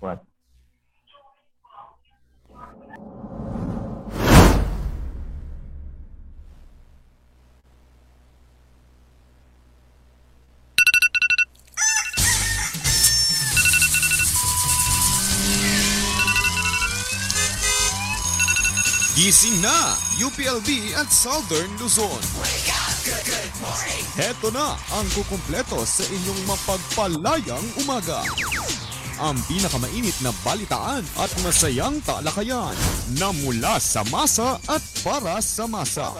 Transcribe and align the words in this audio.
What? 0.00 0.22
Gising 19.18 19.58
na, 19.58 19.98
UPLB 20.22 20.94
at 20.94 21.10
Southern 21.10 21.74
Luzon. 21.82 22.22
Heto 24.14 24.54
na 24.54 24.78
ang 24.94 25.06
kukumpleto 25.10 25.82
sa 25.82 26.06
inyong 26.06 26.46
mapagpalayang 26.46 27.66
umaga. 27.82 28.22
Ang 29.18 29.34
pinakamainit 29.50 30.14
na 30.22 30.30
balitaan 30.46 31.02
at 31.18 31.30
masayang 31.42 31.98
talakayan 32.06 32.70
na 33.18 33.34
mula 33.42 33.82
sa 33.82 34.06
masa 34.14 34.62
at 34.70 34.78
para 35.02 35.42
sa 35.42 35.66
masa. 35.66 36.14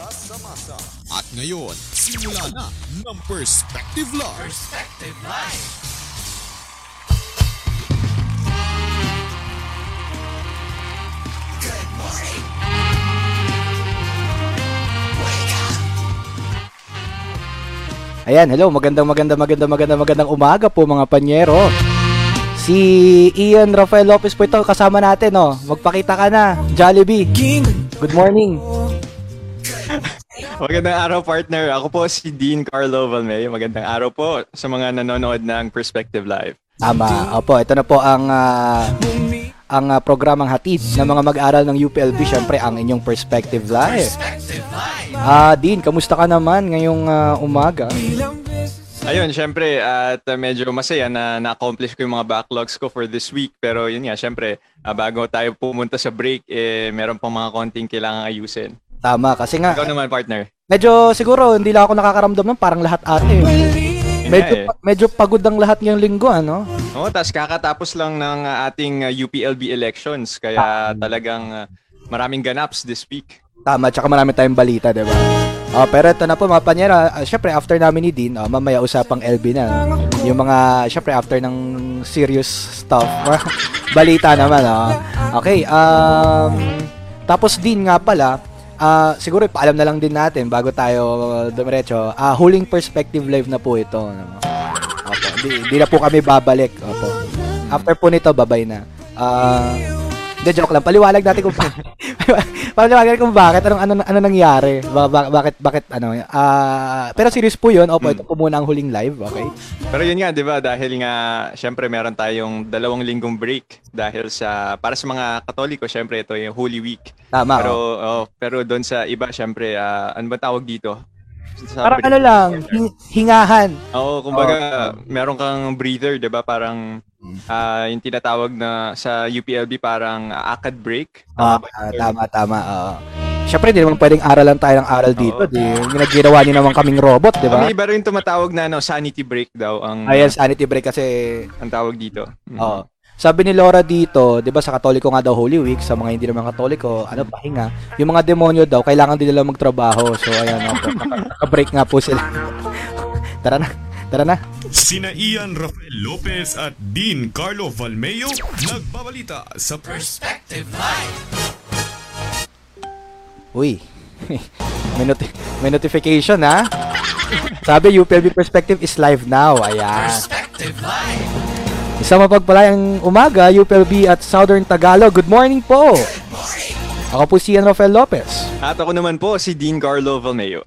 At 1.07 1.23
ngayon, 1.31 1.71
simula 1.95 2.51
na 2.51 2.67
ng 2.99 3.19
Perspective 3.23 4.11
Live. 4.11 4.51
Perspective 4.51 5.15
Live. 5.23 5.63
Good 11.63 11.89
morning. 11.95 12.43
Ayan, 18.27 18.51
hello, 18.51 18.67
magandang 18.67 19.07
magandang 19.07 19.39
magandang 19.39 19.71
magandang 19.71 19.99
magandang 20.03 20.29
umaga 20.35 20.67
po 20.67 20.83
mga 20.83 21.07
panyero. 21.07 21.88
Si 22.69 23.33
Ian 23.33 23.73
Rafael 23.73 24.05
Lopez 24.05 24.37
po 24.37 24.45
ito 24.45 24.61
kasama 24.61 25.01
natin, 25.01 25.33
oh. 25.41 25.57
Magpakita 25.73 26.13
ka 26.13 26.29
na, 26.29 26.53
Jollibee. 26.77 27.25
Good 27.97 28.13
morning. 28.13 28.61
Magandang 30.61 30.97
araw 31.01 31.25
partner. 31.25 31.73
Ako 31.73 31.89
po 31.89 32.05
si 32.05 32.29
Dean 32.29 32.61
Carlo 32.61 33.09
Valmeo. 33.09 33.49
Magandang 33.49 33.89
araw 33.89 34.13
po 34.13 34.45
sa 34.53 34.69
mga 34.69 35.01
nanonood 35.01 35.41
ng 35.41 35.73
Perspective 35.73 36.29
Live. 36.29 36.61
Tama. 36.77 37.41
Opo, 37.41 37.57
ito 37.57 37.73
na 37.73 37.81
po 37.81 38.05
ang 38.05 38.29
ah, 38.29 38.85
ang 39.65 39.89
ah, 39.89 39.97
programang 39.97 40.53
hatid 40.53 40.77
ng 40.93 41.09
mga 41.09 41.21
mag-aral 41.25 41.63
ng 41.65 41.77
UPLB, 41.89 42.21
syempre 42.21 42.61
ang 42.61 42.77
inyong 42.77 43.01
Perspective 43.01 43.65
Live. 43.65 44.13
Ah, 45.17 45.57
Dean, 45.57 45.81
kamusta 45.81 46.13
ka 46.13 46.29
naman 46.29 46.69
ngayong 46.69 47.09
ah, 47.09 47.33
umaga? 47.41 47.89
Ayun, 49.09 49.33
syempre, 49.33 49.81
at 49.81 50.21
uh, 50.21 50.37
medyo 50.37 50.69
masaya 50.69 51.09
na 51.09 51.41
na-accomplish 51.41 51.97
ko 51.97 52.05
yung 52.05 52.13
mga 52.13 52.29
backlogs 52.29 52.77
ko 52.77 52.93
for 52.93 53.09
this 53.09 53.33
week. 53.33 53.49
Pero 53.57 53.89
yun 53.89 54.05
nga, 54.05 54.13
syempre, 54.13 54.61
ah, 54.85 54.93
bago 54.93 55.25
tayo 55.25 55.57
pumunta 55.57 55.97
sa 55.97 56.13
break, 56.13 56.45
eh, 56.45 56.93
meron 56.93 57.17
pang 57.17 57.33
mga 57.33 57.49
konting 57.49 57.89
kailangan 57.89 58.29
ayusin. 58.29 58.77
Tama, 59.01 59.33
kasi 59.33 59.57
nga, 59.57 59.73
Ikaw 59.73 59.89
naman, 59.89 60.13
partner. 60.13 60.45
medyo 60.69 61.09
siguro 61.17 61.57
hindi 61.57 61.73
lang 61.73 61.89
ako 61.89 61.93
nakakaramdam 61.97 62.45
ng 62.53 62.59
parang 62.59 62.85
lahat 62.85 63.01
ate. 63.01 63.33
Yun 63.33 64.29
Medyo, 64.29 64.55
nga, 64.61 64.69
eh. 64.69 64.85
medyo 64.85 65.05
pagod 65.09 65.41
ang 65.41 65.57
lahat 65.57 65.81
ngayong 65.81 66.03
linggo, 66.05 66.29
ano? 66.29 66.69
Oo, 66.93 67.09
tas 67.09 67.33
kakatapos 67.33 67.97
lang 67.97 68.21
ng 68.21 68.39
uh, 68.45 68.69
ating 68.69 69.01
uh, 69.01 69.09
UPLB 69.09 69.73
elections. 69.73 70.37
Kaya 70.37 70.93
talagang 70.93 71.49
uh, 71.49 71.65
maraming 72.13 72.45
ganaps 72.45 72.85
this 72.85 73.09
week. 73.09 73.41
Tama, 73.65 73.89
tsaka 73.89 74.05
marami 74.05 74.37
tayong 74.37 74.53
balita, 74.53 74.93
di 74.93 75.01
ba? 75.01 75.15
Oh, 75.69 75.85
pero 75.85 76.09
ito 76.09 76.25
na 76.25 76.33
po 76.33 76.49
mga 76.49 76.65
panyera, 76.65 76.95
uh, 77.13 77.21
syempre 77.21 77.53
after 77.53 77.77
namin 77.77 78.09
ni 78.09 78.11
Dean, 78.11 78.33
oh, 78.41 78.49
mamaya 78.49 78.81
usapang 78.81 79.21
LB 79.21 79.53
na. 79.53 79.85
Yung 80.25 80.41
mga, 80.41 80.89
syempre 80.89 81.13
after 81.13 81.37
ng 81.37 81.55
serious 82.01 82.49
stuff, 82.81 83.05
balita 83.97 84.33
naman, 84.33 84.65
oh. 84.65 84.89
Okay, 85.37 85.61
um, 85.69 86.57
tapos 87.29 87.61
Dean 87.61 87.85
nga 87.85 88.01
pala, 88.01 88.41
ah 88.81 89.13
siguro 89.21 89.45
paalam 89.45 89.77
na 89.77 89.85
lang 89.85 90.01
din 90.01 90.15
natin 90.15 90.49
bago 90.49 90.73
tayo 90.73 91.03
dumiretso, 91.53 92.15
ah 92.17 92.33
huling 92.33 92.65
perspective 92.65 93.27
live 93.29 93.45
na 93.45 93.61
po 93.61 93.77
ito. 93.77 94.09
No? 94.09 94.39
Opo, 95.05 95.27
di, 95.45 95.49
di 95.69 95.77
na 95.77 95.85
po 95.85 96.01
kami 96.01 96.21
babalik. 96.21 96.73
Opo. 96.81 97.07
After 97.69 97.93
po 97.93 98.09
nito, 98.09 98.33
babay 98.33 98.65
na. 98.65 98.85
Ah, 99.13 99.77
hindi, 100.41 100.49
joke 100.53 100.73
lang. 100.73 100.85
Paliwalag 100.85 101.21
natin 101.21 101.43
kung 101.45 101.53
bakit. 101.53 101.85
Paliwalag 102.77 103.07
natin 103.13 103.21
kung 103.21 103.35
bakit. 103.35 103.61
Anong, 103.65 103.81
ano, 103.81 103.93
ano 104.05 104.19
nangyari. 104.19 104.81
Ba- 104.85 105.09
ba- 105.09 105.29
bakit, 105.29 105.55
bakit, 105.59 105.83
ano. 105.91 106.15
Ah, 106.29 107.11
pero 107.13 107.33
serious 107.33 107.57
po 107.57 107.73
yun. 107.73 107.89
Opo, 107.89 108.09
ito 108.11 108.23
po 108.23 108.37
muna 108.37 108.61
ang 108.61 108.67
huling 108.67 108.93
live. 108.93 109.17
Okay? 109.29 109.45
Pero 109.89 110.01
yun 110.05 110.19
nga, 110.21 110.29
di 110.29 110.43
ba, 110.45 110.61
dahil 110.61 110.91
nga, 111.01 111.13
syempre 111.57 111.89
meron 111.89 112.15
tayong 112.15 112.69
dalawang 112.69 113.01
linggong 113.03 113.35
break 113.35 113.81
dahil 113.89 114.29
sa, 114.29 114.77
para 114.77 114.93
sa 114.93 115.05
mga 115.09 115.25
katoliko, 115.49 115.85
syempre 115.89 116.21
ito 116.21 116.37
yung 116.37 116.55
Holy 116.55 116.79
Week. 116.79 117.03
Tama. 117.29 117.61
Pero, 117.61 117.73
oh. 117.73 117.95
oh, 117.99 118.23
pero 118.37 118.61
doon 118.63 118.85
sa 118.85 119.03
iba, 119.09 119.29
syempre, 119.33 119.75
ah, 119.77 120.13
ano 120.13 120.27
ba 120.29 120.37
tawag 120.37 120.63
dito? 120.65 120.97
Sa 121.67 121.83
Parang 121.83 121.99
ano 121.99 122.17
lang, 122.21 122.47
hing- 122.71 122.95
hingahan. 123.11 123.69
Oo, 123.91 124.23
kumbaga, 124.23 124.93
meron 125.03 125.35
kang 125.35 125.75
breather, 125.75 126.15
di 126.15 126.31
ba? 126.31 126.39
Parang, 126.39 127.03
ah, 127.51 127.83
yung 127.91 127.99
tinatawag 127.99 128.55
na 128.55 128.95
sa 128.95 129.27
UPLB, 129.27 129.75
parang 129.75 130.31
ah, 130.31 130.55
ACAD 130.55 130.75
break. 130.79 131.27
Ah, 131.35 131.59
ba 131.59 131.67
yung 131.67 131.91
term? 131.91 131.99
tama, 131.99 132.23
tama. 132.31 132.57
oo. 132.63 132.93
Siyempre, 133.49 133.73
di 133.73 133.81
naman 133.81 133.97
pwedeng 133.97 134.21
aralan 134.21 134.61
tayo 134.61 134.77
ng 134.77 134.89
aral 134.93 135.13
dito. 135.17 135.41
Oo. 135.41 135.49
Di, 135.49 135.63
ginagawa 135.89 136.45
niyo 136.45 136.53
naman 136.53 136.69
kaming 136.71 137.01
robot, 137.01 137.41
di 137.41 137.49
ba? 137.49 137.65
may 137.65 137.73
iba 137.73 137.89
rin 137.89 138.05
tumatawag 138.05 138.53
na 138.53 138.69
no, 138.69 138.77
sanity 138.77 139.25
break 139.25 139.49
daw 139.57 139.81
ang, 139.81 140.05
Ayan, 140.05 140.29
sanity 140.29 140.69
break 140.69 140.85
kasi 140.85 141.03
ang 141.57 141.67
tawag 141.73 141.97
dito. 141.97 142.29
Mm. 142.45 142.61
Oo. 142.61 142.85
Sabi 143.19 143.43
ni 143.43 143.51
Laura 143.51 143.83
dito, 143.83 144.39
'di 144.39 144.47
ba 144.47 144.63
sa 144.63 144.71
Katoliko 144.71 145.11
nga 145.11 145.19
daw 145.19 145.35
Holy 145.35 145.59
Week, 145.59 145.83
sa 145.83 145.91
mga 145.91 146.15
hindi 146.15 146.23
naman 146.23 146.47
Katoliko, 146.47 147.03
ano 147.03 147.27
pahinga. 147.27 147.67
Yung 147.99 148.15
mga 148.15 148.23
demonyo 148.23 148.63
daw 148.63 148.79
kailangan 148.79 149.19
din 149.19 149.35
nila 149.35 149.43
magtrabaho. 149.43 150.15
So 150.15 150.31
ayan, 150.31 150.71
opo, 150.71 150.87
naka- 150.95 151.27
naka-break 151.27 151.69
nga 151.75 151.83
po 151.83 151.99
sila. 151.99 152.23
Tara 153.43 153.59
na. 153.59 153.67
Tara 154.07 154.23
na. 154.23 154.39
Sina 154.71 155.11
Ian 155.11 155.51
Rafael 155.51 155.99
Lopez 155.99 156.55
at 156.55 156.79
Dean 156.79 157.35
Carlo 157.35 157.67
Valmeo 157.67 158.31
nagbabalita 158.63 159.51
sa 159.59 159.75
Perspective 159.75 160.71
Live. 160.71 161.19
Uy. 163.51 163.83
may, 164.95 165.05
noti- 165.05 165.35
may 165.59 165.67
notification 165.67 166.39
ha. 166.39 166.63
Sabi 167.67 167.99
UPLB 167.99 168.31
Perspective 168.31 168.79
is 168.79 168.95
live 168.95 169.27
now. 169.27 169.59
Ayan. 169.59 170.07
Perspective 170.07 170.79
Live. 170.79 171.48
Isang 171.99 172.23
mapagpalayang 172.23 173.03
umaga, 173.03 173.51
UPLB 173.51 174.07
at 174.07 174.23
Southern 174.23 174.63
Tagalog. 174.63 175.11
Good 175.11 175.27
morning 175.27 175.59
po. 175.59 175.99
Ako 177.11 177.23
po 177.27 177.35
si 177.35 177.59
Rafael 177.59 177.91
Lopez. 177.91 178.47
At 178.63 178.79
ako 178.79 178.95
naman 178.95 179.19
po, 179.19 179.35
si 179.35 179.51
Dean 179.51 179.83
Carlo 179.83 180.15
Valmeo. 180.23 180.63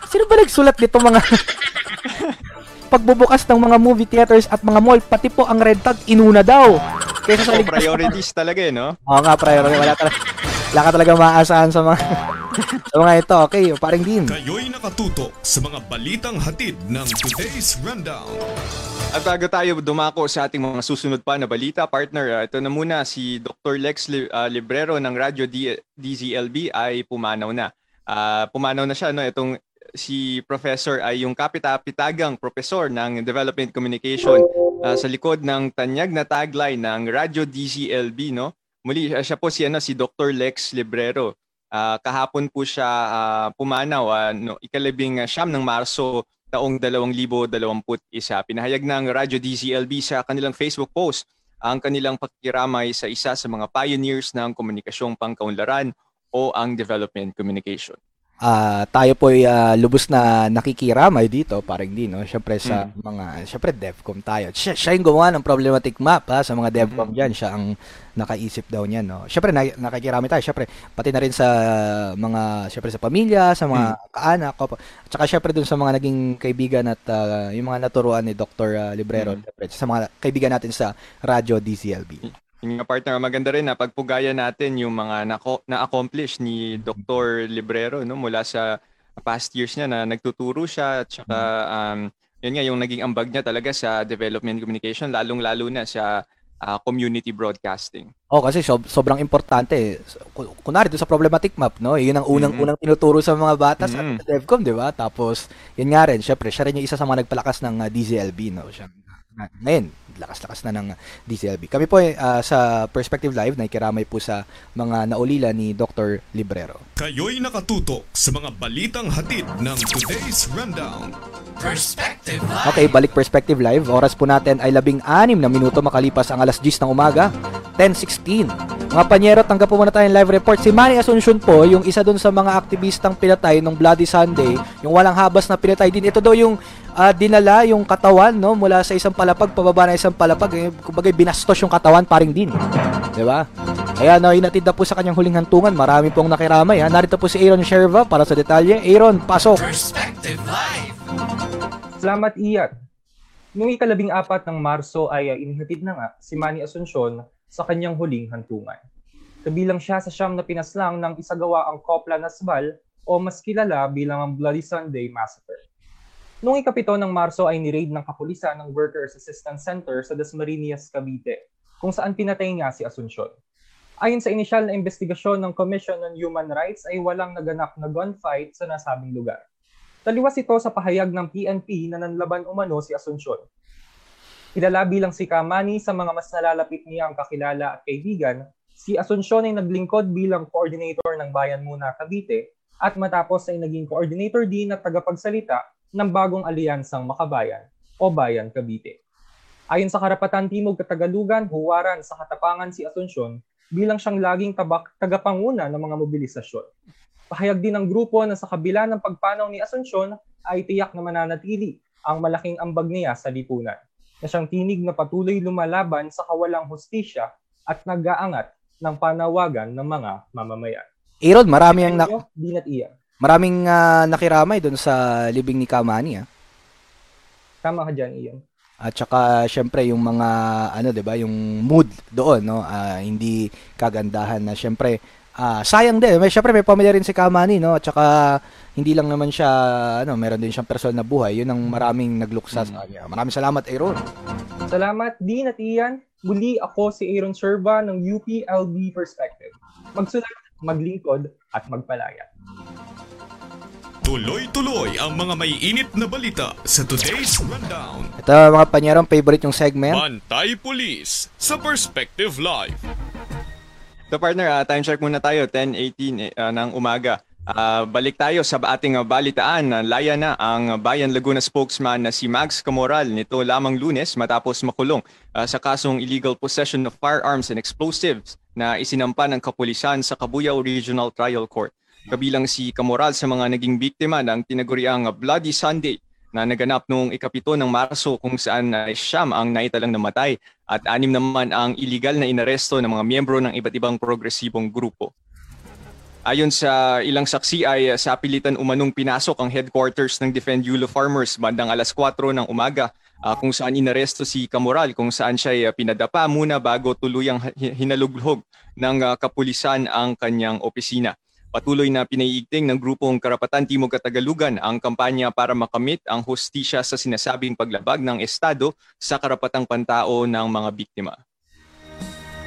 Sino 0.08 0.24
ba 0.24 0.40
nagsulat 0.40 0.76
nito 0.80 0.96
mga 0.96 1.20
pagbubukas 2.94 3.44
ng 3.44 3.60
mga 3.60 3.76
movie 3.76 4.08
theaters 4.08 4.48
at 4.48 4.64
mga 4.64 4.80
mall, 4.80 5.00
pati 5.04 5.28
po 5.28 5.44
ang 5.44 5.60
red 5.60 5.76
tag 5.84 6.00
inuna 6.08 6.40
daw. 6.40 6.80
Kaysa 7.24 7.44
sa 7.44 7.56
ligtas 7.56 7.84
priorities 7.84 8.28
talaga 8.32 8.60
eh, 8.64 8.72
no? 8.72 8.96
Oo 9.04 9.20
nga, 9.20 9.36
priority. 9.36 9.76
Wala 9.76 9.92
talaga, 9.92 10.16
wala 10.72 10.80
ka 10.80 10.90
talaga 10.92 11.12
maaasahan 11.20 11.70
sa 11.72 11.80
mga, 11.84 11.96
sa 12.94 13.02
mga 13.02 13.26
ito. 13.26 13.36
Okay, 13.50 13.64
paring 13.74 14.04
din. 14.06 14.22
Kayo'y 14.22 14.70
nakatutok 14.70 15.34
sa 15.42 15.58
mga 15.58 15.82
balitang 15.90 16.38
hatid 16.38 16.78
ng 16.86 17.02
today's 17.18 17.74
rundown. 17.82 18.30
At 19.10 19.26
bago 19.26 19.50
tayo 19.50 19.82
dumako 19.82 20.30
sa 20.30 20.46
ating 20.46 20.62
mga 20.62 20.78
susunod 20.78 21.18
pa 21.26 21.34
na 21.34 21.50
balita, 21.50 21.90
partner, 21.90 22.38
uh, 22.38 22.42
ito 22.46 22.62
na 22.62 22.70
muna 22.70 23.02
si 23.02 23.42
Dr. 23.42 23.82
Lex 23.82 24.06
uh, 24.30 24.46
Librero 24.46 24.94
ng 24.94 25.10
Radyo 25.10 25.50
D- 25.50 25.82
DZLB 25.98 26.70
ay 26.70 27.02
pumanaw 27.02 27.50
na. 27.50 27.74
Ah, 28.06 28.46
pumanaw 28.54 28.86
na 28.86 28.94
siya, 28.94 29.10
no? 29.10 29.26
Itong 29.26 29.58
si 29.90 30.38
Professor 30.46 31.02
ay 31.02 31.26
yung 31.26 31.34
kapitapitagang 31.34 32.38
professor 32.38 32.86
ng 32.86 33.26
Development 33.26 33.74
Communication 33.74 34.38
ah, 34.86 34.94
sa 34.94 35.10
likod 35.10 35.42
ng 35.42 35.74
tanyag 35.74 36.14
na 36.14 36.22
tagline 36.22 36.78
ng 36.78 37.10
Radyo 37.10 37.42
DZLB, 37.42 38.30
no? 38.30 38.54
Muli, 38.86 39.10
ah, 39.18 39.24
siya 39.24 39.34
po 39.34 39.50
si, 39.50 39.66
ano, 39.66 39.82
si 39.82 39.98
Dr. 39.98 40.30
Lex 40.30 40.78
Librero. 40.78 41.34
Ah, 41.74 41.98
kahapon 41.98 42.46
po 42.46 42.62
siya 42.62 42.86
ah, 42.86 43.48
pumanaw, 43.58 44.04
ah, 44.06 44.30
no, 44.30 44.54
ikalabing 44.62 45.18
ah, 45.18 45.26
siyam 45.26 45.50
ng 45.50 45.58
Marso 45.58 46.22
taong 46.46 46.78
2021. 46.78 47.50
Pinahayag 48.46 48.86
ng 48.86 49.10
Radyo 49.10 49.42
DZLB 49.42 49.98
sa 49.98 50.22
kanilang 50.22 50.54
Facebook 50.54 50.94
post 50.94 51.26
ang 51.58 51.82
kanilang 51.82 52.14
pakikiramay 52.14 52.94
sa 52.94 53.10
isa 53.10 53.34
sa 53.34 53.46
mga 53.50 53.66
pioneers 53.74 54.30
ng 54.38 54.54
komunikasyong 54.54 55.18
pangkaunlaran 55.18 55.90
o 56.30 56.54
ang 56.54 56.78
development 56.78 57.34
communication. 57.34 57.98
Ah, 58.34 58.82
tayo 58.90 59.14
po 59.14 59.30
ay 59.30 59.46
ah, 59.46 59.78
lubos 59.78 60.10
na 60.10 60.50
nakikiramay 60.50 61.30
dito, 61.30 61.62
parang 61.62 61.86
din, 61.86 62.12
no? 62.12 62.26
Syempre 62.26 62.58
sa 62.58 62.90
mga, 62.92 63.46
syempre 63.46 63.70
DevCom 63.70 64.20
tayo. 64.20 64.50
Siya, 64.50 64.74
siya 64.74 64.92
yung 64.98 65.06
gumawa 65.06 65.30
ng 65.32 65.46
problematic 65.46 66.02
map 66.02 66.26
ha, 66.28 66.42
sa 66.42 66.52
mga 66.52 66.82
DevCom 66.82 67.14
diyan, 67.14 67.30
siya 67.30 67.54
ang 67.54 67.78
nakaisip 68.12 68.66
daw 68.68 68.84
niyan, 68.84 69.06
no. 69.06 69.24
Syempre 69.30 69.54
na, 69.54 69.64
nakikiramay 69.64 70.26
tayo, 70.26 70.42
syempre 70.42 70.66
pati 70.66 71.14
na 71.14 71.22
rin 71.22 71.30
sa 71.30 71.46
mga 72.18 72.68
syempre 72.74 72.90
sa 72.90 73.00
pamilya, 73.00 73.54
sa 73.54 73.64
mga 73.70 73.86
kaanak, 74.12 74.54
ko 74.58 74.64
at 74.76 75.10
saka 75.14 75.24
syempre 75.30 75.50
dun 75.54 75.64
sa 75.64 75.78
mga 75.78 76.02
naging 76.02 76.18
kaibigan 76.36 76.84
at 76.90 77.00
ah, 77.08 77.48
yung 77.54 77.70
mga 77.70 77.86
naturuan 77.86 78.26
ni 78.26 78.34
Dr. 78.34 78.68
ah, 78.76 78.92
Librero, 78.92 79.38
Mm. 79.38 79.70
sa 79.70 79.86
mga 79.86 80.10
kaibigan 80.18 80.52
natin 80.52 80.74
sa 80.74 80.90
Radyo 81.22 81.62
DCLB. 81.62 82.43
Yung 82.64 82.80
nga 82.80 82.88
partner, 82.88 83.20
maganda 83.20 83.52
rin 83.52 83.68
na 83.68 83.76
pagpugaya 83.76 84.32
natin 84.32 84.80
yung 84.80 84.96
mga 84.96 85.28
nako, 85.28 85.60
na-accomplish 85.68 86.40
ni 86.40 86.80
Dr. 86.80 87.44
Librero 87.44 88.00
no 88.08 88.16
mula 88.16 88.40
sa 88.40 88.80
past 89.20 89.52
years 89.52 89.76
niya 89.76 89.84
na 89.84 90.08
nagtuturo 90.08 90.64
siya 90.64 91.04
at 91.04 91.12
saka 91.12 91.38
um, 91.68 92.08
yun 92.40 92.52
nga 92.56 92.64
yung 92.64 92.80
naging 92.80 93.04
ambag 93.04 93.28
niya 93.28 93.44
talaga 93.44 93.68
sa 93.70 94.00
development 94.02 94.64
communication 94.64 95.12
lalong-lalo 95.12 95.68
na 95.68 95.84
sa 95.84 96.24
ah, 96.56 96.80
community 96.80 97.28
broadcasting. 97.28 98.08
Oh, 98.32 98.40
kasi 98.40 98.64
sob- 98.64 98.88
sobrang 98.88 99.20
importante. 99.20 99.76
eh. 99.76 100.00
Ku- 100.32 100.56
Kunwari 100.64 100.88
doon 100.88 100.96
sa 100.96 101.04
problematic 101.04 101.52
map, 101.60 101.76
no? 101.76 102.00
Yun 102.00 102.16
ang 102.16 102.24
unang 102.24 102.52
Mhm. 102.56 102.62
unang 102.64 102.78
tinuturo 102.80 103.20
sa 103.20 103.36
mga 103.36 103.54
bata 103.60 103.84
sa 103.84 104.00
Mhm. 104.00 104.24
DevCom, 104.24 104.64
'di 104.64 104.72
ba? 104.72 104.88
Tapos 104.88 105.44
yun 105.76 105.92
nga 105.92 106.08
rin, 106.08 106.24
syempre, 106.24 106.48
siya 106.48 106.64
rin 106.64 106.80
yung 106.80 106.86
isa 106.88 106.96
sa 106.96 107.04
mga 107.04 107.28
nagpalakas 107.28 107.60
ng 107.60 107.84
uh, 107.84 107.88
DZLB, 107.92 108.48
no? 108.48 108.64
Siya 108.72 108.88
na, 109.34 109.50
ngayon, 109.58 109.90
lakas-lakas 110.14 110.62
na 110.62 110.72
ng 110.78 110.86
DZLB. 111.26 111.66
Kami 111.66 111.90
po 111.90 111.98
ah, 111.98 112.38
sa 112.38 112.86
Perspective 112.86 113.34
Live, 113.34 113.58
nakikiramay 113.58 114.06
po 114.06 114.22
sa 114.22 114.46
mga 114.78 115.10
naulila 115.10 115.50
ni 115.50 115.74
Dr. 115.74 116.22
Librero. 116.30 116.78
Kayo'y 116.94 117.42
nakatutok 117.42 118.06
sa 118.14 118.30
mga 118.30 118.54
balitang 118.54 119.10
hatid 119.10 119.46
ng 119.58 119.78
today's 119.90 120.46
rundown. 120.54 121.10
Perspective 121.58 122.38
Live. 122.46 122.66
Okay, 122.70 122.86
balik 122.86 123.10
Perspective 123.10 123.58
Live. 123.58 123.90
Oras 123.90 124.14
po 124.14 124.22
natin 124.22 124.62
ay 124.62 124.70
labing 124.70 125.02
anim 125.02 125.38
na 125.38 125.50
minuto 125.50 125.82
makalipas 125.82 126.30
ang 126.30 126.38
alas 126.38 126.62
10 126.62 126.86
ng 126.86 126.90
umaga. 126.94 127.34
10.16. 127.76 128.94
Mga 128.94 129.04
panyero, 129.10 129.40
tanggap 129.42 129.66
po 129.66 129.74
muna 129.74 129.90
tayong 129.90 130.14
live 130.14 130.30
report. 130.38 130.62
Si 130.62 130.70
Manny 130.70 130.98
Asuncion 130.98 131.42
po, 131.42 131.66
yung 131.66 131.82
isa 131.82 132.06
dun 132.06 132.18
sa 132.18 132.30
mga 132.30 132.54
aktivistang 132.54 133.18
pinatay 133.18 133.58
nung 133.58 133.74
Bloody 133.74 134.06
Sunday, 134.06 134.54
yung 134.80 134.94
walang 134.94 135.14
habas 135.14 135.50
na 135.50 135.58
pinatay 135.58 135.90
din. 135.90 136.06
Ito 136.06 136.22
daw 136.22 136.32
yung 136.38 136.54
ah, 136.94 137.10
dinala 137.10 137.66
yung 137.66 137.82
katawan 137.82 138.30
no 138.30 138.54
mula 138.54 138.80
sa 138.86 138.94
isang 138.94 139.10
palapag 139.10 139.50
pababa 139.50 139.90
na 139.90 139.98
isang 139.98 140.14
palapag 140.14 140.52
eh, 140.54 140.70
kumbaga 140.78 141.10
binastos 141.10 141.58
yung 141.58 141.70
katawan 141.70 142.06
paring 142.06 142.30
din 142.30 142.50
di 143.14 143.22
ba 143.26 143.50
kaya 143.98 144.22
no 144.22 144.30
inatid 144.30 144.62
na 144.62 144.70
po 144.70 144.86
sa 144.86 144.94
kanyang 144.94 145.18
huling 145.18 145.34
hantungan 145.34 145.74
marami 145.74 146.14
pong 146.14 146.30
nakiramay 146.30 146.78
ha 146.78 146.86
narito 146.86 147.18
po 147.18 147.26
si 147.26 147.42
Aaron 147.42 147.66
Sherva 147.66 148.06
para 148.06 148.22
sa 148.22 148.38
detalye 148.38 148.78
Aaron 148.78 149.18
pasok 149.18 149.58
Perspective 149.58 150.38
Live. 150.46 150.94
Salamat, 152.04 152.36
Iyat. 152.36 152.76
Noong 153.56 153.80
ikalabing 153.80 154.12
apat 154.12 154.44
ng 154.44 154.60
Marso 154.60 155.08
ay 155.08 155.32
uh, 155.32 155.40
inihatid 155.40 155.80
na 155.80 155.96
nga 155.96 156.08
si 156.20 156.36
Manny 156.36 156.60
Asuncion 156.60 157.24
sa 157.54 157.62
kanyang 157.62 157.94
huling 157.94 158.26
hantungan. 158.34 158.82
Kabilang 159.46 159.78
siya 159.78 160.02
sa 160.02 160.10
siyam 160.10 160.34
na 160.34 160.42
pinaslang 160.42 160.98
ng 160.98 161.22
isagawa 161.22 161.70
ang 161.70 161.78
Kopla 161.78 162.18
Nasbal 162.18 162.74
o 163.06 163.22
mas 163.22 163.38
kilala 163.38 163.86
bilang 163.86 164.18
ang 164.18 164.32
Bloody 164.34 164.58
Sunday 164.58 165.06
Massacre. 165.06 165.70
Noong 166.42 166.66
ikapito 166.66 166.98
ng 166.98 167.14
Marso 167.14 167.46
ay 167.46 167.62
niraid 167.62 167.94
ng 167.94 168.02
kapulisan 168.02 168.58
ng 168.58 168.74
Workers 168.74 169.14
Assistance 169.14 169.62
Center 169.62 170.02
sa 170.02 170.18
Dasmariñas, 170.18 170.90
Cavite, 170.90 171.46
kung 171.78 171.94
saan 171.94 172.18
pinatay 172.18 172.58
nga 172.58 172.74
si 172.74 172.82
Asuncion. 172.82 173.30
Ayon 174.02 174.18
sa 174.18 174.34
inisyal 174.34 174.66
na 174.66 174.74
investigasyon 174.74 175.38
ng 175.38 175.52
Commission 175.54 176.02
on 176.02 176.18
Human 176.18 176.50
Rights 176.50 176.82
ay 176.90 176.98
walang 176.98 177.38
naganap 177.38 177.78
na 177.78 177.86
gunfight 177.86 178.58
sa 178.58 178.66
nasabing 178.66 179.14
lugar. 179.14 179.38
Taliwas 180.02 180.34
ito 180.34 180.52
sa 180.58 180.74
pahayag 180.74 181.14
ng 181.14 181.30
PNP 181.30 181.94
na 181.94 182.02
nanlaban 182.02 182.42
umano 182.50 182.82
si 182.82 182.90
Asuncion. 182.90 183.38
Kilala 184.54 184.86
bilang 184.86 185.10
si 185.10 185.26
Kamani 185.26 185.82
sa 185.82 185.90
mga 185.90 186.14
mas 186.14 186.30
nalalapit 186.30 186.86
niyang 186.86 187.18
kakilala 187.18 187.74
at 187.74 187.80
kaibigan, 187.82 188.46
si 188.70 188.94
Asuncion 188.94 189.42
ay 189.42 189.50
naglingkod 189.50 190.14
bilang 190.14 190.46
coordinator 190.46 191.18
ng 191.18 191.34
Bayan 191.34 191.66
Muna 191.66 191.90
Cavite 191.98 192.54
at 192.78 192.94
matapos 192.94 193.50
ay 193.50 193.58
naging 193.58 193.90
coordinator 193.90 194.46
din 194.46 194.70
at 194.70 194.78
tagapagsalita 194.78 195.58
ng 195.90 196.06
bagong 196.06 196.46
alyansang 196.46 197.02
Makabayan 197.02 197.66
o 197.98 198.14
Bayan 198.14 198.54
Cavite. 198.54 199.02
Ayon 199.66 199.90
sa 199.90 199.98
Karapatan 199.98 200.46
Timog 200.46 200.78
Katagalugan, 200.78 201.50
huwaran 201.50 202.06
sa 202.06 202.14
katapangan 202.14 202.70
si 202.70 202.86
Asuncion 202.86 203.42
bilang 203.74 203.98
siyang 203.98 204.22
laging 204.22 204.54
tabak, 204.54 204.94
tagapanguna 205.02 205.66
ng 205.66 205.82
mga 205.82 205.98
mobilisasyon. 205.98 206.66
Pahayag 207.26 207.58
din 207.58 207.74
ng 207.74 207.90
grupo 207.90 208.22
na 208.22 208.38
sa 208.38 208.46
kabila 208.46 208.86
ng 208.86 209.02
pagpanaw 209.02 209.50
ni 209.50 209.58
Asuncion 209.58 210.14
ay 210.46 210.62
tiyak 210.62 210.94
na 210.94 211.02
mananatili 211.02 211.82
ang 212.06 212.22
malaking 212.22 212.54
ambag 212.62 212.86
niya 212.86 213.18
sa 213.18 213.34
lipunan 213.34 213.82
na 214.24 214.32
siyang 214.32 214.48
tinig 214.48 214.80
na 214.80 214.96
patuloy 214.96 215.36
lumalaban 215.36 216.08
sa 216.08 216.24
kawalang 216.24 216.64
hustisya 216.64 217.28
at 217.68 217.84
nag-aangat 217.84 218.56
ng 218.80 218.96
panawagan 218.96 219.68
ng 219.68 219.84
mga 219.84 220.12
mamamayan. 220.32 220.86
Aaron 221.20 221.44
marami 221.44 221.84
ang 221.84 221.96
na- 222.00 222.08
Ano? 222.08 222.24
Dinat 222.32 222.64
iya. 222.64 222.88
maraming 223.20 223.68
ah, 223.68 224.08
nakiramay 224.08 224.64
doon 224.64 224.80
sa 224.80 225.28
libing 225.28 225.60
ni 225.60 225.68
Kamani 225.68 226.24
ah. 226.24 226.26
Tama 227.60 227.84
ka 227.84 227.92
dyan, 227.92 228.16
Ian. 228.16 228.38
At 228.80 228.96
saka 228.96 229.44
syempre 229.44 229.84
yung 229.88 230.00
mga 230.00 230.28
ano 230.72 230.88
'di 230.90 231.04
ba, 231.04 231.14
yung 231.20 231.60
mood 231.60 231.86
doon 232.08 232.40
no, 232.42 232.64
ah, 232.64 233.00
hindi 233.04 233.52
kagandahan 233.76 234.40
na 234.40 234.56
syempre 234.56 235.04
ah, 235.38 235.62
sayang 235.66 235.98
din. 235.98 236.18
May 236.18 236.30
syempre 236.30 236.54
may 236.54 236.66
pamilya 236.66 236.94
rin 236.94 237.06
si 237.06 237.14
Kamani 237.14 237.58
no, 237.58 237.74
at 237.74 237.84
saka 237.84 238.38
hindi 238.74 238.94
lang 238.94 239.06
naman 239.06 239.30
siya 239.30 239.50
ano, 240.02 240.18
meron 240.18 240.42
din 240.42 240.50
siyang 240.50 240.66
personal 240.66 240.98
na 240.98 241.06
buhay. 241.06 241.38
'Yun 241.38 241.50
ang 241.50 241.60
maraming 241.70 242.18
nagluksa 242.18 242.66
sa 242.66 242.84
kanya. 242.84 243.06
Maraming 243.06 243.34
salamat 243.34 243.62
Aaron. 243.70 243.96
Salamat, 244.66 245.18
Dean 245.20 245.50
at 245.50 245.58
Ian. 245.60 246.02
Muli 246.24 246.56
ako 246.56 246.88
si 246.88 247.04
Aaron 247.12 247.36
Serva 247.36 247.84
ng 247.84 248.00
UPLB 248.00 248.96
Perspective. 248.96 249.52
Magsulat, 249.92 250.32
maglingkod, 250.64 251.28
at 251.52 251.68
magpalaya. 251.68 252.32
Tuloy-tuloy 254.04 255.00
ang 255.00 255.16
mga 255.16 255.32
may 255.32 255.52
init 255.64 255.88
na 255.96 256.04
balita 256.04 256.52
sa 256.68 256.84
today's 256.84 257.40
rundown. 257.40 258.04
Ito 258.20 258.52
mga 258.52 258.68
panyerong 258.68 259.08
favorite 259.08 259.44
yung 259.48 259.56
segment. 259.56 259.96
Bantay 259.96 260.60
Police 260.60 261.32
sa 261.40 261.56
Perspective 261.56 262.36
Live. 262.36 262.76
So 264.12 264.20
partner, 264.20 264.52
ah, 264.52 264.64
time 264.68 264.84
check 264.84 265.00
muna 265.00 265.16
tayo, 265.16 265.48
10.18 265.48 266.36
uh, 266.36 266.52
ng 266.52 266.76
umaga. 266.76 267.24
Ah, 267.44 267.88
balik 267.88 268.20
tayo 268.20 268.44
sa 268.44 268.60
ating 268.60 269.00
ah, 269.00 269.04
balitaan. 269.04 269.72
Uh, 269.72 269.80
laya 269.80 270.12
na 270.12 270.36
ang 270.36 270.76
Bayan 270.80 271.12
Laguna 271.12 271.40
spokesman 271.40 272.04
na 272.04 272.12
si 272.12 272.28
Max 272.28 272.60
Camoral 272.60 273.08
nito 273.08 273.40
lamang 273.40 273.80
lunes 273.80 274.12
matapos 274.20 274.60
makulong 274.60 275.00
ah, 275.32 275.48
sa 275.48 275.56
kasong 275.56 276.04
illegal 276.04 276.36
possession 276.36 276.84
of 276.84 276.92
firearms 277.00 277.48
and 277.48 277.56
explosives 277.56 278.36
na 278.52 278.76
isinampa 278.76 279.24
ng 279.24 279.40
kapulisan 279.40 280.04
sa 280.04 280.16
Cabuyao 280.16 280.60
Regional 280.60 281.08
Trial 281.08 281.48
Court. 281.48 281.72
Kabilang 282.04 282.44
si 282.44 282.76
Camoral 282.76 283.16
sa 283.16 283.24
mga 283.24 283.56
naging 283.56 283.80
biktima 283.80 284.20
ng 284.20 284.44
tinaguriang 284.44 285.08
Bloody 285.16 285.52
Sunday 285.56 285.96
na 286.34 286.42
naganap 286.42 286.82
noong 286.90 287.14
ikapito 287.14 287.54
ng 287.54 287.70
Marso 287.70 288.18
kung 288.18 288.34
saan 288.34 288.74
uh, 288.74 288.90
siyam 288.90 289.30
ang 289.30 289.54
naitalang 289.54 289.94
namatay 289.94 290.34
at 290.66 290.82
anim 290.90 291.14
naman 291.14 291.54
ang 291.54 291.78
illegal 291.78 292.18
na 292.18 292.26
inaresto 292.26 292.82
ng 292.82 292.90
mga 292.90 293.04
miyembro 293.06 293.38
ng 293.38 293.54
iba't 293.54 293.74
ibang 293.78 293.94
progresibong 293.94 294.66
grupo. 294.66 295.14
Ayon 296.26 296.50
sa 296.50 297.04
ilang 297.04 297.28
saksi 297.28 297.68
ay 297.68 297.94
sa 298.00 298.16
pilitan 298.18 298.58
umanong 298.58 298.90
pinasok 298.90 299.38
ang 299.38 299.52
headquarters 299.52 300.18
ng 300.18 300.34
Defend 300.34 300.66
Yulo 300.66 300.90
Farmers 300.90 301.38
bandang 301.38 301.70
alas 301.70 301.94
4 301.94 302.16
ng 302.18 302.48
umaga 302.50 302.90
uh, 303.22 303.36
kung 303.38 303.52
saan 303.54 303.76
inaresto 303.76 304.26
si 304.26 304.50
Camoral 304.50 304.96
kung 304.96 305.14
saan 305.14 305.38
siya 305.38 305.52
ay, 305.54 305.62
uh, 305.68 305.72
pinadapa 305.76 306.26
muna 306.26 306.58
bago 306.58 306.96
tuluyang 306.96 307.38
hi- 307.54 307.76
hinalughog 307.76 308.42
ng 308.74 308.96
uh, 309.04 309.14
kapulisan 309.20 309.86
ang 309.86 310.18
kanyang 310.18 310.58
opisina. 310.64 311.14
Patuloy 311.54 311.86
na 311.86 312.02
pinaiigting 312.02 312.66
ng 312.66 312.82
grupong 312.82 313.22
Karapatan 313.22 313.62
Timog 313.62 313.94
Katagalugan 313.94 314.58
ang 314.58 314.82
kampanya 314.82 315.30
para 315.30 315.54
makamit 315.54 316.02
ang 316.02 316.18
hustisya 316.26 316.82
sa 316.82 316.98
sinasabing 316.98 317.54
paglabag 317.54 318.02
ng 318.02 318.18
Estado 318.18 318.74
sa 318.98 319.22
karapatang 319.22 319.62
pantao 319.62 320.26
ng 320.26 320.46
mga 320.50 320.68
biktima. 320.74 321.14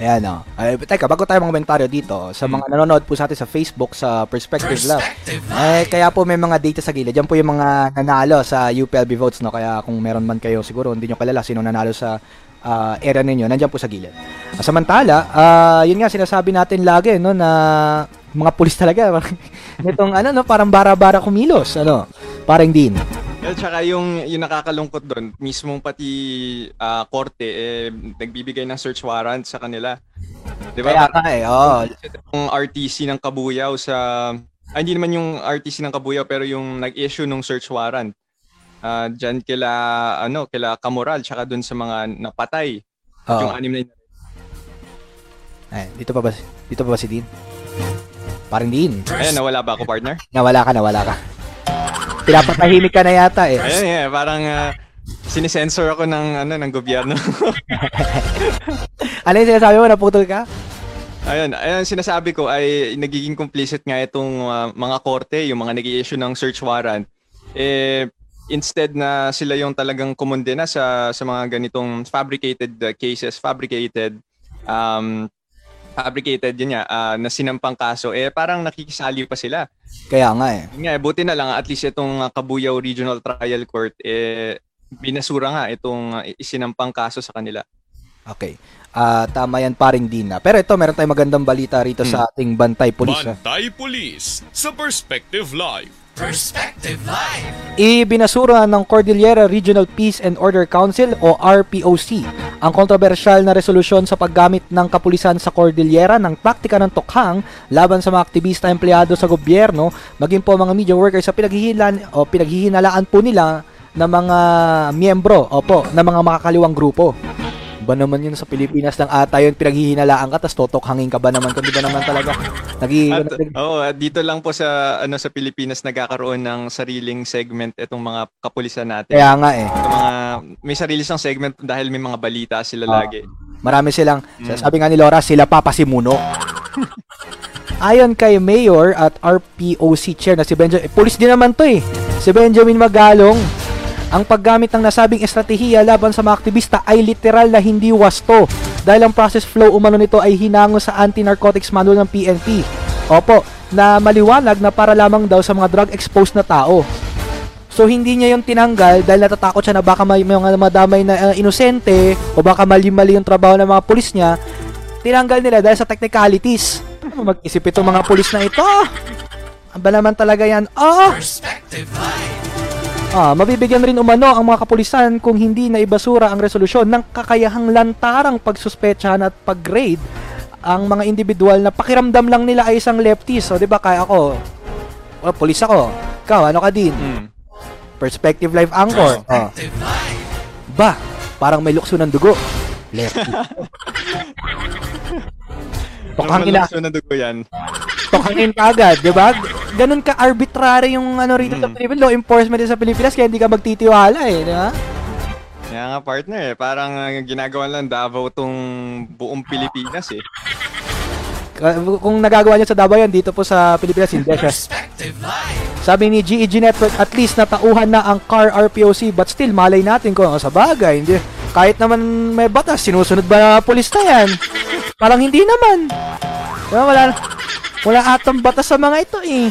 Ayan 0.03 0.27
o. 0.27 0.43
Ay, 0.59 0.75
teka, 0.83 1.07
bago 1.07 1.23
tayo 1.23 1.39
mga 1.39 1.55
komentaryo 1.55 1.87
dito, 1.87 2.35
sa 2.35 2.51
mga 2.51 2.67
nanonood 2.67 3.07
po 3.07 3.15
sa 3.15 3.31
atin 3.31 3.39
sa 3.39 3.47
Facebook, 3.47 3.95
sa 3.95 4.27
Perspective 4.27 4.83
Lab, 4.83 4.99
Perspective 4.99 5.41
Eh, 5.55 5.55
Live. 5.55 5.87
kaya 5.87 6.11
po 6.11 6.27
may 6.27 6.35
mga 6.35 6.59
data 6.59 6.83
sa 6.83 6.91
gilid. 6.91 7.15
Yan 7.15 7.31
po 7.31 7.39
yung 7.39 7.55
mga 7.55 7.95
nanalo 7.95 8.43
sa 8.43 8.67
UPLB 8.75 9.15
votes, 9.15 9.39
no? 9.39 9.55
Kaya 9.55 9.79
kung 9.87 9.95
meron 10.03 10.27
man 10.27 10.43
kayo, 10.43 10.59
siguro 10.67 10.91
hindi 10.91 11.07
nyo 11.07 11.15
kalala 11.15 11.47
sino 11.47 11.63
nanalo 11.63 11.95
sa 11.95 12.19
ah, 12.59 12.99
area 12.99 13.23
ninyo, 13.23 13.47
nandyan 13.47 13.71
po 13.71 13.79
sa 13.79 13.87
gilid. 13.87 14.11
Samantala, 14.59 15.31
ah, 15.31 15.83
yun 15.87 15.95
nga 15.95 16.11
sinasabi 16.11 16.51
natin 16.51 16.83
lagi, 16.83 17.15
no, 17.15 17.31
na 17.31 17.49
mga 18.33 18.51
pulis 18.55 18.75
talaga. 18.75 19.13
Nitong 19.85 20.11
ano, 20.15 20.33
no, 20.33 20.43
parang 20.43 20.67
bara-bara 20.67 21.23
kumilos, 21.23 21.77
ano, 21.79 22.09
parang 22.43 22.71
din. 22.71 22.97
At 23.47 23.55
saka 23.55 23.79
yung, 23.87 24.27
yung 24.27 24.43
nakakalungkot 24.43 25.07
doon, 25.07 25.31
mismong 25.39 25.79
pati 25.79 26.09
ah, 26.75 27.07
korte, 27.07 27.47
eh, 27.47 27.87
nagbibigay 27.93 28.67
ng 28.67 28.75
search 28.75 28.99
warrant 29.07 29.47
sa 29.47 29.55
kanila. 29.55 29.95
Di 30.75 30.83
ba? 30.83 30.91
Kaya 30.91 31.07
nga 31.07 31.23
eh, 31.31 31.43
oh, 31.47 31.87
Yung 32.35 32.51
RTC 32.51 33.07
ng 33.07 33.19
Kabuyao 33.21 33.79
sa... 33.79 33.95
Ah, 34.75 34.83
hindi 34.83 34.99
naman 34.99 35.15
yung 35.15 35.39
RTC 35.39 35.79
ng 35.79 35.95
Kabuyao, 35.95 36.27
pero 36.27 36.43
yung 36.43 36.83
nag-issue 36.83 37.23
ng 37.23 37.39
search 37.39 37.71
warrant. 37.71 38.11
Ah, 38.83 39.07
dyan 39.07 39.39
kila, 39.39 39.71
ano, 40.27 40.43
kila 40.51 40.75
Kamoral, 40.75 41.23
tsaka 41.23 41.47
doon 41.47 41.63
sa 41.63 41.71
mga 41.71 42.19
napatay. 42.19 42.83
Oo. 43.31 43.41
Yung 43.47 43.55
anim 43.55 43.71
na 43.71 43.81
Ay, 45.67 45.91
dito 45.99 46.15
pa 46.15 46.23
ba, 46.23 46.31
dito 46.71 46.83
pa 46.83 46.95
ba 46.95 46.99
si 46.99 47.07
Dean? 47.11 47.27
Parang 48.47 48.71
Dean. 48.71 49.03
Ayan, 49.11 49.35
nawala 49.35 49.59
ba 49.59 49.75
ako, 49.75 49.83
partner? 49.83 50.15
Nawala 50.31 50.63
ka, 50.63 50.71
nawala 50.71 51.01
ka. 51.03 51.15
Pinapatahimik 52.23 52.95
ka 52.95 53.03
na 53.03 53.13
yata 53.15 53.51
eh. 53.51 53.59
Ayan, 53.59 53.83
yeah, 53.83 54.05
parang 54.07 54.41
ah, 54.47 54.71
sinisensor 55.27 55.91
ako 55.91 56.07
ng, 56.07 56.47
ano, 56.47 56.53
ng 56.55 56.71
gobyerno. 56.71 57.15
Ano 59.27 59.43
yung 59.43 59.51
sinasabi 59.51 59.75
mo? 59.75 59.91
Naputol 59.91 60.23
ka? 60.23 60.47
Ayun, 61.27 61.51
ayun 61.51 61.83
sinasabi 61.83 62.31
ko 62.31 62.47
ay 62.47 62.95
nagiging 62.95 63.35
complicit 63.35 63.83
nga 63.83 63.99
itong 63.99 64.47
ah, 64.47 64.71
mga 64.71 64.97
korte, 65.03 65.39
yung 65.43 65.59
mga 65.59 65.75
nag 65.75 65.87
issue 65.87 66.15
ng 66.15 66.31
search 66.31 66.63
warrant. 66.63 67.03
Eh, 67.51 68.07
instead 68.47 68.95
na 68.95 69.35
sila 69.35 69.59
yung 69.59 69.75
talagang 69.75 70.15
kumondena 70.15 70.63
sa 70.63 71.11
sa 71.11 71.23
mga 71.27 71.59
ganitong 71.59 72.07
fabricated 72.07 72.71
uh, 72.79 72.95
cases, 72.95 73.35
fabricated 73.35 74.15
um 74.63 75.27
fabricated 75.97 76.53
yun 76.53 76.77
nga 76.77 76.85
uh, 76.85 77.15
na 77.17 77.33
sinampang 77.33 77.73
kaso 77.73 78.13
eh 78.13 78.29
parang 78.29 78.61
nakikisali 78.61 79.25
pa 79.25 79.33
sila. 79.33 79.65
Kaya 80.05 80.29
nga 80.37 80.47
eh. 80.53 80.69
Yun 80.77 80.85
nga, 80.85 80.93
eh, 80.93 81.01
buti 81.01 81.25
na 81.25 81.33
lang 81.33 81.49
at 81.49 81.65
least 81.65 81.89
itong 81.89 82.21
uh, 82.21 82.29
Kabuyao 82.29 82.77
Regional 82.77 83.17
Trial 83.25 83.65
Court 83.65 83.97
eh 84.05 84.61
binasura 84.93 85.49
nga 85.49 85.63
itong 85.73 86.21
uh, 86.21 86.23
isinampang 86.37 86.93
kaso 86.93 87.17
sa 87.17 87.33
kanila. 87.33 87.65
Okay. 88.27 88.59
Ah, 88.91 89.29
tama 89.29 89.63
yan 89.63 89.77
paring 89.77 90.09
Dina. 90.09 90.43
Pero 90.43 90.59
ito, 90.59 90.73
meron 90.75 90.91
tayong 90.91 91.13
magandang 91.13 91.45
balita 91.45 91.79
rito 91.79 92.03
sa 92.03 92.27
ating 92.27 92.57
Bantay 92.57 92.91
Police. 92.91 93.23
Bantay 93.23 93.69
Police 93.71 94.41
sa 94.51 94.73
Perspective 94.73 95.53
Live. 95.53 95.93
Perspective 96.17 96.97
Live. 97.05 97.77
Ibinasura 97.77 98.65
ng 98.65 98.83
Cordillera 98.89 99.45
Regional 99.45 99.85
Peace 99.85 100.17
and 100.17 100.33
Order 100.41 100.65
Council 100.65 101.13
o 101.21 101.37
RPOC 101.37 102.25
ang 102.57 102.73
kontrobersyal 102.73 103.45
na 103.45 103.53
resolusyon 103.53 104.09
sa 104.09 104.17
paggamit 104.17 104.65
ng 104.65 104.87
kapulisan 104.89 105.37
sa 105.37 105.53
Cordillera 105.53 106.17
ng 106.17 106.33
taktika 106.41 106.81
ng 106.81 106.89
tokhang 106.89 107.45
laban 107.69 108.01
sa 108.01 108.09
mga 108.09 108.25
aktivista 108.25 108.65
empleyado 108.73 109.13
sa 109.13 109.29
gobyerno 109.29 109.93
maging 110.17 110.41
po 110.41 110.57
mga 110.57 110.73
media 110.73 110.95
workers 110.97 111.29
sa 111.29 111.35
pinaghihilan 111.37 112.09
o 112.17 112.25
pinaghihinalaan 112.25 113.05
po 113.05 113.21
nila 113.21 113.61
ng 113.93 114.09
mga 114.09 114.37
miyembro 114.93 115.45
opo 115.49 115.85
ng 115.89 116.05
mga 116.05 116.21
makakaliwang 116.21 116.73
grupo. 116.73 117.13
Ba 117.87 117.95
naman 117.95 118.19
yun 118.19 118.35
sa 118.35 118.43
Pilipinas 118.43 118.99
lang 118.99 119.07
ata 119.07 119.39
yun 119.39 119.55
pinaghihinalaan 119.55 120.27
ka 120.27 120.43
tapos 120.43 120.57
totokhangin 120.59 121.07
ka 121.07 121.21
ba 121.21 121.31
naman 121.31 121.55
kung 121.55 121.63
di 121.63 121.71
ba 121.71 121.79
naman 121.79 122.03
talaga 122.03 122.35
nagi 122.83 123.09
At, 123.15 123.31
oh, 123.55 123.79
at 123.79 123.95
dito 123.95 124.19
lang 124.19 124.43
po 124.43 124.51
sa 124.51 124.99
ano 124.99 125.15
sa 125.15 125.31
Pilipinas 125.31 125.81
nagkakaroon 125.87 126.43
ng 126.43 126.61
sariling 126.67 127.23
segment 127.23 127.71
itong 127.79 128.03
mga 128.03 128.27
kapulisan 128.43 128.91
natin. 128.91 129.15
kaya 129.15 129.31
nga 129.39 129.49
eh 129.55 129.67
Itong 129.71 129.93
mga 129.93 130.16
may 130.59 130.73
sarili 130.73 131.01
siyang 131.01 131.19
segment 131.19 131.55
dahil 131.57 131.87
may 131.87 131.99
mga 131.99 132.17
balita 132.17 132.57
sila 132.61 132.85
Ah. 132.85 132.93
lagi. 133.01 133.21
Marami 133.57 133.89
silang, 133.89 134.21
sabi 134.53 134.77
nga 134.77 134.87
ni 134.87 134.95
Laura, 134.95 135.17
sila 135.17 135.49
pa 135.49 135.59
pasimuno. 135.59 136.13
Ayon 137.79 138.13
kay 138.13 138.37
Mayor 138.37 138.93
at 138.93 139.17
RPOC 139.19 140.13
Chair 140.13 140.33
na 140.33 140.41
si 140.41 140.53
Benjamin, 140.53 140.85
eh, 140.85 140.91
police 140.91 141.13
din 141.13 141.29
naman 141.29 141.53
to 141.53 141.61
eh, 141.61 141.81
si 142.17 142.29
Benjamin 142.29 142.73
Magalong, 142.73 143.37
ang 144.07 144.23
paggamit 144.23 144.71
ng 144.71 144.81
nasabing 144.81 145.21
estratehiya 145.21 145.83
laban 145.83 146.09
sa 146.09 146.23
mga 146.23 146.37
aktivista 146.37 146.77
ay 146.81 147.03
literal 147.03 147.51
na 147.51 147.59
hindi 147.59 147.91
wasto 147.91 148.47
dahil 148.81 149.03
ang 149.03 149.13
process 149.13 149.43
flow 149.43 149.75
umano 149.75 149.99
nito 149.99 150.17
ay 150.17 150.33
hinango 150.33 150.79
sa 150.79 150.95
Anti-Narcotics 150.95 151.69
Manual 151.69 152.01
ng 152.01 152.09
PNP. 152.09 152.63
Opo, 153.11 153.43
na 153.69 153.99
maliwanag 153.99 154.57
na 154.57 154.71
para 154.71 154.95
lamang 154.95 155.27
daw 155.27 155.43
sa 155.43 155.51
mga 155.51 155.67
drug 155.67 155.89
exposed 155.91 156.33
na 156.33 156.41
tao. 156.41 156.81
So 157.77 157.85
hindi 157.85 158.17
niya 158.17 158.33
yung 158.33 158.41
tinanggal 158.41 159.05
dahil 159.05 159.21
natatakot 159.21 159.61
siya 159.61 159.77
na 159.77 159.85
baka 159.85 160.01
may 160.01 160.25
mga 160.25 160.57
madamay 160.57 161.05
na 161.05 161.29
uh, 161.29 161.33
inosente 161.37 162.17
o 162.33 162.41
baka 162.41 162.65
mali-mali 162.65 163.13
yung 163.13 163.21
trabaho 163.21 163.53
ng 163.53 163.69
mga 163.69 163.85
pulis 163.85 164.17
niya. 164.17 164.41
Tinanggal 165.05 165.45
nila 165.45 165.61
dahil 165.61 165.77
sa 165.77 165.85
technicalities. 165.85 166.81
Ano 167.05 167.37
mag-isip 167.37 167.61
itong 167.61 167.85
mga 167.85 168.01
pulis 168.01 168.33
na 168.33 168.49
ito? 168.49 168.65
Aba 169.77 169.93
naman 169.93 170.17
talaga 170.17 170.41
yan. 170.49 170.65
Live. 171.93 173.13
Ah, 173.13 173.37
mabibigyan 173.37 173.85
rin 173.85 174.01
umano 174.01 174.25
ang 174.25 174.41
mga 174.41 174.65
kapulisan 174.65 175.21
kung 175.21 175.37
hindi 175.37 175.69
na 175.69 175.77
ibasura 175.77 176.33
ang 176.33 176.41
resolusyon 176.41 176.89
ng 176.89 177.13
kakayahang 177.13 177.69
lantarang 177.77 178.41
pagsuspetsahan 178.41 179.21
at 179.21 179.33
pag-grade 179.45 180.01
ang 180.65 180.89
mga 180.89 181.05
individual 181.05 181.61
na 181.61 181.69
pakiramdam 181.69 182.25
lang 182.25 182.41
nila 182.41 182.65
ay 182.65 182.81
isang 182.81 182.97
leftist. 182.97 183.53
So, 183.53 183.61
di 183.61 183.69
ba, 183.69 183.77
kaya 183.77 184.01
ako, 184.01 184.33
oh, 185.21 185.33
pulis 185.37 185.61
ako. 185.61 185.93
Ikaw, 186.25 186.49
ano 186.49 186.57
ka 186.57 186.73
din? 186.73 186.89
Mm. 186.97 187.26
Perspective 187.97 188.53
Live 188.53 188.69
Anchor. 188.71 189.25
Oh. 189.25 189.49
Live. 189.51 190.29
Ba, 190.73 190.93
parang 191.37 191.59
may 191.59 191.73
lukso 191.73 191.97
ng 191.97 192.07
dugo. 192.07 192.37
Lefty. 192.89 193.27
Tokhangin 196.17 196.49
na, 196.49 196.65
Lumalukso 196.65 196.79
na 196.79 196.89
dugo 196.89 197.13
yan. 197.13 197.45
tokhangin 198.09 198.49
ka 198.49 198.73
agad, 198.73 198.97
di 198.99 199.13
ba? 199.13 199.37
Ganun 199.77 200.01
ka 200.01 200.17
arbitrary 200.17 200.97
yung 200.97 201.21
ano 201.21 201.37
rito 201.37 201.53
sa 201.53 201.69
Mm. 201.69 201.75
Pilipinas, 201.75 202.01
law 202.01 202.09
enforcement 202.09 202.57
din 202.57 202.65
sa 202.65 202.79
Pilipinas, 202.79 203.13
kaya 203.13 203.29
hindi 203.29 203.37
ka 203.37 203.45
magtitiwala 203.45 204.25
eh, 204.25 204.41
di 204.41 204.49
ba? 204.49 204.69
Kaya 205.67 205.83
nga 205.91 205.99
partner 205.99 206.41
eh, 206.41 206.55
parang 206.55 206.95
uh, 206.95 207.11
ginagawa 207.21 207.67
lang 207.67 207.85
Davao 207.85 208.31
tong 208.31 208.55
buong 209.11 209.43
Pilipinas 209.43 210.09
eh. 210.09 210.23
Kung 211.99 212.17
nagagawa 212.17 212.55
niya 212.55 212.71
sa 212.71 212.77
Davao 212.77 212.97
yan, 212.97 213.11
dito 213.11 213.29
po 213.29 213.43
sa 213.43 213.77
Pilipinas, 213.77 214.09
hindi 214.09 214.25
siya. 214.25 214.49
Perspective 214.49 215.13
Live. 215.19 215.66
Sabi 215.87 216.11
ni 216.11 216.19
GEG 216.19 216.59
Network, 216.59 216.91
at 216.99 217.07
least 217.15 217.39
natauhan 217.39 217.87
na 217.87 218.03
ang 218.03 218.19
car 218.27 218.51
RPOC, 218.51 219.15
but 219.15 219.31
still, 219.31 219.55
malay 219.55 219.79
natin 219.79 220.11
kung 220.11 220.27
ano 220.27 220.35
sa 220.35 220.51
bagay. 220.51 220.99
Hindi, 220.99 221.15
kahit 221.55 221.79
naman 221.79 222.03
may 222.35 222.51
batas, 222.51 222.83
sinusunod 222.83 223.23
ba 223.23 223.39
na 223.39 223.49
polis 223.63 223.87
na 223.95 224.03
yan? 224.03 224.27
Parang 224.99 225.15
hindi 225.15 225.47
naman. 225.47 225.87
Diba, 226.67 226.83
wala, 226.83 227.15
wala 227.87 228.01
atang 228.03 228.43
batas 228.43 228.67
sa 228.67 228.75
mga 228.75 228.99
ito 228.99 229.23
eh. 229.23 229.47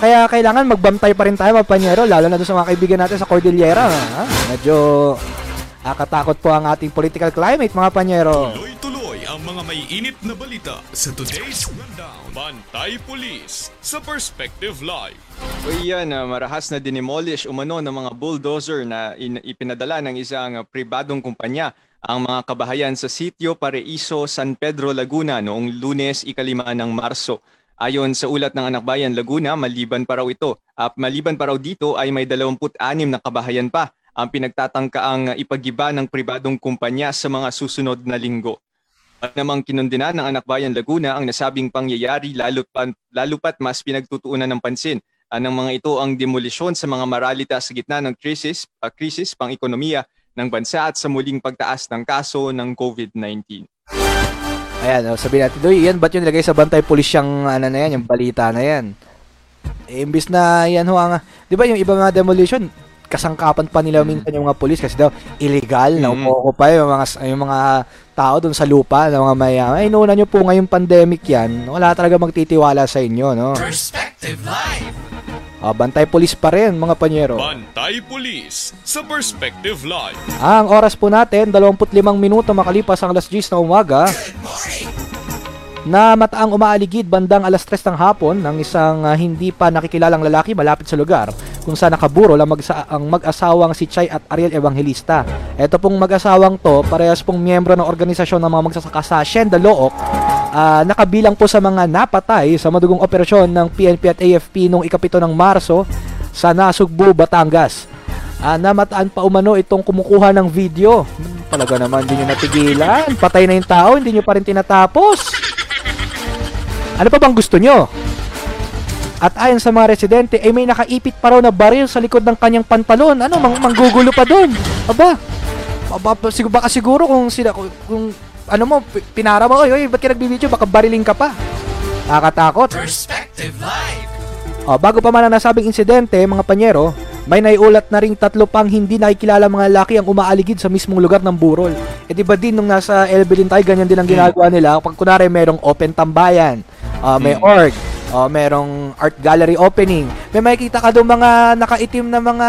Kaya 0.00 0.24
kailangan 0.32 0.64
magbantay 0.64 1.12
pa 1.12 1.28
rin 1.28 1.36
tayo, 1.36 1.52
mapanyero, 1.52 2.08
lalo 2.08 2.32
na 2.32 2.40
doon 2.40 2.48
sa 2.48 2.56
mga 2.56 2.68
kaibigan 2.72 3.00
natin 3.04 3.20
sa 3.20 3.28
Cordillera. 3.28 3.84
Ha? 3.84 4.24
Medyo 4.56 4.76
nakakatakot 5.84 6.40
po 6.40 6.56
ang 6.56 6.72
ating 6.72 6.88
political 6.88 7.28
climate, 7.36 7.76
mga 7.76 7.92
panyero. 7.92 8.56
Ang 9.30 9.46
mga 9.46 9.62
may 9.62 9.86
init 9.86 10.18
na 10.26 10.34
balita 10.34 10.82
sa 10.90 11.14
today's 11.14 11.62
rundown. 11.70 12.18
Bantay 12.34 12.98
Police 13.06 13.70
sa 13.78 14.02
Perspective 14.02 14.82
Live. 14.82 15.14
O 15.62 15.70
yan, 15.70 16.10
uh, 16.10 16.26
marahas 16.26 16.66
na 16.74 16.82
dinimolish 16.82 17.46
umano 17.46 17.78
ng 17.78 17.94
mga 17.94 18.10
bulldozer 18.18 18.82
na 18.82 19.14
in- 19.14 19.38
ipinadala 19.46 20.02
ng 20.02 20.18
isang 20.18 20.66
pribadong 20.66 21.22
kumpanya 21.22 21.70
ang 22.02 22.26
mga 22.26 22.42
kabahayan 22.42 22.98
sa 22.98 23.06
sitio 23.06 23.54
Pareiso, 23.54 24.26
San 24.26 24.58
Pedro, 24.58 24.90
Laguna 24.90 25.38
noong 25.38 25.78
lunes 25.78 26.26
ikalima 26.26 26.66
ng 26.74 26.90
Marso. 26.90 27.38
Ayon 27.78 28.18
sa 28.18 28.26
ulat 28.26 28.50
ng 28.50 28.66
Anakbayan 28.66 29.14
Laguna, 29.14 29.54
maliban 29.54 30.10
pa 30.10 30.18
raw 30.18 30.26
ito. 30.26 30.58
At 30.74 30.98
maliban 30.98 31.38
pa 31.38 31.54
raw 31.54 31.54
dito 31.54 31.94
ay 31.94 32.10
may 32.10 32.26
26 32.26 32.74
na 33.06 33.22
kabahayan 33.22 33.70
pa 33.70 33.94
ang 34.10 34.26
pinagtatangkaang 34.26 35.38
ipagiba 35.38 35.94
ng 35.94 36.10
pribadong 36.10 36.58
kumpanya 36.58 37.14
sa 37.14 37.30
mga 37.30 37.46
susunod 37.54 38.02
na 38.02 38.18
linggo. 38.18 38.58
At 39.20 39.36
namang 39.36 39.60
kinundina 39.60 40.16
ng 40.16 40.24
Anakbayan 40.24 40.72
Laguna 40.72 41.12
ang 41.12 41.28
nasabing 41.28 41.68
pangyayari 41.68 42.32
lalo, 42.32 42.64
pa, 42.64 42.88
lalo 43.12 43.36
pat 43.36 43.60
mas 43.60 43.84
pinagtutuunan 43.84 44.48
ng 44.48 44.64
pansin 44.64 44.96
ng 45.30 45.54
mga 45.54 45.70
ito 45.76 45.92
ang 46.00 46.16
demolisyon 46.16 46.72
sa 46.72 46.88
mga 46.88 47.04
maralita 47.04 47.56
sa 47.60 47.70
gitna 47.76 48.00
ng 48.00 48.16
krisis, 48.16 48.64
uh, 48.80 48.88
krisis 48.88 49.36
pang-ekonomiya 49.36 50.08
ng 50.34 50.48
bansa 50.48 50.88
at 50.88 50.96
sa 50.96 51.06
muling 51.06 51.38
pagtaas 51.38 51.86
ng 51.92 52.02
kaso 52.02 52.48
ng 52.50 52.72
COVID-19. 52.72 53.68
Ayan, 54.80 55.12
oh, 55.12 55.20
sabihin 55.20 55.46
natin, 55.46 55.60
Doy, 55.60 55.84
yan, 55.84 56.00
ba't 56.00 56.16
yung 56.16 56.24
nilagay 56.24 56.40
sa 56.40 56.56
bantay 56.56 56.80
pulis 56.80 57.06
yung, 57.12 57.44
ano 57.44 57.68
na 57.68 57.78
yan, 57.78 58.00
yung 58.00 58.06
balita 58.08 58.48
na 58.48 58.64
yan? 58.64 58.96
Eh, 59.84 60.00
imbis 60.00 60.32
na 60.32 60.64
yan 60.64 60.88
ho 60.88 60.96
ang, 60.96 61.20
di 61.44 61.54
ba 61.60 61.68
yung 61.68 61.76
iba 61.76 61.92
mga 61.92 62.16
demolition, 62.16 62.66
kasangkapan 63.10 63.66
pa 63.66 63.82
nila 63.82 64.06
minsan 64.06 64.30
yung 64.30 64.46
mga 64.46 64.54
pulis 64.54 64.78
kasi 64.78 64.94
daw 64.94 65.10
illegal 65.36 65.98
na 65.98 66.08
Mm. 66.08 66.16
umuoko 66.16 66.50
pa 66.54 66.70
yung 66.70 66.86
mga 66.86 67.04
yung 67.26 67.42
mga 67.42 67.58
tao 68.14 68.36
doon 68.38 68.54
sa 68.54 68.62
lupa 68.62 69.10
ng 69.10 69.18
mga 69.18 69.36
mayaman. 69.36 69.76
Ay, 69.76 69.88
noon 69.90 70.14
nyo 70.14 70.24
po 70.24 70.38
ngayong 70.38 70.70
pandemic 70.70 71.26
yan, 71.26 71.66
wala 71.66 71.90
talaga 71.90 72.14
magtitiwala 72.14 72.86
sa 72.86 73.02
inyo, 73.02 73.34
no? 73.34 73.58
Perspective 73.58 74.38
Live. 74.46 74.94
Ah, 75.60 75.76
bantay 75.76 76.08
pulis 76.08 76.32
pa 76.32 76.48
rin, 76.48 76.72
mga 76.72 76.96
panyero. 76.96 77.36
Bantay 77.36 78.00
Police 78.00 78.72
sa 78.80 79.04
Perspective 79.04 79.84
Live. 79.84 80.16
Ang 80.40 80.72
oras 80.72 80.96
po 80.96 81.12
natin, 81.12 81.52
25 81.52 82.16
minuto 82.16 82.56
makalipas 82.56 82.96
ang 83.04 83.12
alas 83.12 83.28
10 83.28 83.52
na 83.52 83.60
umaga. 83.60 84.08
Na 85.80 86.12
mataang 86.12 86.52
umaaligid 86.52 87.04
bandang 87.04 87.40
alas 87.40 87.64
3 87.64 87.88
ng 87.88 87.96
hapon 87.96 88.36
ng 88.36 88.56
isang 88.60 89.00
ah, 89.00 89.16
hindi 89.16 89.48
pa 89.48 89.68
nakikilalang 89.68 90.20
lalaki 90.20 90.52
malapit 90.52 90.84
sa 90.84 90.96
lugar 90.96 91.32
kung 91.60 91.76
saan 91.76 91.92
nakaburo 91.92 92.34
lang 92.34 92.48
magsa- 92.48 92.88
ang 92.88 93.06
mag-asawang 93.06 93.70
si 93.70 93.84
Chay 93.84 94.06
at 94.06 94.24
Ariel 94.26 94.50
Evangelista. 94.50 95.22
Ito 95.54 95.76
pong 95.76 95.96
mag-asawang 95.96 96.56
to, 96.56 96.82
parehas 96.84 97.20
pong 97.20 97.36
miyembro 97.36 97.72
ng 97.72 97.84
organisasyon 97.84 98.40
ng 98.40 98.50
mga 98.50 98.64
magsasaka 98.66 99.00
sa 99.00 99.14
Hacienda 99.20 99.56
Look, 99.56 99.92
ah, 100.50 100.82
nakabilang 100.82 101.36
po 101.36 101.44
sa 101.44 101.58
mga 101.58 101.84
napatay 101.84 102.56
sa 102.56 102.68
madugong 102.68 102.98
operasyon 102.98 103.46
ng 103.46 103.66
PNP 103.70 104.02
at 104.06 104.18
AFP 104.18 104.66
noong 104.66 104.82
ikapito 104.82 105.16
ng 105.16 105.30
Marso 105.30 105.84
sa 106.30 106.50
Nasugbu, 106.50 107.12
Batangas. 107.12 107.84
Ah, 108.40 108.56
namataan 108.56 109.12
pa 109.12 109.20
umano 109.20 109.52
itong 109.54 109.84
kumukuha 109.84 110.32
ng 110.32 110.48
video. 110.48 111.04
Hmm, 111.04 111.44
Talaga 111.50 111.76
naman, 111.76 112.08
hindi 112.08 112.14
nyo 112.16 112.26
natigilan. 112.30 113.06
Patay 113.18 113.44
na 113.44 113.52
yung 113.52 113.68
tao, 113.68 114.00
hindi 114.00 114.10
nyo 114.10 114.24
pa 114.24 114.32
rin 114.32 114.46
tinatapos. 114.46 115.18
Ano 116.96 117.08
pa 117.08 117.16
bang 117.16 117.32
gusto 117.32 117.56
nyo? 117.56 117.88
At 119.20 119.36
ayon 119.36 119.60
sa 119.60 119.68
mga 119.68 119.92
residente, 119.92 120.40
ay 120.40 120.48
may 120.48 120.64
nakaipit 120.64 121.12
pa 121.20 121.36
raw 121.36 121.40
na 121.44 121.52
baril 121.52 121.84
sa 121.84 122.00
likod 122.00 122.24
ng 122.24 122.36
kanyang 122.40 122.64
pantalon. 122.64 123.20
Ano, 123.20 123.36
mang 123.36 123.60
manggugulo 123.60 124.10
pa 124.16 124.24
doon. 124.24 124.48
Aba, 124.88 125.20
aba 125.92 126.10
siguro, 126.32 126.52
baka 126.56 126.72
siguro 126.72 127.04
kung 127.04 127.28
sila, 127.28 127.52
kung, 127.52 127.68
kung 127.84 128.04
ano 128.48 128.62
mo, 128.64 128.76
pi- 128.80 129.04
pinara 129.12 129.44
mo, 129.44 129.60
oy, 129.60 129.76
oy, 129.76 129.84
ba't 129.92 130.00
ka 130.00 130.08
nagbibideo? 130.08 130.48
Baka 130.48 130.64
bariling 130.64 131.04
ka 131.04 131.12
pa. 131.12 131.36
Nakakatakot. 132.08 132.72
Perspective 132.72 133.52
Live. 133.60 134.08
Oh, 134.64 134.80
bago 134.80 135.04
pa 135.04 135.12
man 135.12 135.28
ang 135.28 135.36
nasabing 135.36 135.68
insidente, 135.68 136.16
mga 136.16 136.44
panyero, 136.48 136.96
May 137.28 137.44
naiulat 137.44 137.92
na 137.92 138.00
ring 138.00 138.18
tatlo 138.18 138.48
pang 138.48 138.64
hindi 138.64 138.96
nakikilala 138.98 139.46
mga 139.46 139.70
lalaki 139.70 139.94
ang 139.94 140.08
umaaligid 140.08 140.58
sa 140.58 140.72
mismong 140.72 140.98
lugar 140.98 141.20
ng 141.20 141.30
burol. 141.30 141.70
E 142.08 142.16
di 142.16 142.24
ba 142.24 142.34
din 142.34 142.56
nung 142.56 142.66
nasa 142.66 143.04
LB 143.06 143.30
din 143.38 143.46
tayo, 143.46 143.60
ganyan 143.62 143.86
din 143.86 144.02
ang 144.02 144.08
ginagawa 144.08 144.48
nila. 144.48 144.80
Pag 144.80 144.96
kunwari 144.96 145.28
merong 145.28 145.60
open 145.60 145.92
tambayan, 145.92 146.64
ah, 146.98 147.20
may 147.20 147.36
Mm. 147.36 147.44
org, 147.44 147.72
ah, 148.12 148.28
merong 148.28 148.94
art 148.98 149.16
gallery 149.22 149.56
opening, 149.56 150.06
may 150.34 150.42
makikita 150.42 150.82
ka 150.82 150.90
doon 150.90 151.08
mga 151.08 151.56
nakaitim 151.58 152.06
na 152.10 152.20
mga 152.20 152.48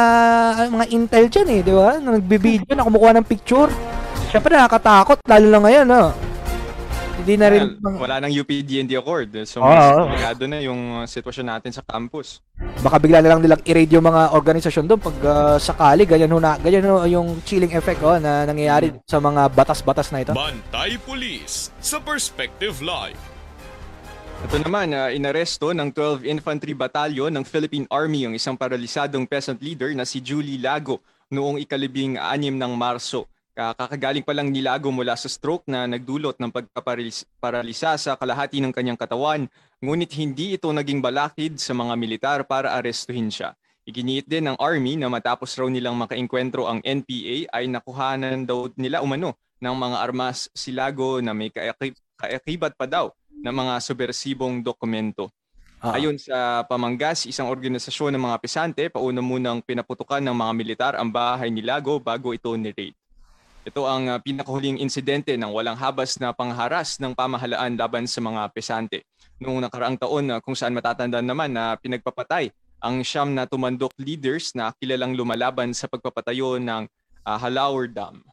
ah, 0.58 0.70
mga 0.70 0.86
intel 0.94 1.26
dyan 1.30 1.48
eh, 1.50 1.60
di 1.62 1.74
ba? 1.74 1.98
Na 2.02 2.18
nagbibideo 2.18 2.74
na 2.74 2.86
kumukuha 2.86 3.18
ng 3.18 3.28
picture. 3.28 3.70
Siyempre 4.30 4.56
nakakatakot, 4.56 5.20
lalo 5.28 5.48
na 5.52 5.60
ngayon, 5.60 5.88
no? 5.88 6.04
Hindi 7.22 7.38
na 7.38 7.48
rin... 7.54 7.78
Well, 7.78 8.02
wala 8.02 8.18
nang 8.18 8.34
UPD&D 8.34 8.98
Accord. 8.98 9.30
So, 9.46 9.62
Oo, 9.62 10.10
mas 10.10 10.34
na 10.42 10.58
yung 10.58 11.04
uh, 11.04 11.06
sitwasyon 11.06 11.48
natin 11.54 11.70
sa 11.70 11.86
campus. 11.86 12.42
baka 12.82 12.98
bigla 12.98 13.22
na 13.22 13.30
lang 13.30 13.42
nilang 13.46 13.62
i-raid 13.62 13.94
yung 13.94 14.06
mga 14.06 14.34
organisasyon 14.34 14.86
doon 14.90 15.02
pag 15.02 15.18
ah, 15.30 15.58
sakali 15.62 16.10
ganyan 16.10 16.34
ho 16.34 16.42
na 16.42 16.58
ganyan 16.58 16.90
ho 16.90 17.06
yung 17.06 17.46
chilling 17.46 17.74
effect 17.78 18.02
oh, 18.02 18.18
na 18.18 18.46
nangyayari 18.50 18.90
sa 19.06 19.22
mga 19.22 19.54
batas-batas 19.54 20.10
na 20.10 20.26
ito. 20.26 20.34
Bantay 20.34 20.98
Police 21.06 21.70
sa 21.78 22.02
Perspective 22.02 22.82
Live. 22.82 23.31
Ito 24.42 24.58
naman, 24.58 24.90
uh, 24.90 25.14
inaresto 25.14 25.70
ng 25.70 25.94
12 25.94 26.26
Infantry 26.26 26.74
Battalion 26.74 27.30
ng 27.30 27.46
Philippine 27.46 27.86
Army 27.94 28.26
ang 28.26 28.34
isang 28.34 28.58
paralisadong 28.58 29.30
peasant 29.30 29.62
leader 29.62 29.94
na 29.94 30.02
si 30.02 30.18
Julie 30.18 30.58
Lago 30.58 30.98
noong 31.30 31.62
ikalibing 31.62 32.18
anim 32.18 32.58
ng 32.58 32.74
Marso. 32.74 33.30
Ka- 33.54 33.78
Kakagaling 33.78 34.26
pa 34.26 34.34
lang 34.34 34.50
ni 34.50 34.66
Lago 34.66 34.90
mula 34.90 35.14
sa 35.14 35.30
stroke 35.30 35.70
na 35.70 35.86
nagdulot 35.86 36.42
ng 36.42 36.50
pagkaparalisa 36.50 37.94
sa 38.02 38.18
kalahati 38.18 38.66
ng 38.66 38.74
kanyang 38.74 38.98
katawan, 38.98 39.46
ngunit 39.78 40.10
hindi 40.18 40.58
ito 40.58 40.74
naging 40.74 41.06
balakid 41.06 41.62
sa 41.62 41.78
mga 41.78 41.94
militar 41.94 42.40
para 42.42 42.74
arestuhin 42.74 43.30
siya. 43.30 43.54
Iginiit 43.86 44.26
din 44.26 44.50
ng 44.50 44.58
Army 44.58 44.98
na 44.98 45.06
matapos 45.06 45.54
raw 45.54 45.70
nilang 45.70 46.02
makaengkwentro 46.02 46.66
ang 46.66 46.82
NPA 46.82 47.46
ay 47.54 47.70
nakuhanan 47.70 48.42
daw 48.50 48.74
nila 48.74 49.06
umano 49.06 49.38
ng 49.62 49.76
mga 49.78 49.98
armas 50.02 50.50
si 50.58 50.74
Lago 50.74 51.22
na 51.22 51.30
may 51.30 51.54
kaakibat 51.54 52.74
pa 52.74 52.90
daw 52.90 53.14
ng 53.42 53.54
mga 53.54 53.74
subversibong 53.82 54.62
dokumento. 54.62 55.34
Ah. 55.82 55.98
Ayon 55.98 56.14
sa 56.22 56.62
Pamanggas, 56.70 57.26
isang 57.26 57.50
organisasyon 57.50 58.14
ng 58.14 58.24
mga 58.30 58.38
pisante, 58.38 58.84
pauna 58.94 59.18
munang 59.18 59.66
pinaputukan 59.66 60.22
ng 60.22 60.36
mga 60.38 60.52
militar 60.54 60.94
ang 60.94 61.10
bahay 61.10 61.50
ni 61.50 61.66
Lago 61.66 61.98
bago 61.98 62.38
ito 62.38 62.54
ni-raid. 62.54 62.94
Ito 63.62 63.86
ang 63.86 64.10
uh, 64.10 64.18
pinakahuling 64.22 64.82
insidente 64.82 65.34
ng 65.38 65.50
walang 65.50 65.78
habas 65.78 66.18
na 66.18 66.34
pangharas 66.34 66.98
ng 66.98 67.14
pamahalaan 67.14 67.78
laban 67.78 68.06
sa 68.10 68.18
mga 68.22 68.50
pesante. 68.54 69.06
Noong 69.38 69.62
nakaraang 69.62 69.98
taon 69.98 70.34
uh, 70.34 70.38
kung 70.42 70.58
saan 70.58 70.74
matatandaan 70.74 71.26
naman 71.26 71.54
na 71.54 71.78
pinagpapatay 71.78 72.50
ang 72.82 73.06
siyam 73.06 73.30
na 73.34 73.46
tumandok 73.46 73.94
leaders 74.02 74.58
na 74.58 74.74
kilalang 74.78 75.14
lumalaban 75.14 75.74
sa 75.78 75.86
pagpapatayo 75.86 76.58
ng 76.58 76.90
uh, 77.26 77.38
Halauer 77.38 77.90
Dam. 77.90 78.26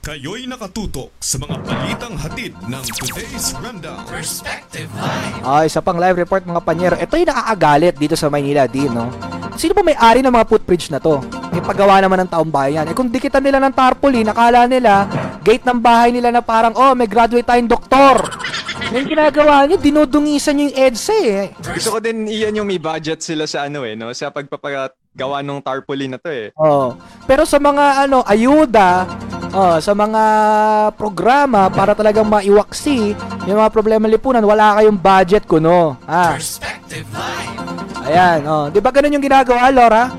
Kayo'y 0.00 0.48
nakatutok 0.48 1.12
sa 1.20 1.36
mga 1.36 1.60
balitang 1.60 2.16
hatid 2.16 2.56
ng 2.56 2.84
today's 3.04 3.52
rundown. 3.60 4.00
Perspective 4.08 4.88
Live. 4.96 5.44
Ah, 5.44 5.68
isa 5.68 5.84
pang 5.84 6.00
live 6.00 6.24
report 6.24 6.40
mga 6.48 6.64
panyero. 6.64 6.96
Ito 6.96 7.20
yung 7.20 7.28
nakakagalit 7.28 8.00
dito 8.00 8.16
sa 8.16 8.32
Maynila 8.32 8.64
din, 8.64 8.88
no? 8.88 9.12
Sino 9.60 9.76
ba 9.76 9.84
may-ari 9.84 10.24
ng 10.24 10.32
mga 10.32 10.48
footbridge 10.48 10.88
na 10.88 11.04
to? 11.04 11.20
May 11.52 11.60
paggawa 11.60 12.00
naman 12.00 12.24
ng 12.24 12.32
taong 12.32 12.48
bayan. 12.48 12.88
Eh 12.88 12.96
kung 12.96 13.12
dikitan 13.12 13.44
nila 13.44 13.60
ng 13.60 13.76
tarpaulin, 13.76 14.24
nakala 14.24 14.64
nila, 14.64 15.04
gate 15.44 15.68
ng 15.68 15.84
bahay 15.84 16.16
nila 16.16 16.32
na 16.32 16.40
parang, 16.40 16.72
oh, 16.80 16.96
may 16.96 17.04
graduate 17.04 17.44
tayong 17.44 17.68
doktor. 17.68 18.24
Yung 18.96 19.04
ginagawa 19.04 19.68
nyo, 19.68 19.76
dinudungisan 19.76 20.56
nyo 20.56 20.72
yung 20.72 20.76
EDSA 20.80 21.18
eh. 21.28 21.52
Gusto 21.76 21.92
ko 21.92 21.98
din 22.00 22.24
iyan 22.24 22.56
yung 22.56 22.68
may 22.72 22.80
budget 22.80 23.20
sila 23.20 23.44
sa 23.44 23.68
ano 23.68 23.84
eh, 23.84 23.92
no? 23.92 24.08
Sa 24.16 24.32
pagpapagawa 25.10 25.42
ng 25.42 25.60
tarpaulin 25.62 26.10
na 26.14 26.18
to 26.22 26.30
eh. 26.30 26.54
Oh. 26.54 26.94
Pero 27.26 27.42
sa 27.42 27.58
mga 27.58 28.06
ano, 28.06 28.22
ayuda, 28.22 29.06
oh, 29.50 29.76
sa 29.82 29.92
mga 29.92 30.22
programa 30.94 31.66
para 31.70 31.94
talagang 31.98 32.26
maiwaksi 32.26 33.18
yung 33.46 33.58
mga 33.58 33.74
problema 33.74 34.06
lipunan, 34.06 34.44
wala 34.46 34.78
kayong 34.78 34.98
budget 34.98 35.44
kuno. 35.46 35.98
Ah. 36.06 36.38
Perspective 36.38 37.06
Live. 37.10 37.58
Ayan, 38.06 38.40
oh. 38.46 38.66
'Di 38.70 38.80
ba 38.82 38.90
ganun 38.90 39.14
yung 39.18 39.26
ginagawa, 39.26 39.70
Laura? 39.70 40.10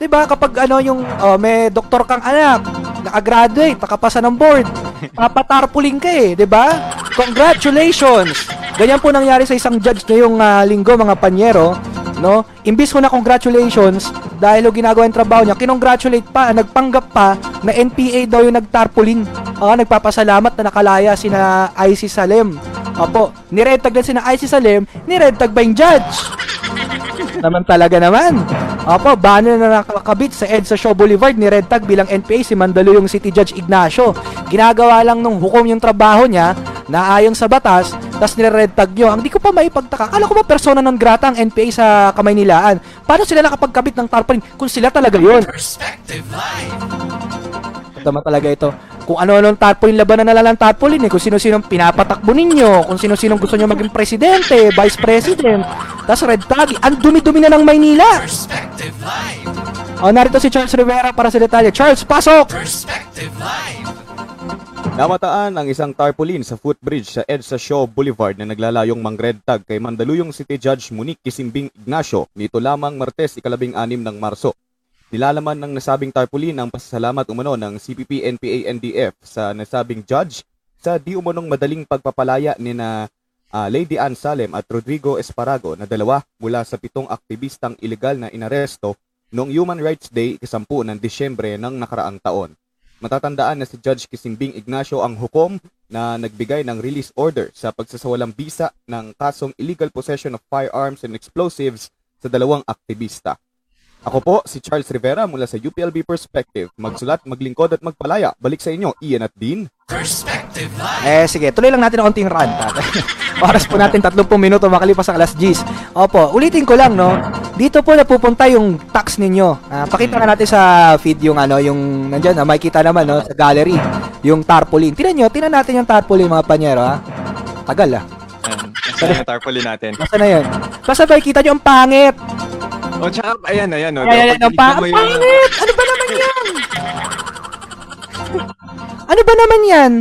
'Di 0.00 0.06
ba 0.08 0.24
kapag 0.24 0.68
ano 0.68 0.80
yung 0.80 1.00
oh, 1.04 1.36
may 1.36 1.68
doktor 1.68 2.04
kang 2.08 2.24
anak, 2.24 2.64
nakagraduate, 3.04 3.78
nakapasa 3.78 4.20
ng 4.24 4.36
board, 4.36 4.66
papatarpuling 5.16 6.00
ka 6.00 6.10
eh, 6.10 6.32
'di 6.36 6.48
ba? 6.48 6.92
Congratulations. 7.16 8.48
Ganyan 8.78 9.02
po 9.02 9.10
nangyari 9.10 9.42
sa 9.42 9.58
isang 9.58 9.80
judge 9.80 10.06
ngayong 10.06 10.38
ah, 10.38 10.62
linggo, 10.62 10.94
mga 10.94 11.18
panyero, 11.18 11.74
no? 12.18 12.44
Imbis 12.66 12.92
ko 12.94 12.98
na 13.02 13.10
congratulations 13.10 14.10
dahil 14.38 14.68
yung 14.68 14.76
ginagawa 14.76 15.06
yung 15.06 15.16
trabaho 15.16 15.42
niya, 15.46 15.58
kinongratulate 15.58 16.28
pa, 16.28 16.54
nagpanggap 16.54 17.06
pa 17.10 17.38
na 17.62 17.72
NPA 17.74 18.26
daw 18.28 18.40
yung 18.44 18.56
nagtarpulin. 18.58 19.26
Ah, 19.58 19.74
nagpapasalamat 19.74 20.52
na 20.54 20.62
nakalaya 20.70 21.12
sina 21.18 21.70
IC 21.74 22.06
Salem. 22.06 22.54
Opo, 22.98 23.30
niredtag 23.50 23.94
din 23.94 24.06
sina 24.14 24.26
IC 24.34 24.50
Salem, 24.50 24.82
niredtag 25.06 25.54
ba 25.54 25.62
yung 25.62 25.74
judge? 25.74 26.14
naman 27.44 27.62
talaga 27.62 27.96
naman. 28.02 28.42
Opo, 28.88 29.14
banner 29.14 29.56
na 29.60 29.82
nakakabit 29.82 30.32
sa 30.34 30.46
EDSA 30.48 30.76
Show 30.78 30.94
Boulevard 30.96 31.36
ni 31.36 31.46
Red 31.46 31.68
Tag 31.68 31.84
bilang 31.84 32.08
NPA 32.08 32.40
si 32.42 32.54
Mandaluyong 32.56 33.06
City 33.06 33.28
Judge 33.28 33.54
Ignacio. 33.54 34.16
Ginagawa 34.48 35.04
lang 35.04 35.20
nung 35.20 35.38
hukom 35.38 35.68
yung 35.68 35.82
trabaho 35.82 36.24
niya 36.24 36.56
na 36.88 37.20
ayon 37.20 37.36
sa 37.36 37.46
batas, 37.46 37.92
tas 38.16 38.34
nire-red 38.34 38.72
tag 38.72 38.90
nyo. 38.96 39.12
Ang 39.12 39.20
di 39.20 39.28
ko 39.28 39.36
pa 39.38 39.52
maipagtaka. 39.52 40.08
Kala 40.08 40.24
ko 40.24 40.34
ba 40.34 40.44
persona 40.44 40.80
non 40.80 40.96
grata 40.96 41.28
ang 41.28 41.36
NPA 41.36 41.68
sa 41.70 41.86
Kamaynilaan? 42.16 43.04
Paano 43.04 43.28
sila 43.28 43.44
nakapagkabit 43.44 43.94
ng 43.94 44.08
tarpaulin 44.08 44.42
kung 44.56 44.72
sila 44.72 44.88
talaga? 44.88 45.20
Perspective 45.20 46.24
Live. 46.32 46.74
Tama 48.00 48.24
talaga 48.24 48.48
ito. 48.48 48.68
Kung 49.08 49.16
ano-ano 49.16 49.52
ang 49.52 49.56
tarpaulin, 49.56 49.96
labanan 49.96 50.28
na 50.28 50.36
lang 50.36 50.52
ang 50.52 50.60
tarpaulin 50.60 51.08
eh. 51.08 51.10
Kung 51.12 51.20
sino-sino 51.20 51.60
pinapatakbo 51.64 52.32
ninyo, 52.32 52.84
kung 52.84 53.00
sino-sino 53.00 53.40
gusto 53.40 53.56
nyo 53.56 53.68
maging 53.68 53.88
presidente, 53.88 54.68
vice 54.68 54.98
president, 55.00 55.64
tas 56.04 56.20
red 56.24 56.44
tag. 56.44 56.76
Ang 56.84 57.00
dumi-dumi 57.00 57.40
na 57.40 57.52
ng 57.52 57.64
Maynila. 57.64 58.20
Perspective 58.20 58.96
Live. 59.00 59.48
O, 60.04 60.12
narito 60.12 60.38
si 60.38 60.52
Charles 60.52 60.76
Rivera 60.76 61.10
para 61.10 61.32
sa 61.32 61.40
detalye. 61.40 61.72
Charles, 61.72 62.04
pasok! 62.04 62.52
Perspective 62.52 63.32
Live. 63.40 63.97
Namataan 64.98 65.54
ang 65.54 65.70
isang 65.70 65.94
tarpaulin 65.94 66.42
sa 66.42 66.58
footbridge 66.58 67.14
sa 67.14 67.22
EDSA 67.22 67.54
Shaw 67.54 67.86
Boulevard 67.86 68.34
na 68.34 68.50
naglalayong 68.50 68.98
mangred 68.98 69.38
tag 69.46 69.62
kay 69.62 69.78
Mandaluyong 69.78 70.34
City 70.34 70.58
Judge 70.58 70.90
Monique 70.90 71.22
Kisimbing 71.22 71.70
Ignacio 71.70 72.26
nito 72.34 72.58
lamang 72.58 72.98
Martes 72.98 73.38
ikalabing 73.38 73.78
anim 73.78 74.02
ng 74.02 74.18
Marso. 74.18 74.58
Nilalaman 75.14 75.54
ng 75.54 75.78
nasabing 75.78 76.10
tarpaulin 76.10 76.58
ang 76.58 76.66
pasasalamat 76.66 77.30
umano 77.30 77.54
ng 77.54 77.78
CPP 77.78 78.26
NPA 78.26 78.74
NDF 78.74 79.14
sa 79.22 79.54
nasabing 79.54 80.02
judge 80.02 80.42
sa 80.82 80.98
di 80.98 81.14
umanong 81.14 81.46
madaling 81.46 81.86
pagpapalaya 81.86 82.58
ni 82.58 82.74
na 82.74 83.06
ah, 83.54 83.70
Lady 83.70 84.02
Ann 84.02 84.18
Salem 84.18 84.50
at 84.50 84.66
Rodrigo 84.66 85.14
Esparago 85.14 85.78
na 85.78 85.86
dalawa 85.86 86.26
mula 86.42 86.66
sa 86.66 86.74
pitong 86.74 87.06
aktivistang 87.06 87.78
ilegal 87.78 88.18
na 88.18 88.34
inaresto 88.34 88.98
noong 89.30 89.54
Human 89.54 89.78
Rights 89.78 90.10
Day 90.10 90.42
ikasampu 90.42 90.82
ng 90.82 90.98
Disyembre 90.98 91.54
ng 91.54 91.78
nakaraang 91.86 92.18
taon. 92.18 92.58
Matatandaan 92.98 93.62
na 93.62 93.66
si 93.66 93.78
Judge 93.78 94.10
Kisimbing 94.10 94.58
Ignacio 94.58 95.06
ang 95.06 95.14
hukom 95.14 95.62
na 95.86 96.18
nagbigay 96.18 96.66
ng 96.66 96.82
release 96.82 97.14
order 97.14 97.46
sa 97.54 97.70
pagsasawalang 97.70 98.34
bisa 98.34 98.74
ng 98.90 99.14
kasong 99.14 99.54
illegal 99.54 99.86
possession 99.94 100.34
of 100.34 100.42
firearms 100.50 101.06
and 101.06 101.14
explosives 101.14 101.94
sa 102.18 102.26
dalawang 102.26 102.66
aktivista. 102.66 103.38
Ako 104.06 104.18
po 104.22 104.34
si 104.46 104.62
Charles 104.62 104.86
Rivera 104.94 105.26
mula 105.26 105.42
sa 105.42 105.58
UPLB 105.58 106.06
Perspective. 106.06 106.70
Magsulat, 106.78 107.26
maglingkod 107.26 107.74
at 107.74 107.82
magpalaya. 107.82 108.30
Balik 108.38 108.62
sa 108.62 108.70
inyo, 108.70 108.94
Ian 109.02 109.26
at 109.26 109.34
Dean. 109.34 109.66
Perspective 109.90 110.70
Live. 110.78 111.02
Eh, 111.02 111.26
sige. 111.26 111.50
Tuloy 111.50 111.74
lang 111.74 111.82
natin 111.82 111.98
ang 111.98 112.14
konting 112.14 112.30
rant. 112.30 112.54
Oras 113.48 113.66
po 113.66 113.74
natin 113.74 113.98
30 113.98 114.22
minuto 114.38 114.70
makalipas 114.70 115.06
ang 115.10 115.18
alas 115.18 115.34
10. 115.34 115.98
Opo, 115.98 116.30
ulitin 116.30 116.62
ko 116.62 116.78
lang, 116.78 116.94
no? 116.94 117.10
Dito 117.58 117.82
po 117.82 117.98
napupunta 117.98 118.46
yung 118.46 118.78
tax 118.94 119.18
ninyo. 119.18 119.66
Ah, 119.66 119.86
pakita 119.90 120.14
nga 120.18 120.30
natin 120.30 120.46
sa 120.46 120.60
feed 120.98 121.18
yung 121.26 121.38
ano, 121.38 121.58
yung 121.58 122.10
nandiyan, 122.10 122.38
na 122.38 122.46
makikita 122.46 122.86
naman, 122.86 123.02
no? 123.02 123.18
Sa 123.26 123.34
gallery. 123.34 123.74
Yung 124.22 124.46
tarpaulin. 124.46 124.94
Tinan 124.94 125.18
nyo, 125.18 125.26
tinan 125.26 125.50
natin 125.50 125.82
yung 125.82 125.88
tarpaulin, 125.90 126.30
mga 126.30 126.46
panyero, 126.46 126.82
ha? 126.86 127.02
Tagal, 127.66 127.98
ah. 127.98 128.04
Ayan, 128.46 128.70
nasa 128.70 129.10
yung 129.10 129.26
tarpaulin 129.26 129.66
natin. 129.66 129.90
Nasaan 129.98 130.20
na 130.22 130.28
yun? 130.38 130.44
Kasabay, 130.86 131.18
kita 131.18 131.42
nyo 131.42 131.58
ang 131.58 131.62
pangit. 131.62 132.14
O, 132.98 133.06
tsaka, 133.08 133.30
ayan, 133.46 133.70
ayan. 133.70 133.94
O, 133.94 134.02
Ayan, 134.02 134.10
ayan, 134.10 134.38
ang 134.40 134.50
tinignan 134.50 134.58
pa- 134.58 134.74
pangit! 134.74 134.94
Ano 135.54 135.72
ba 135.72 135.84
naman 135.84 136.08
yan? 136.10 136.44
Ano 139.08 139.20
ba 139.22 139.34
naman 139.34 139.60
yan? 139.64 139.92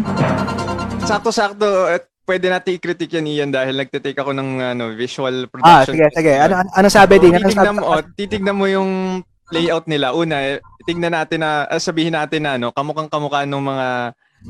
Sakto-sakto, 1.06 1.68
at 1.88 2.04
pwede 2.26 2.50
natin 2.50 2.76
i-critic 2.76 3.10
yan 3.14 3.30
Ian 3.30 3.52
dahil 3.54 3.78
nagtitake 3.78 4.18
ako 4.18 4.34
ng 4.34 4.50
ano, 4.76 4.84
Ah, 4.88 4.94
visual 4.94 5.48
production. 5.48 5.94
sige, 5.94 6.06
sige. 6.12 6.34
Ano, 6.36 6.60
ano, 6.60 6.70
ano 6.74 6.88
sabi 6.90 7.16
din? 7.18 7.32
Ano 7.32 7.46
titignan 7.46 7.70
sabi? 7.70 7.78
mo, 7.78 7.86
oh, 7.88 8.02
titignan 8.18 8.58
mo 8.58 8.66
yung 8.66 8.92
layout 9.48 9.86
nila. 9.86 10.12
Una, 10.12 10.36
eh, 10.44 10.58
tignan 10.84 11.14
natin 11.14 11.40
na, 11.40 11.64
ah, 11.64 11.80
sabihin 11.80 12.12
natin 12.12 12.44
na, 12.44 12.58
ano, 12.58 12.74
kamukhang 12.74 13.08
kamukha 13.08 13.46
ng 13.46 13.64
mga 13.64 13.88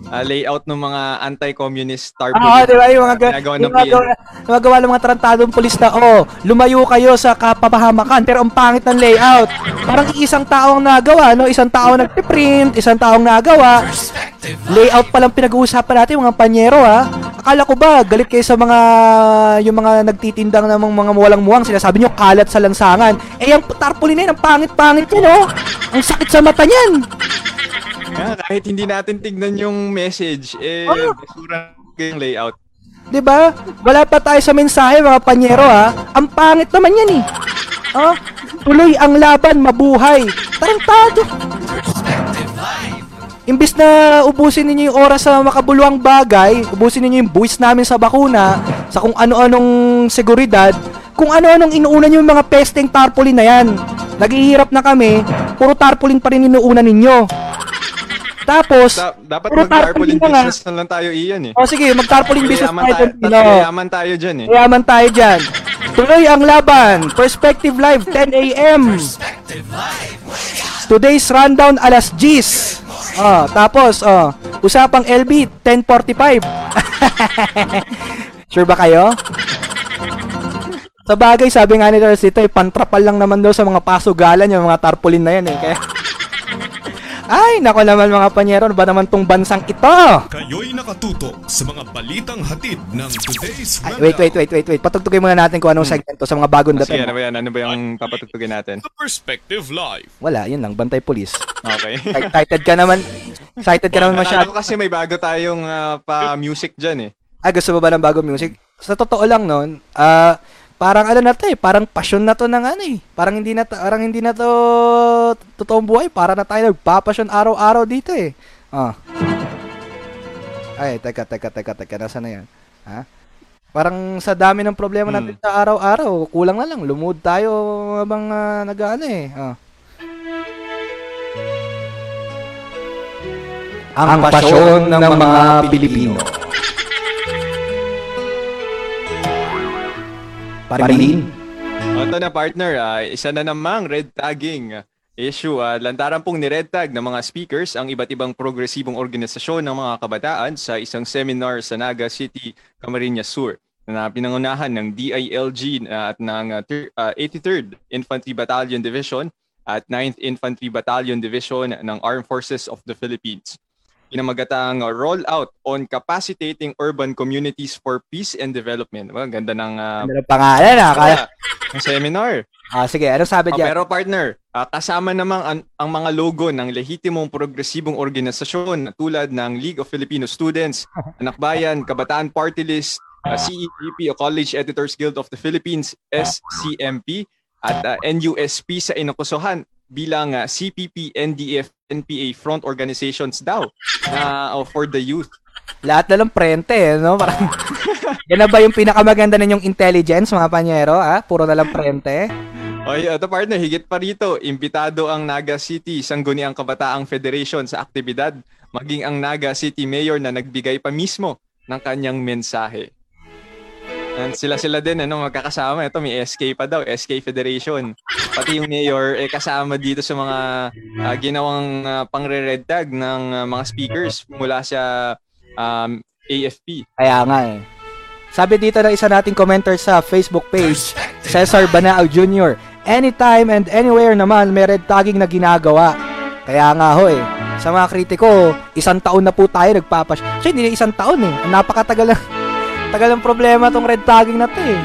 ah, 0.08 0.24
layout 0.24 0.64
ng 0.66 0.80
mga 0.80 1.02
anti-communist 1.26 2.14
Oo, 2.14 2.20
tarpaulin. 2.30 2.66
di 2.66 2.76
ba? 2.78 2.86
Yung 2.94 3.04
mga, 3.04 3.16
ga- 3.18 3.34
yung 3.42 3.58
ng 3.62 3.74
mga, 3.74 3.86
gawa, 3.90 4.04
mga 4.46 4.60
gawa 4.62 4.76
ng 4.78 4.92
mga 4.92 5.04
tarantadong 5.04 5.52
pulis 5.52 5.76
na, 5.82 5.90
oh, 5.92 6.20
lumayo 6.46 6.86
kayo 6.86 7.18
sa 7.18 7.34
kapapahamakan, 7.34 8.22
pero 8.22 8.42
ang 8.46 8.52
pangit 8.54 8.86
ng 8.86 8.98
layout. 8.98 9.50
Parang 9.84 10.08
isang 10.18 10.46
taong 10.46 10.82
nagawa, 10.82 11.34
no? 11.34 11.50
Isang 11.50 11.72
taong 11.72 11.98
nagpiprint, 12.02 12.78
isang 12.78 12.96
taong 12.96 13.24
nagawa. 13.24 13.84
Perspective 13.84 14.58
Layout 14.68 15.08
pa 15.12 15.18
lang 15.20 15.34
pinag-uusapan 15.34 15.96
natin, 16.04 16.22
mga 16.22 16.38
panyero, 16.38 16.80
ha? 16.80 17.08
Akala 17.42 17.64
ko 17.68 17.74
ba, 17.76 18.04
galit 18.04 18.28
kayo 18.28 18.44
sa 18.44 18.56
mga, 18.56 18.78
yung 19.64 19.76
mga 19.76 19.92
nagtitindang 20.08 20.68
ng 20.68 20.80
mga 20.80 21.12
walang 21.16 21.44
muwang, 21.44 21.64
sinasabi 21.64 22.00
nyo, 22.00 22.12
kalat 22.16 22.48
sa 22.48 22.60
lansangan. 22.60 23.16
Eh, 23.40 23.50
yung 23.52 23.64
tarpaulin 23.66 24.16
na 24.16 24.24
yun, 24.28 24.32
ang 24.36 24.42
pangit-pangit 24.44 25.08
yan, 25.10 25.26
oh. 25.26 25.46
Ang 25.96 26.04
sakit 26.04 26.28
sa 26.28 26.40
mata 26.40 26.64
niyan. 26.64 26.92
Kaya 28.08 28.34
kahit 28.40 28.64
hindi 28.66 28.86
natin 28.88 29.20
tignan 29.20 29.56
yung 29.56 29.92
message, 29.92 30.56
eh, 30.60 30.88
Oh. 30.88 31.14
basura 31.14 31.76
yung 31.98 32.20
layout. 32.22 32.56
'Di 33.08 33.24
ba? 33.24 33.56
Wala 33.84 34.04
pa 34.04 34.20
tayo 34.20 34.40
sa 34.44 34.52
mensahe 34.52 35.00
mga 35.00 35.24
panyero 35.24 35.64
ha. 35.64 35.96
Ang 36.12 36.28
pangit 36.28 36.68
naman 36.72 36.92
'yan 36.92 37.12
eh. 37.20 37.24
Oh, 37.96 38.14
tuloy 38.62 38.94
ang 39.00 39.16
laban, 39.16 39.64
mabuhay. 39.64 40.28
Tarantado. 40.60 41.24
Imbis 43.48 43.72
na 43.80 43.88
ubusin 44.28 44.68
ninyo 44.68 44.92
yung 44.92 44.98
oras 45.00 45.24
sa 45.24 45.40
makabuluhang 45.40 46.04
bagay, 46.04 46.68
ubusin 46.68 47.00
ninyo 47.08 47.24
yung 47.24 47.32
buwis 47.32 47.56
namin 47.64 47.88
sa 47.88 47.96
bakuna, 47.96 48.60
sa 48.92 49.00
kung 49.00 49.16
ano-anong 49.16 49.70
seguridad, 50.12 50.76
kung 51.16 51.32
ano-anong 51.32 51.72
inuuna 51.72 52.12
nyo 52.12 52.20
yung 52.20 52.28
mga 52.28 52.44
pesteng 52.44 52.92
tarpaulin 52.92 53.40
na 53.40 53.48
yan. 53.48 53.72
Naghihirap 54.20 54.68
na 54.76 54.84
kami, 54.84 55.24
puro 55.56 55.72
tarpaulin 55.80 56.20
pa 56.20 56.36
rin 56.36 56.52
inuuna 56.52 56.84
ninyo. 56.84 57.47
Tapos, 58.48 58.96
Da- 58.96 59.12
dapat 59.20 59.52
mag-tarpaulin 59.52 60.16
business 60.24 60.64
na 60.64 60.72
lang 60.72 60.88
tayo 60.88 61.12
iyan 61.12 61.52
eh. 61.52 61.54
oh 61.60 61.68
sige, 61.68 61.92
mag-tarpaulin 61.92 62.48
business 62.48 62.72
tayo. 62.72 62.80
tayo, 62.96 63.04
dun, 63.04 63.12
Pino. 63.20 63.40
yaman 63.60 63.88
tayo 63.92 64.14
dyan 64.16 64.38
eh. 64.40 64.48
Yaman 64.48 64.84
tayo 64.88 65.08
dyan. 65.12 65.40
Tuloy 65.92 66.24
ang 66.24 66.44
laban. 66.48 67.12
Perspective 67.12 67.76
Live, 67.76 68.08
10 68.08 68.32
a.m. 68.32 68.96
Today's 70.88 71.28
rundown 71.28 71.76
alas 71.84 72.16
10. 72.16 73.20
Oh, 73.20 73.44
tapos, 73.52 74.00
oh, 74.08 74.32
usapang 74.64 75.04
LB, 75.04 75.52
10.45. 75.60 76.40
sure 78.54 78.64
ba 78.64 78.80
kayo? 78.80 79.12
Sa 81.04 81.16
bagay, 81.16 81.48
sabi 81.48 81.80
nga 81.80 81.92
ni 81.92 82.00
Rosita, 82.00 82.40
eh, 82.40 82.52
pantrapal 82.52 83.00
lang 83.00 83.20
naman 83.20 83.40
daw 83.40 83.52
sa 83.52 83.64
mga 83.64 83.80
pasugalan 83.80 84.48
yung 84.48 84.68
mga 84.68 84.80
tarpaulin 84.80 85.24
na 85.24 85.32
yan 85.36 85.52
eh. 85.52 85.58
Kaya... 85.60 85.76
Ay, 87.28 87.60
nako 87.60 87.84
naman 87.84 88.08
mga 88.08 88.32
panyero, 88.32 88.72
ano 88.72 88.76
ba 88.76 88.88
naman 88.88 89.04
tong 89.04 89.28
bansang 89.28 89.60
ito? 89.68 89.96
Kayo'y 90.32 90.72
nakatutok 90.72 91.44
sa 91.52 91.68
mga 91.68 91.84
balitang 91.92 92.40
hatid 92.40 92.80
ng 92.96 93.12
today's 93.20 93.84
Ay, 93.84 94.00
wait, 94.00 94.16
wait, 94.16 94.32
wait, 94.32 94.48
wait, 94.48 94.68
wait. 94.72 94.80
Patugtugin 94.80 95.20
muna 95.20 95.36
natin 95.36 95.60
kung 95.60 95.76
anong 95.76 95.92
segmento 95.92 96.24
sa 96.24 96.40
mga 96.40 96.48
bagong 96.48 96.80
Sige, 96.80 97.04
ano 97.04 97.12
dating. 97.12 97.16
ba 97.20 97.22
yan? 97.28 97.34
Ano 97.36 97.50
ba 97.52 97.60
yung 97.68 98.00
papatutugin 98.00 98.52
natin? 98.56 98.76
The 98.80 98.96
Perspective 98.96 99.68
Live. 99.68 100.08
Wala, 100.24 100.48
yun 100.48 100.64
lang, 100.64 100.72
bantay 100.72 101.04
pulis. 101.04 101.36
Okay. 101.68 102.00
Excited 102.24 102.62
ka 102.64 102.74
naman. 102.80 103.04
Excited 103.60 103.92
ka 103.92 104.00
naman 104.00 104.16
masyado. 104.24 104.56
Kasi 104.56 104.80
may 104.80 104.88
bago 104.88 105.20
tayong 105.20 105.68
ah, 105.68 106.00
pa-music 106.00 106.80
dyan 106.80 107.12
eh. 107.12 107.12
Ah, 107.44 107.52
gusto 107.52 107.76
mo 107.76 107.84
ba 107.84 107.92
ng 107.92 108.00
bagong 108.00 108.24
music? 108.24 108.56
Sa 108.80 108.96
totoo 108.96 109.28
lang 109.28 109.44
noon, 109.44 109.84
ah, 110.00 110.40
parang 110.78 111.10
ano 111.10 111.20
na 111.26 111.34
to 111.34 111.50
eh, 111.50 111.58
parang 111.58 111.90
passion 111.90 112.22
na 112.22 112.38
to 112.38 112.46
ng 112.46 112.64
ano 112.64 112.84
eh. 112.86 113.02
Parang 113.18 113.34
hindi 113.42 113.58
na 113.58 113.66
to, 113.66 113.74
parang 113.74 114.02
hindi 114.06 114.22
na 114.22 114.32
to 114.32 114.48
totoong 115.58 115.86
buhay, 115.86 116.08
para 116.08 116.38
na 116.38 116.46
tayo 116.46 116.70
nagpapasyon 116.72 117.34
araw-araw 117.34 117.84
dito 117.84 118.14
eh. 118.14 118.38
Ah. 118.70 118.94
Ay, 120.78 121.02
teka, 121.02 121.26
teka, 121.26 121.50
teka, 121.50 121.74
teka, 121.74 121.96
nasa 121.98 122.22
na 122.22 122.30
yan? 122.30 122.46
Ha? 122.86 123.02
Parang 123.74 124.22
sa 124.22 124.38
dami 124.38 124.62
ng 124.62 124.78
problema 124.78 125.10
Hmm. 125.10 125.18
natin 125.18 125.36
sa 125.42 125.58
araw-araw, 125.58 126.30
kulang 126.30 126.62
na 126.62 126.70
lang, 126.70 126.86
lumod 126.86 127.18
tayo 127.26 127.50
habang 127.98 128.30
uh, 128.30 128.62
nag-ano 128.62 129.06
eh. 129.10 129.34
Ah. 129.34 129.56
Ang 133.98 134.22
pasyon 134.30 134.94
ng 134.94 135.02
mga 135.02 135.42
Pilipino. 135.74 136.14
Parin. 136.22 136.47
O, 141.96 142.04
Ito 142.04 142.20
na 142.20 142.28
partner, 142.28 142.76
ah, 142.76 143.00
isa 143.00 143.32
na 143.32 143.40
namang 143.40 143.88
red 143.88 144.12
tagging 144.12 144.84
issue. 145.16 145.64
Ah, 145.64 145.80
lantaran 145.80 146.20
pong 146.20 146.44
ni-red 146.44 146.68
tag 146.68 146.92
ng 146.92 147.00
mga 147.00 147.20
speakers 147.24 147.80
ang 147.80 147.88
iba't 147.88 148.12
ibang 148.12 148.36
progresibong 148.36 149.00
organisasyon 149.00 149.64
ng 149.64 149.76
mga 149.80 149.94
kabataan 150.04 150.54
sa 150.60 150.76
isang 150.76 151.08
seminar 151.08 151.64
sa 151.64 151.80
Naga 151.80 152.12
City, 152.12 152.52
Camarines 152.84 153.32
Sur 153.32 153.56
na 153.88 154.12
pinangunahan 154.12 154.68
ng 154.68 154.92
DILG 154.92 155.88
ah, 155.88 156.12
at 156.12 156.20
ng 156.20 156.48
ah, 156.52 156.62
thir- 156.68 156.92
ah, 157.00 157.16
83rd 157.16 157.80
Infantry 157.88 158.36
Battalion 158.36 158.84
Division 158.84 159.32
at 159.64 159.88
9th 159.88 160.20
Infantry 160.20 160.68
Battalion 160.68 161.24
Division 161.24 161.80
ng 161.80 161.98
Armed 162.04 162.28
Forces 162.28 162.68
of 162.68 162.84
the 162.84 162.92
Philippines. 162.92 163.56
Pinamagatang 164.08 164.80
ah, 164.80 164.92
Rollout 164.92 165.52
on 165.62 165.84
Capacitating 165.84 166.72
Urban 166.80 167.12
Communities 167.12 167.76
for 167.76 168.00
Peace 168.08 168.34
and 168.34 168.56
Development. 168.56 169.12
Well, 169.12 169.28
ganda 169.28 169.52
ng 169.52 169.74
ah, 169.76 170.08
Ano 170.08 170.16
ng 170.16 170.28
pangalan 170.28 170.76
ah? 170.80 170.94
Kaya, 170.96 171.16
ng 171.76 171.84
seminar. 171.84 172.34
ah, 172.72 172.88
sige, 172.88 173.08
ano 173.08 173.28
sabi 173.28 173.52
Oh, 173.52 173.60
diyan? 173.60 173.68
pero 173.68 173.84
partner, 173.84 174.26
ah, 174.52 174.64
kasama 174.64 175.12
namang 175.12 175.44
ang, 175.44 175.60
ang 175.76 175.90
mga 175.92 176.10
logo 176.16 176.48
ng 176.50 176.72
lehitimong 176.72 177.28
progresibong 177.28 178.00
organisasyon 178.00 178.96
tulad 178.96 179.28
ng 179.28 179.60
League 179.60 179.80
of 179.80 179.88
Filipino 179.88 180.24
Students, 180.24 180.88
Anakbayan, 181.20 181.84
Kabataan 181.84 182.32
Party 182.32 182.64
List, 182.64 183.04
uh, 183.28 183.36
CEGP 183.36 184.08
o 184.08 184.16
College 184.16 184.56
Editors 184.56 184.96
Guild 184.96 185.20
of 185.20 185.28
the 185.28 185.36
Philippines, 185.36 185.92
SCMP, 186.08 187.28
at 187.60 187.84
ah, 187.84 187.98
NUSP 188.02 188.80
sa 188.80 188.96
Inakusuhan 188.96 189.68
bilang 189.88 190.36
ah, 190.36 190.48
CPP, 190.48 191.16
NDF, 191.16 191.72
NPA 191.88 192.28
front 192.36 192.64
organizations 192.68 193.40
daw 193.40 193.64
na 194.12 194.52
oh, 194.56 194.68
for 194.68 194.88
the 194.88 195.00
youth. 195.00 195.32
Lahat 195.84 196.08
na 196.12 196.24
lang 196.24 196.32
prente 196.32 196.76
eh, 196.76 196.96
no? 197.00 197.20
Parang, 197.20 197.48
yan 198.30 198.40
na 198.40 198.48
ba 198.48 198.64
yung 198.64 198.76
pinakamaganda 198.76 199.36
ninyong 199.40 199.64
intelligence, 199.64 200.32
mga 200.32 200.52
panyero, 200.52 200.96
ah? 201.00 201.20
Puro 201.24 201.48
na 201.48 201.56
lang 201.56 201.72
prente? 201.72 202.32
Oy, 202.88 203.04
ito 203.04 203.28
partner, 203.28 203.60
higit 203.60 203.84
pa 203.84 204.00
rito, 204.00 204.40
imbitado 204.40 205.12
ang 205.12 205.28
Naga 205.28 205.60
City 205.60 206.00
Sangguniang 206.00 206.56
Kabataang 206.56 207.04
Federation 207.04 207.68
sa 207.68 207.84
aktibidad, 207.84 208.32
maging 208.72 209.04
ang 209.04 209.20
Naga 209.20 209.52
City 209.52 209.84
Mayor 209.84 210.24
na 210.24 210.32
nagbigay 210.32 210.80
pa 210.80 210.88
mismo 210.88 211.36
ng 211.68 211.80
kanyang 211.84 212.24
mensahe. 212.24 212.96
And 214.18 214.34
sila-sila 214.34 214.82
din, 214.82 215.06
ano, 215.06 215.22
magkakasama. 215.30 215.86
Ito, 215.86 216.02
may 216.02 216.18
SK 216.26 216.58
pa 216.58 216.66
daw, 216.66 216.82
SK 216.82 217.22
Federation. 217.22 217.94
Pati 218.34 218.58
yung 218.58 218.66
mayor, 218.66 219.14
eh, 219.14 219.30
kasama 219.30 219.78
dito 219.78 220.02
sa 220.02 220.18
mga 220.18 220.38
ah, 221.06 221.16
ginawang 221.22 221.86
uh, 221.86 222.04
pangre-red 222.10 222.66
tag 222.66 222.90
ng 222.90 223.22
ah, 223.38 223.46
mga 223.46 223.64
speakers 223.70 224.26
mula 224.26 224.66
sa 224.66 225.14
um, 225.54 226.02
AFP. 226.26 226.90
Kaya 226.98 227.22
nga 227.30 227.40
eh. 227.46 227.62
Sabi 228.34 228.58
dito 228.58 228.82
ng 228.82 228.94
isa 228.94 229.06
nating 229.06 229.38
commenter 229.38 229.78
sa 229.78 230.02
Facebook 230.02 230.50
page, 230.50 230.98
Cesar 231.22 231.70
Banao 231.70 232.10
Jr., 232.10 232.58
anytime 232.90 233.54
and 233.54 233.70
anywhere 233.70 234.18
naman 234.18 234.50
may 234.50 234.66
red 234.66 234.84
tagging 234.90 235.22
na 235.22 235.30
ginagawa. 235.30 235.94
Kaya 236.46 236.74
nga 236.74 236.90
ho 236.98 237.06
eh. 237.06 237.22
Sa 237.62 237.70
mga 237.74 237.86
kritiko, 237.90 238.54
isang 238.78 239.02
taon 239.02 239.26
na 239.26 239.34
po 239.34 239.46
tayo 239.46 239.78
nagpapas. 239.78 240.22
So 240.42 240.50
hindi 240.50 240.66
na 240.66 240.74
isang 240.74 240.94
taon 240.94 241.22
eh. 241.22 241.34
Napakatagal 241.50 242.14
ng 242.14 242.47
tagal 242.92 243.10
ng 243.14 243.24
problema 243.24 243.68
tong 243.68 243.88
red 243.88 244.04
tagging 244.08 244.40
na 244.40 244.48
to 244.48 244.62
eh. 244.62 244.82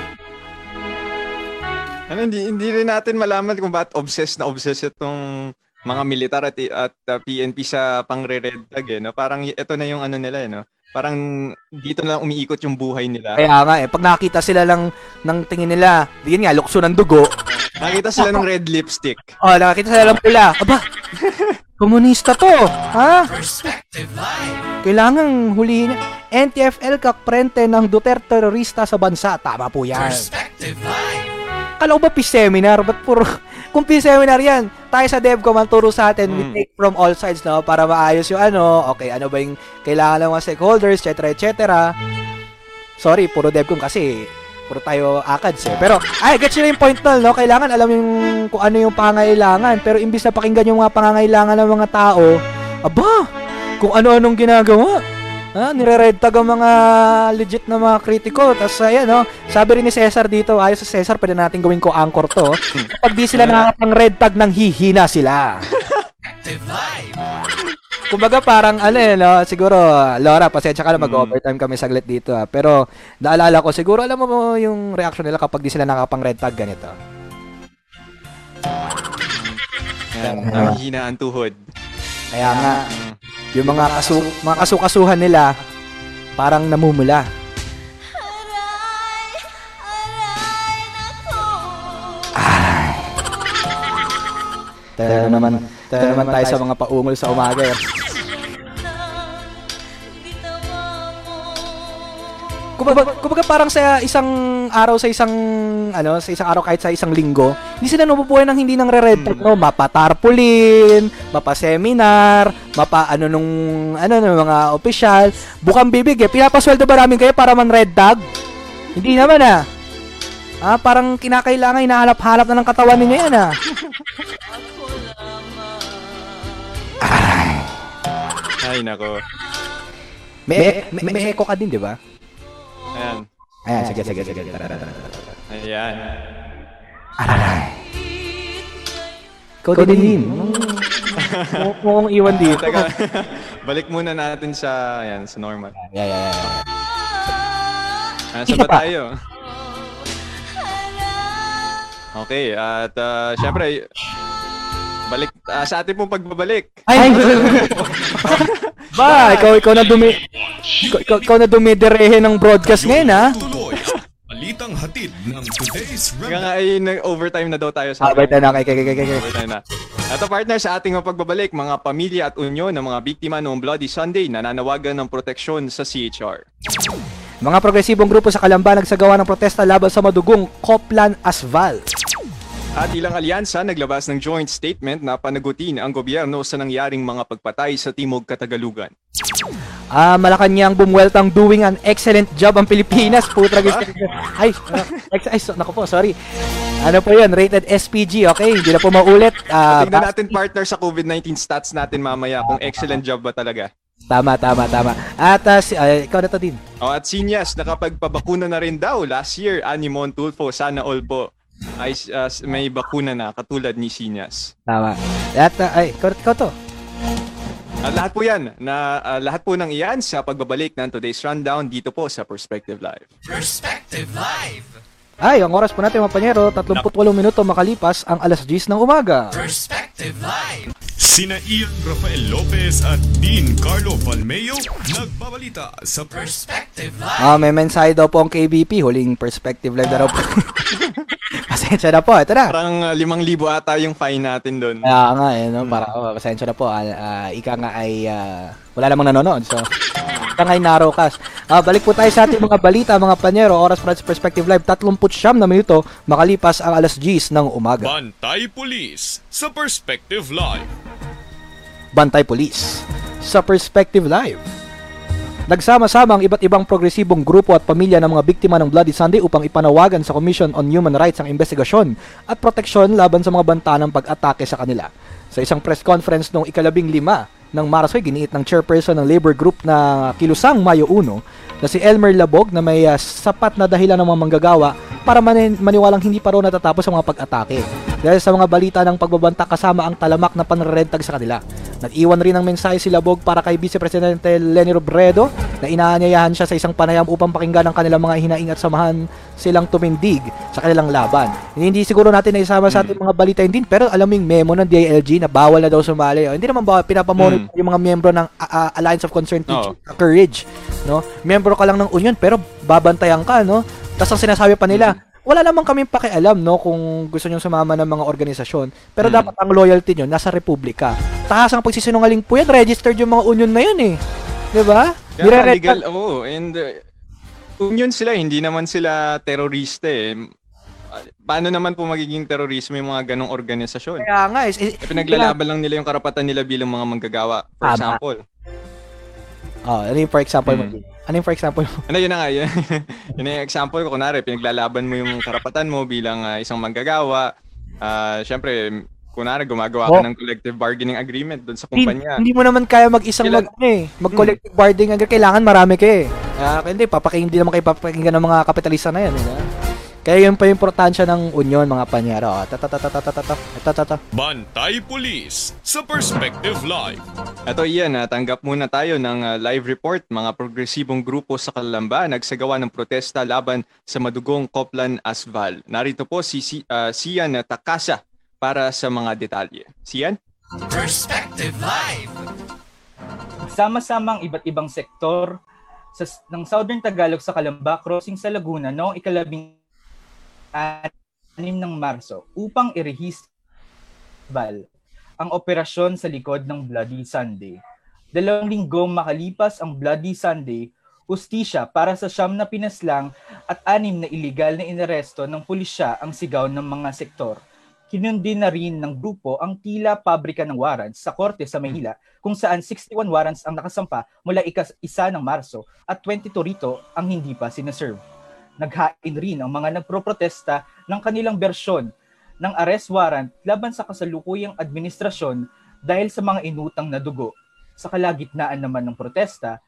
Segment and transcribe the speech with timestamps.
[2.12, 5.50] Ano, hindi, hindi rin natin malaman kung bakit obsessed na obsessed itong
[5.82, 9.16] mga militar at, at uh, PNP sa pangre-red tag eh, no?
[9.16, 10.62] Parang ito na yung ano nila eh, no?
[10.92, 13.40] Parang dito na lang umiikot yung buhay nila.
[13.40, 13.88] Kaya nga eh.
[13.88, 14.92] Pag nakita sila lang
[15.24, 17.24] ng tingin nila, diyan nga, lukso ng dugo.
[17.80, 19.16] Nakita sila ng red lipstick.
[19.40, 20.52] Oh, nakakita sila lang pula.
[20.52, 20.84] Aba,
[21.80, 22.68] komunista to.
[22.68, 23.24] Ha?
[23.24, 24.71] Perspective Live.
[24.82, 25.98] Kailangang hulihin niya.
[26.32, 29.36] NTFL kakprente ng Duterte terorista sa bansa.
[29.36, 30.10] Tama po yan.
[30.10, 31.30] Perspective Live.
[31.76, 32.82] Kala ko ba peace seminar?
[32.82, 33.22] Ba't puro...
[33.74, 36.52] Kung peace seminar yan, tayo sa DevCom ang turo sa atin, we Mm.
[36.52, 37.60] take from all sides, no?
[37.60, 41.32] Para maayos yung ano, okay, ano ba yung kailangan ng mga stakeholders, etc.
[41.32, 41.50] etc.
[42.96, 44.28] Sorry, puro DevCom kasi
[44.68, 45.76] puro tayo akads eh.
[45.76, 47.32] Pero, ay, gets nyo na yung point tol, no?
[47.32, 48.08] Kailangan alam yung
[48.48, 49.80] kung ano yung pangangailangan.
[49.80, 52.24] Pero imbis na pakinggan yung mga pangangailangan ng mga tao,
[52.80, 53.10] aba,
[53.82, 55.02] kung ano-anong ginagawa.
[55.52, 56.70] Ha, nire-red tag ang mga
[57.34, 58.54] legit na mga kritiko.
[58.54, 61.90] Tapos ayan, no, sabi rin ni Cesar dito, ayos sa Cesar, pwede natin gawin ko
[61.90, 62.54] anchor to.
[62.88, 65.60] Kapag di sila nakakapang red tag, nang hihina sila.
[68.08, 69.44] Kumbaga parang ano eh, no?
[69.44, 69.76] siguro,
[70.22, 72.32] Laura, pasensya ka na mag-overtime kami saglit dito.
[72.32, 72.48] Ha?
[72.48, 72.88] Pero
[73.20, 76.88] naalala ko, siguro alam mo yung reaction nila kapag di sila nakakapang red tag ganito.
[80.16, 81.52] Ang tuhod.
[82.32, 82.74] Kaya nga,
[83.52, 85.52] yung mga, kasu mga kasukasuhan nila,
[86.34, 87.24] parang namumula.
[94.92, 95.52] Tayo naman,
[95.88, 97.64] tayo naman tayo sa mga paungol sa umaga.
[97.64, 98.01] eh.
[102.82, 104.26] Kumbaga, kumbaga parang sa isang
[104.66, 105.30] araw sa isang
[105.94, 109.22] ano, sa isang araw kahit sa isang linggo, hindi sila nabubuhay ng hindi nang re-red
[109.22, 109.54] tag, no?
[109.54, 113.48] Mapa tarpaulin, mapa seminar, mapa ano nung
[113.94, 115.30] ano nung mga opisyal,
[115.62, 116.26] bukang bibig eh.
[116.26, 118.18] Pinapasweldo ba namin kayo para man red tag?
[118.98, 119.62] Hindi naman ah.
[120.58, 123.50] Ah, parang kinakailangan hinahalap-halap na ng katawan ninyo yan ah.
[128.62, 129.22] Ay, nako.
[130.46, 131.94] May, may, may echo ka din, di ba?
[133.02, 133.18] Ayan.
[133.66, 134.40] Ayan, sige, sige, sige.
[134.46, 134.92] Tara, tara, tara.
[135.50, 135.94] Ayan.
[139.62, 140.26] Ikaw din,
[141.62, 142.58] mo kong iwan dito.
[142.58, 142.82] Teka,
[143.66, 145.70] balik muna natin sa, ayan, sa normal.
[145.94, 146.62] Yeah, yeah, yeah.
[148.32, 149.02] Ah, Isa sa ba tayo?
[152.26, 153.86] Okay, at ah, syempre,
[155.10, 156.70] balik ah, sa ating pong pagbabalik.
[156.86, 157.10] Ay!
[158.98, 160.14] ba, ikaw, ikaw na dumi...
[160.90, 163.24] Ikaw, ikaw, ikaw na dumidirehe ng broadcast ngayon, ha?
[163.34, 163.74] Tuloy.
[164.32, 166.42] Balitang hatid ng today's Kaya round.
[166.42, 169.18] nga ay nag-overtime na daw tayo sa Ah, bait na, kay, kay, kay, kay, kay.
[169.20, 169.60] Overtime na.
[170.12, 173.86] Ito partner sa ating mga pagbabalik, mga pamilya at unyo ng mga biktima noong Bloody
[173.86, 176.48] Sunday na nanawagan ng proteksyon sa CHR.
[177.38, 182.01] Mga progresibong grupo sa Kalamba nagsagawa ng protesta laban sa madugong Coplan Asphalt.
[182.72, 187.76] At ilang alyansa naglabas ng joint statement na panagutin ang gobyerno sa nangyaring mga pagpatay
[187.76, 188.88] sa Timog Katagalugan.
[189.92, 193.28] Ah, Malacanang bumuweltang doing an excellent job ang Pilipinas.
[193.36, 193.60] Putra
[194.40, 196.16] Ay, ah, ex- ay, so, naku po, sorry.
[196.80, 197.28] Ano po yun?
[197.28, 198.56] Rated SPG, okay?
[198.56, 199.36] Hindi na po maulit.
[199.52, 203.68] Ah, Tingnan natin partner sa COVID-19 stats natin mamaya kung excellent job ba talaga.
[204.08, 204.96] tama, tama, tama.
[205.20, 206.56] At ah, si, ay, ikaw na to din.
[206.80, 209.60] O at Sinyas, nakapagpabakuna na rin daw last year.
[209.60, 211.36] Animon Tulfo, sana all po.
[211.78, 214.58] Ay, uh, may bakuna na katulad ni Sinyas.
[214.66, 214.94] Tama.
[215.34, 216.50] At, ah, ay, ikaw, ikaw to.
[217.82, 221.66] At lahat po yan, na, ah, lahat po ng iyan sa pagbabalik ng today's rundown
[221.66, 223.06] dito po sa Perspective Live.
[223.26, 224.81] Perspective Live.
[225.22, 226.82] Ay, ang oras po natin mga panyero, 38
[227.14, 229.30] minuto makalipas ang alas 10 ng umaga.
[229.30, 230.74] Perspective Live.
[230.98, 234.58] Sina Ian Rafael Lopez at Dean Carlo Palmeo
[234.90, 237.22] nagbabalita sa Perspective Live.
[237.22, 240.18] Ah, may mensahe daw po ang KBP, huling perspective live na raw po.
[241.54, 242.50] pasensya na po, ito na.
[242.50, 244.82] Parang uh, limang libo ata yung fine natin doon.
[244.82, 245.70] Kaya nga, eh, no?
[245.70, 249.54] para, oh, pasensya na po, ah, ah, ika nga ay, ah, wala namang nanonood, so,
[250.32, 251.20] ika nga ay narrow-cast.
[251.46, 254.64] Ah, balik po tayo sa ating mga balita, mga panyero, oras para sa Perspective Live,
[254.64, 257.84] 30 siyam na minuto, makalipas ang alas 10 ng umaga.
[257.84, 260.68] Bantay Police sa Perspective Live.
[261.92, 262.80] Bantay Police
[263.20, 264.40] sa Perspective Live.
[265.42, 269.42] Nagsama-sama ang iba't ibang progresibong grupo at pamilya ng mga biktima ng Bloody Sunday upang
[269.42, 271.98] ipanawagan sa Commission on Human Rights ang investigasyon
[272.30, 274.86] at proteksyon laban sa mga banta ng pag-atake sa kanila.
[275.34, 279.60] Sa isang press conference noong ikalabing lima ng Marso, giniit ng chairperson ng labor group
[279.62, 284.08] na Kilusang Mayo 1 na si Elmer Labog na may ah, sapat na dahilan ng
[284.08, 284.74] mga manggagawa
[285.04, 287.91] para mani- maniwalang hindi pa raw natatapos ang mga pag-atake.
[288.02, 291.38] Dahil sa mga balita ng pagbabanta kasama ang talamak na panrerentag sa kanila.
[291.82, 295.30] Nag-iwan rin ng mensahe si Labog para kay Vice Presidente Leni Robredo
[295.62, 299.06] na inaanyayahan siya sa isang panayam upang pakinggan ang kanilang mga hinaing at samahan
[299.38, 300.18] silang tumindig
[300.50, 301.30] sa kanilang laban.
[301.54, 304.52] Hindi siguro natin na isama sa ating mga balita din pero alam mo yung memo
[304.58, 306.26] ng DILG na bawal na daw sumali.
[306.26, 310.42] O, hindi naman bawal, pinapamonitor yung mga miyembro ng ah, Alliance of Concerned Teachers, Courage.
[310.90, 311.06] No?
[311.22, 313.62] Miyembro ka lang ng union pero babantayan ka, no?
[313.94, 317.86] Tapos ang sinasabi pa nila, wala namang kaming pakialam no kung gusto niyo sumama ng
[317.86, 318.66] mga organisasyon.
[318.92, 319.14] Pero Mm.
[319.14, 320.98] dapat ang loyalty niyo nasa republika.
[321.26, 323.94] Taas ang pagsisinungaling po yan, registered yung mga union na yun eh.
[324.50, 324.92] 'Di ba?
[325.16, 326.24] Nire-red legal, oo.
[326.24, 326.72] and uh,
[327.62, 330.16] yun sila, hindi naman sila terorista eh.
[331.22, 334.04] Paano naman po magiging terorismo yung mga ganong organisasyon?
[334.04, 337.48] Kaya nga is, is, Eh, pinaglalaban lang nila yung karapatan nila bilang mga manggagawa.
[337.56, 337.96] For Tama.
[337.96, 338.18] example.
[339.62, 340.64] Oh, ano for example mo?
[341.02, 341.78] Ano yung for example mo?
[341.90, 342.46] Ano yun na nga, yun,
[343.16, 343.90] yun yung example ko.
[343.90, 347.34] Kunwari, pinaglalaban mo yung karapatan mo bilang ah, isang manggagawa.
[347.76, 348.70] Ah, Siyempre,
[349.10, 349.98] kunwari gumagawa Oh.
[349.98, 352.16] ka ng collective bargaining agreement doon sa Hindi, kumpanya.
[352.16, 355.10] hindi mo naman kaya mag-isang Ilan- mag, ano eh, mag-collective bargaining agad.
[355.10, 356.06] Kailangan marami ka eh.
[356.32, 359.12] Kaya hindi, papaking, hindi naman kayo papakinggan ng mga kapitalista na yan.
[359.12, 359.26] Eh,
[360.02, 362.34] kaya yun pa yung importansya ng union, mga panyero.
[364.10, 366.98] Bantay Police sa Perspective Live.
[367.46, 370.02] Ito iyan, ah, tanggap muna tayo ng ah, live report.
[370.10, 375.62] Mga progresibong grupo sa Kalamba nagsagawa ng protesta laban sa madugong Coplan Asval.
[375.70, 376.90] Narito po si, si uh,
[377.46, 378.02] Takasa
[378.42, 379.70] para sa mga detalye.
[379.86, 380.18] Sian?
[380.66, 382.10] Perspective Live!
[383.54, 385.38] Sama-samang iba't ibang sektor
[385.94, 386.02] sa,
[386.34, 389.61] ng Southern Tagalog sa Calamba crossing sa Laguna noong ikalabing
[390.52, 393.24] anim ng Marso upang irehis
[394.28, 394.68] bal
[395.16, 397.56] ang operasyon sa likod ng Bloody Sunday.
[398.12, 400.68] Dalawang linggo makalipas ang Bloody Sunday,
[401.08, 403.12] ustisya para sa siyam na pinaslang
[403.48, 407.40] at anim na iligal na inaresto ng pulisya ang sigaw ng mga sektor.
[407.92, 411.92] Kinundi na rin ng grupo ang tila pabrika ng warrants sa korte sa Maynila
[412.24, 417.12] kung saan 61 warrants ang nakasampa mula ikas isa ng Marso at 22 rito ang
[417.12, 418.21] hindi pa sinaserve.
[418.60, 421.88] Naghain rin ang mga nagproprotesta ng kanilang bersyon
[422.36, 425.46] ng arrest warrant laban sa kasalukuyang administrasyon
[425.82, 427.32] dahil sa mga inutang na dugo.
[427.78, 429.62] Sa kalagitnaan naman ng protesta,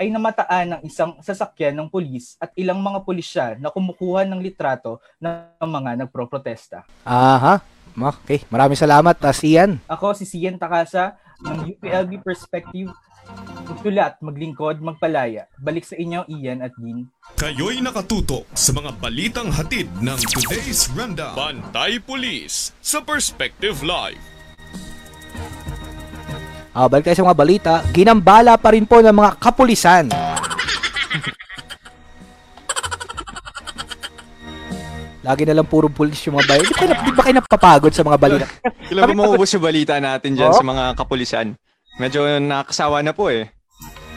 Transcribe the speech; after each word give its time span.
ay 0.00 0.08
namataan 0.08 0.80
ng 0.80 0.82
isang 0.88 1.12
sasakyan 1.20 1.76
ng 1.76 1.92
pulis 1.92 2.40
at 2.40 2.48
ilang 2.56 2.80
mga 2.80 3.04
pulisya 3.04 3.46
na 3.60 3.68
kumukuha 3.68 4.24
ng 4.24 4.40
litrato 4.40 4.96
ng 5.20 5.60
mga 5.60 6.00
nagproprotesta. 6.00 6.88
Aha. 7.04 7.60
Okay, 8.24 8.40
maraming 8.48 8.80
salamat, 8.80 9.12
uh, 9.12 9.34
Sian. 9.34 9.76
Ako 9.84 10.16
si 10.16 10.24
Sian 10.24 10.56
Takasa 10.56 11.20
ng 11.44 11.76
UPLB 11.76 12.24
Perspective. 12.24 12.88
Magtula 13.70 14.02
at 14.04 14.18
maglingkod, 14.18 14.82
magpalaya. 14.82 15.46
Balik 15.56 15.86
sa 15.86 15.94
inyo, 15.94 16.26
Ian 16.28 16.58
at 16.58 16.74
Dean. 16.74 17.06
Kayo'y 17.34 17.78
nakatutok 17.78 18.42
sa 18.50 18.74
mga 18.74 18.98
balitang 18.98 19.46
hatid 19.48 19.86
ng 19.96 20.18
Today's 20.26 20.90
Rundown. 20.90 21.38
Bantay 21.38 22.02
Police 22.02 22.74
sa 22.80 22.98
Perspective 23.00 23.78
Live. 23.80 24.18
Ah, 26.70 26.86
balik 26.86 27.06
tayo 27.06 27.14
sa 27.16 27.24
mga 27.24 27.38
balita. 27.38 27.74
Ginambala 27.88 28.54
pa 28.54 28.70
rin 28.70 28.82
po 28.84 28.98
ng 28.98 29.10
mga 29.12 29.38
kapulisan. 29.38 30.10
Lagi 35.20 35.44
na 35.44 35.54
lang 35.54 35.68
puro 35.68 35.86
pulis 35.86 36.18
yung 36.24 36.34
mga 36.34 36.46
bayan. 36.48 36.64
Di 36.64 36.74
ba, 36.74 36.96
di 36.96 37.12
ba 37.12 37.22
kayo 37.22 37.34
napapagod 37.36 37.92
sa 37.92 38.02
mga 38.02 38.18
balita? 38.18 38.46
Kailan 38.82 39.04
ba 39.04 39.14
maubos 39.14 39.52
yung 39.52 39.62
balita 39.62 39.94
natin 39.96 40.32
dyan 40.32 40.48
Oh? 40.48 40.56
sa 40.56 40.64
mga 40.64 40.96
kapulisan? 40.96 41.54
Medyo 42.00 42.40
nakasawa 42.40 43.04
na 43.04 43.12
po 43.12 43.28
eh. 43.28 43.52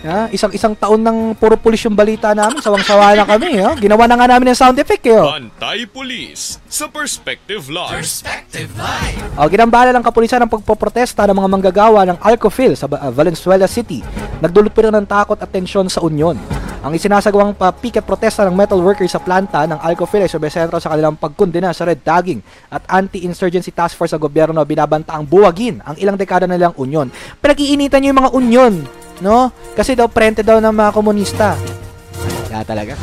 Ha? 0.04 0.28
Isang-isang 0.36 0.76
taon 0.76 1.00
ng 1.00 1.32
puro 1.40 1.56
pulis 1.56 1.80
yung 1.88 1.96
balita 1.96 2.36
namin. 2.36 2.60
Sawang-sawa 2.60 3.16
na 3.16 3.24
kami. 3.24 3.56
Ha? 3.64 3.80
Ginawa 3.80 4.04
na 4.04 4.20
nga 4.20 4.28
namin 4.36 4.52
ng 4.52 4.60
sound 4.60 4.76
effect. 4.76 5.08
Eh, 5.08 5.16
oh. 5.16 5.32
Bantay 5.32 5.88
Police 5.88 6.60
sa 6.68 6.92
Perspective 6.92 7.72
Live. 7.72 8.04
Perspective 8.04 8.70
Live. 8.76 9.24
O, 9.40 9.48
ginambala 9.48 9.96
ng 9.96 10.04
kapulisan 10.04 10.44
ang 10.44 10.52
pagpoprotesta 10.52 11.24
ng 11.32 11.40
mga 11.40 11.50
manggagawa 11.50 12.04
ng 12.04 12.18
Alcofil 12.20 12.76
sa 12.76 12.92
uh, 12.92 13.10
Valenzuela 13.16 13.64
City. 13.64 14.04
Nagdulot 14.44 14.76
pa 14.76 14.84
rin 14.84 14.92
ng 14.92 15.08
takot 15.08 15.40
at 15.40 15.48
tensyon 15.48 15.88
sa 15.88 16.04
Union. 16.04 16.36
Ang 16.84 17.00
isinasagawang 17.00 17.56
pa 17.56 17.72
picket 17.72 18.04
protesta 18.04 18.44
ng 18.44 18.52
metal 18.52 18.84
workers 18.84 19.16
sa 19.16 19.24
planta 19.24 19.64
ng 19.64 19.80
Alcofil 19.80 20.28
ay 20.28 20.28
sumesentro 20.28 20.84
sa 20.84 20.92
kanilang 20.92 21.16
pagkundina 21.16 21.72
sa 21.72 21.88
red 21.88 22.04
tagging 22.04 22.44
at 22.68 22.84
anti-insurgency 22.92 23.72
task 23.72 23.96
force 23.96 24.12
sa 24.12 24.20
gobyerno 24.20 24.60
na 24.60 24.68
binabantaang 24.68 25.24
buwagin 25.24 25.80
ang 25.80 25.96
ilang 25.96 26.20
dekada 26.20 26.44
na 26.44 26.60
nilang 26.60 26.76
Union. 26.76 27.08
Pinag-iinitan 27.40 28.04
niyo 28.04 28.12
yung 28.12 28.20
mga 28.20 28.34
Union, 28.36 28.74
no? 29.22 29.54
Kasi 29.78 29.94
daw 29.94 30.08
prente 30.08 30.42
daw 30.42 30.58
ng 30.64 30.74
mga 30.74 30.92
komunista. 30.96 31.60
Kaya 32.50 32.64
talaga. 32.64 32.96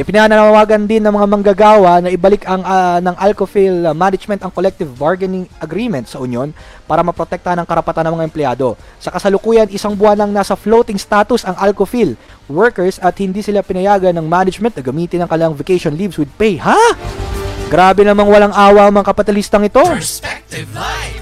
Ipinananawagan 0.00 0.88
din 0.88 1.04
ng 1.04 1.12
mga 1.12 1.26
manggagawa 1.28 2.00
na 2.00 2.08
ibalik 2.08 2.48
ang 2.48 2.64
ah, 2.64 3.02
ng 3.04 3.12
Alcofil 3.20 3.84
ah, 3.84 3.92
management 3.92 4.40
ang 4.40 4.48
collective 4.48 4.88
bargaining 4.96 5.44
agreement 5.60 6.08
sa 6.08 6.22
Union 6.24 6.56
para 6.88 7.04
maprotektahan 7.04 7.60
ang 7.60 7.68
karapatan 7.68 8.08
ng 8.08 8.14
mga 8.16 8.26
empleyado. 8.32 8.80
Sa 8.96 9.12
kasalukuyan, 9.12 9.68
isang 9.68 9.92
buwan 9.92 10.24
lang 10.24 10.30
nasa 10.32 10.56
floating 10.56 10.96
status 10.96 11.44
ang 11.44 11.52
Alcofil 11.60 12.16
workers 12.48 12.96
at 13.02 13.12
hindi 13.20 13.44
sila 13.44 13.60
pinayagan 13.60 14.16
ng 14.16 14.24
management 14.24 14.78
na 14.78 14.82
gamitin 14.86 15.20
ang 15.20 15.28
kanilang 15.28 15.52
vacation 15.52 15.92
leaves 15.92 16.16
with 16.16 16.32
pay. 16.40 16.56
Ha? 16.56 16.96
Grabe 17.68 18.00
namang 18.00 18.32
walang 18.32 18.56
awa 18.56 18.88
ang 18.88 18.94
mga 18.96 19.10
kapitalistang 19.10 19.68
ito. 19.68 19.84
Perspective 19.84 20.70
Live. 20.72 21.19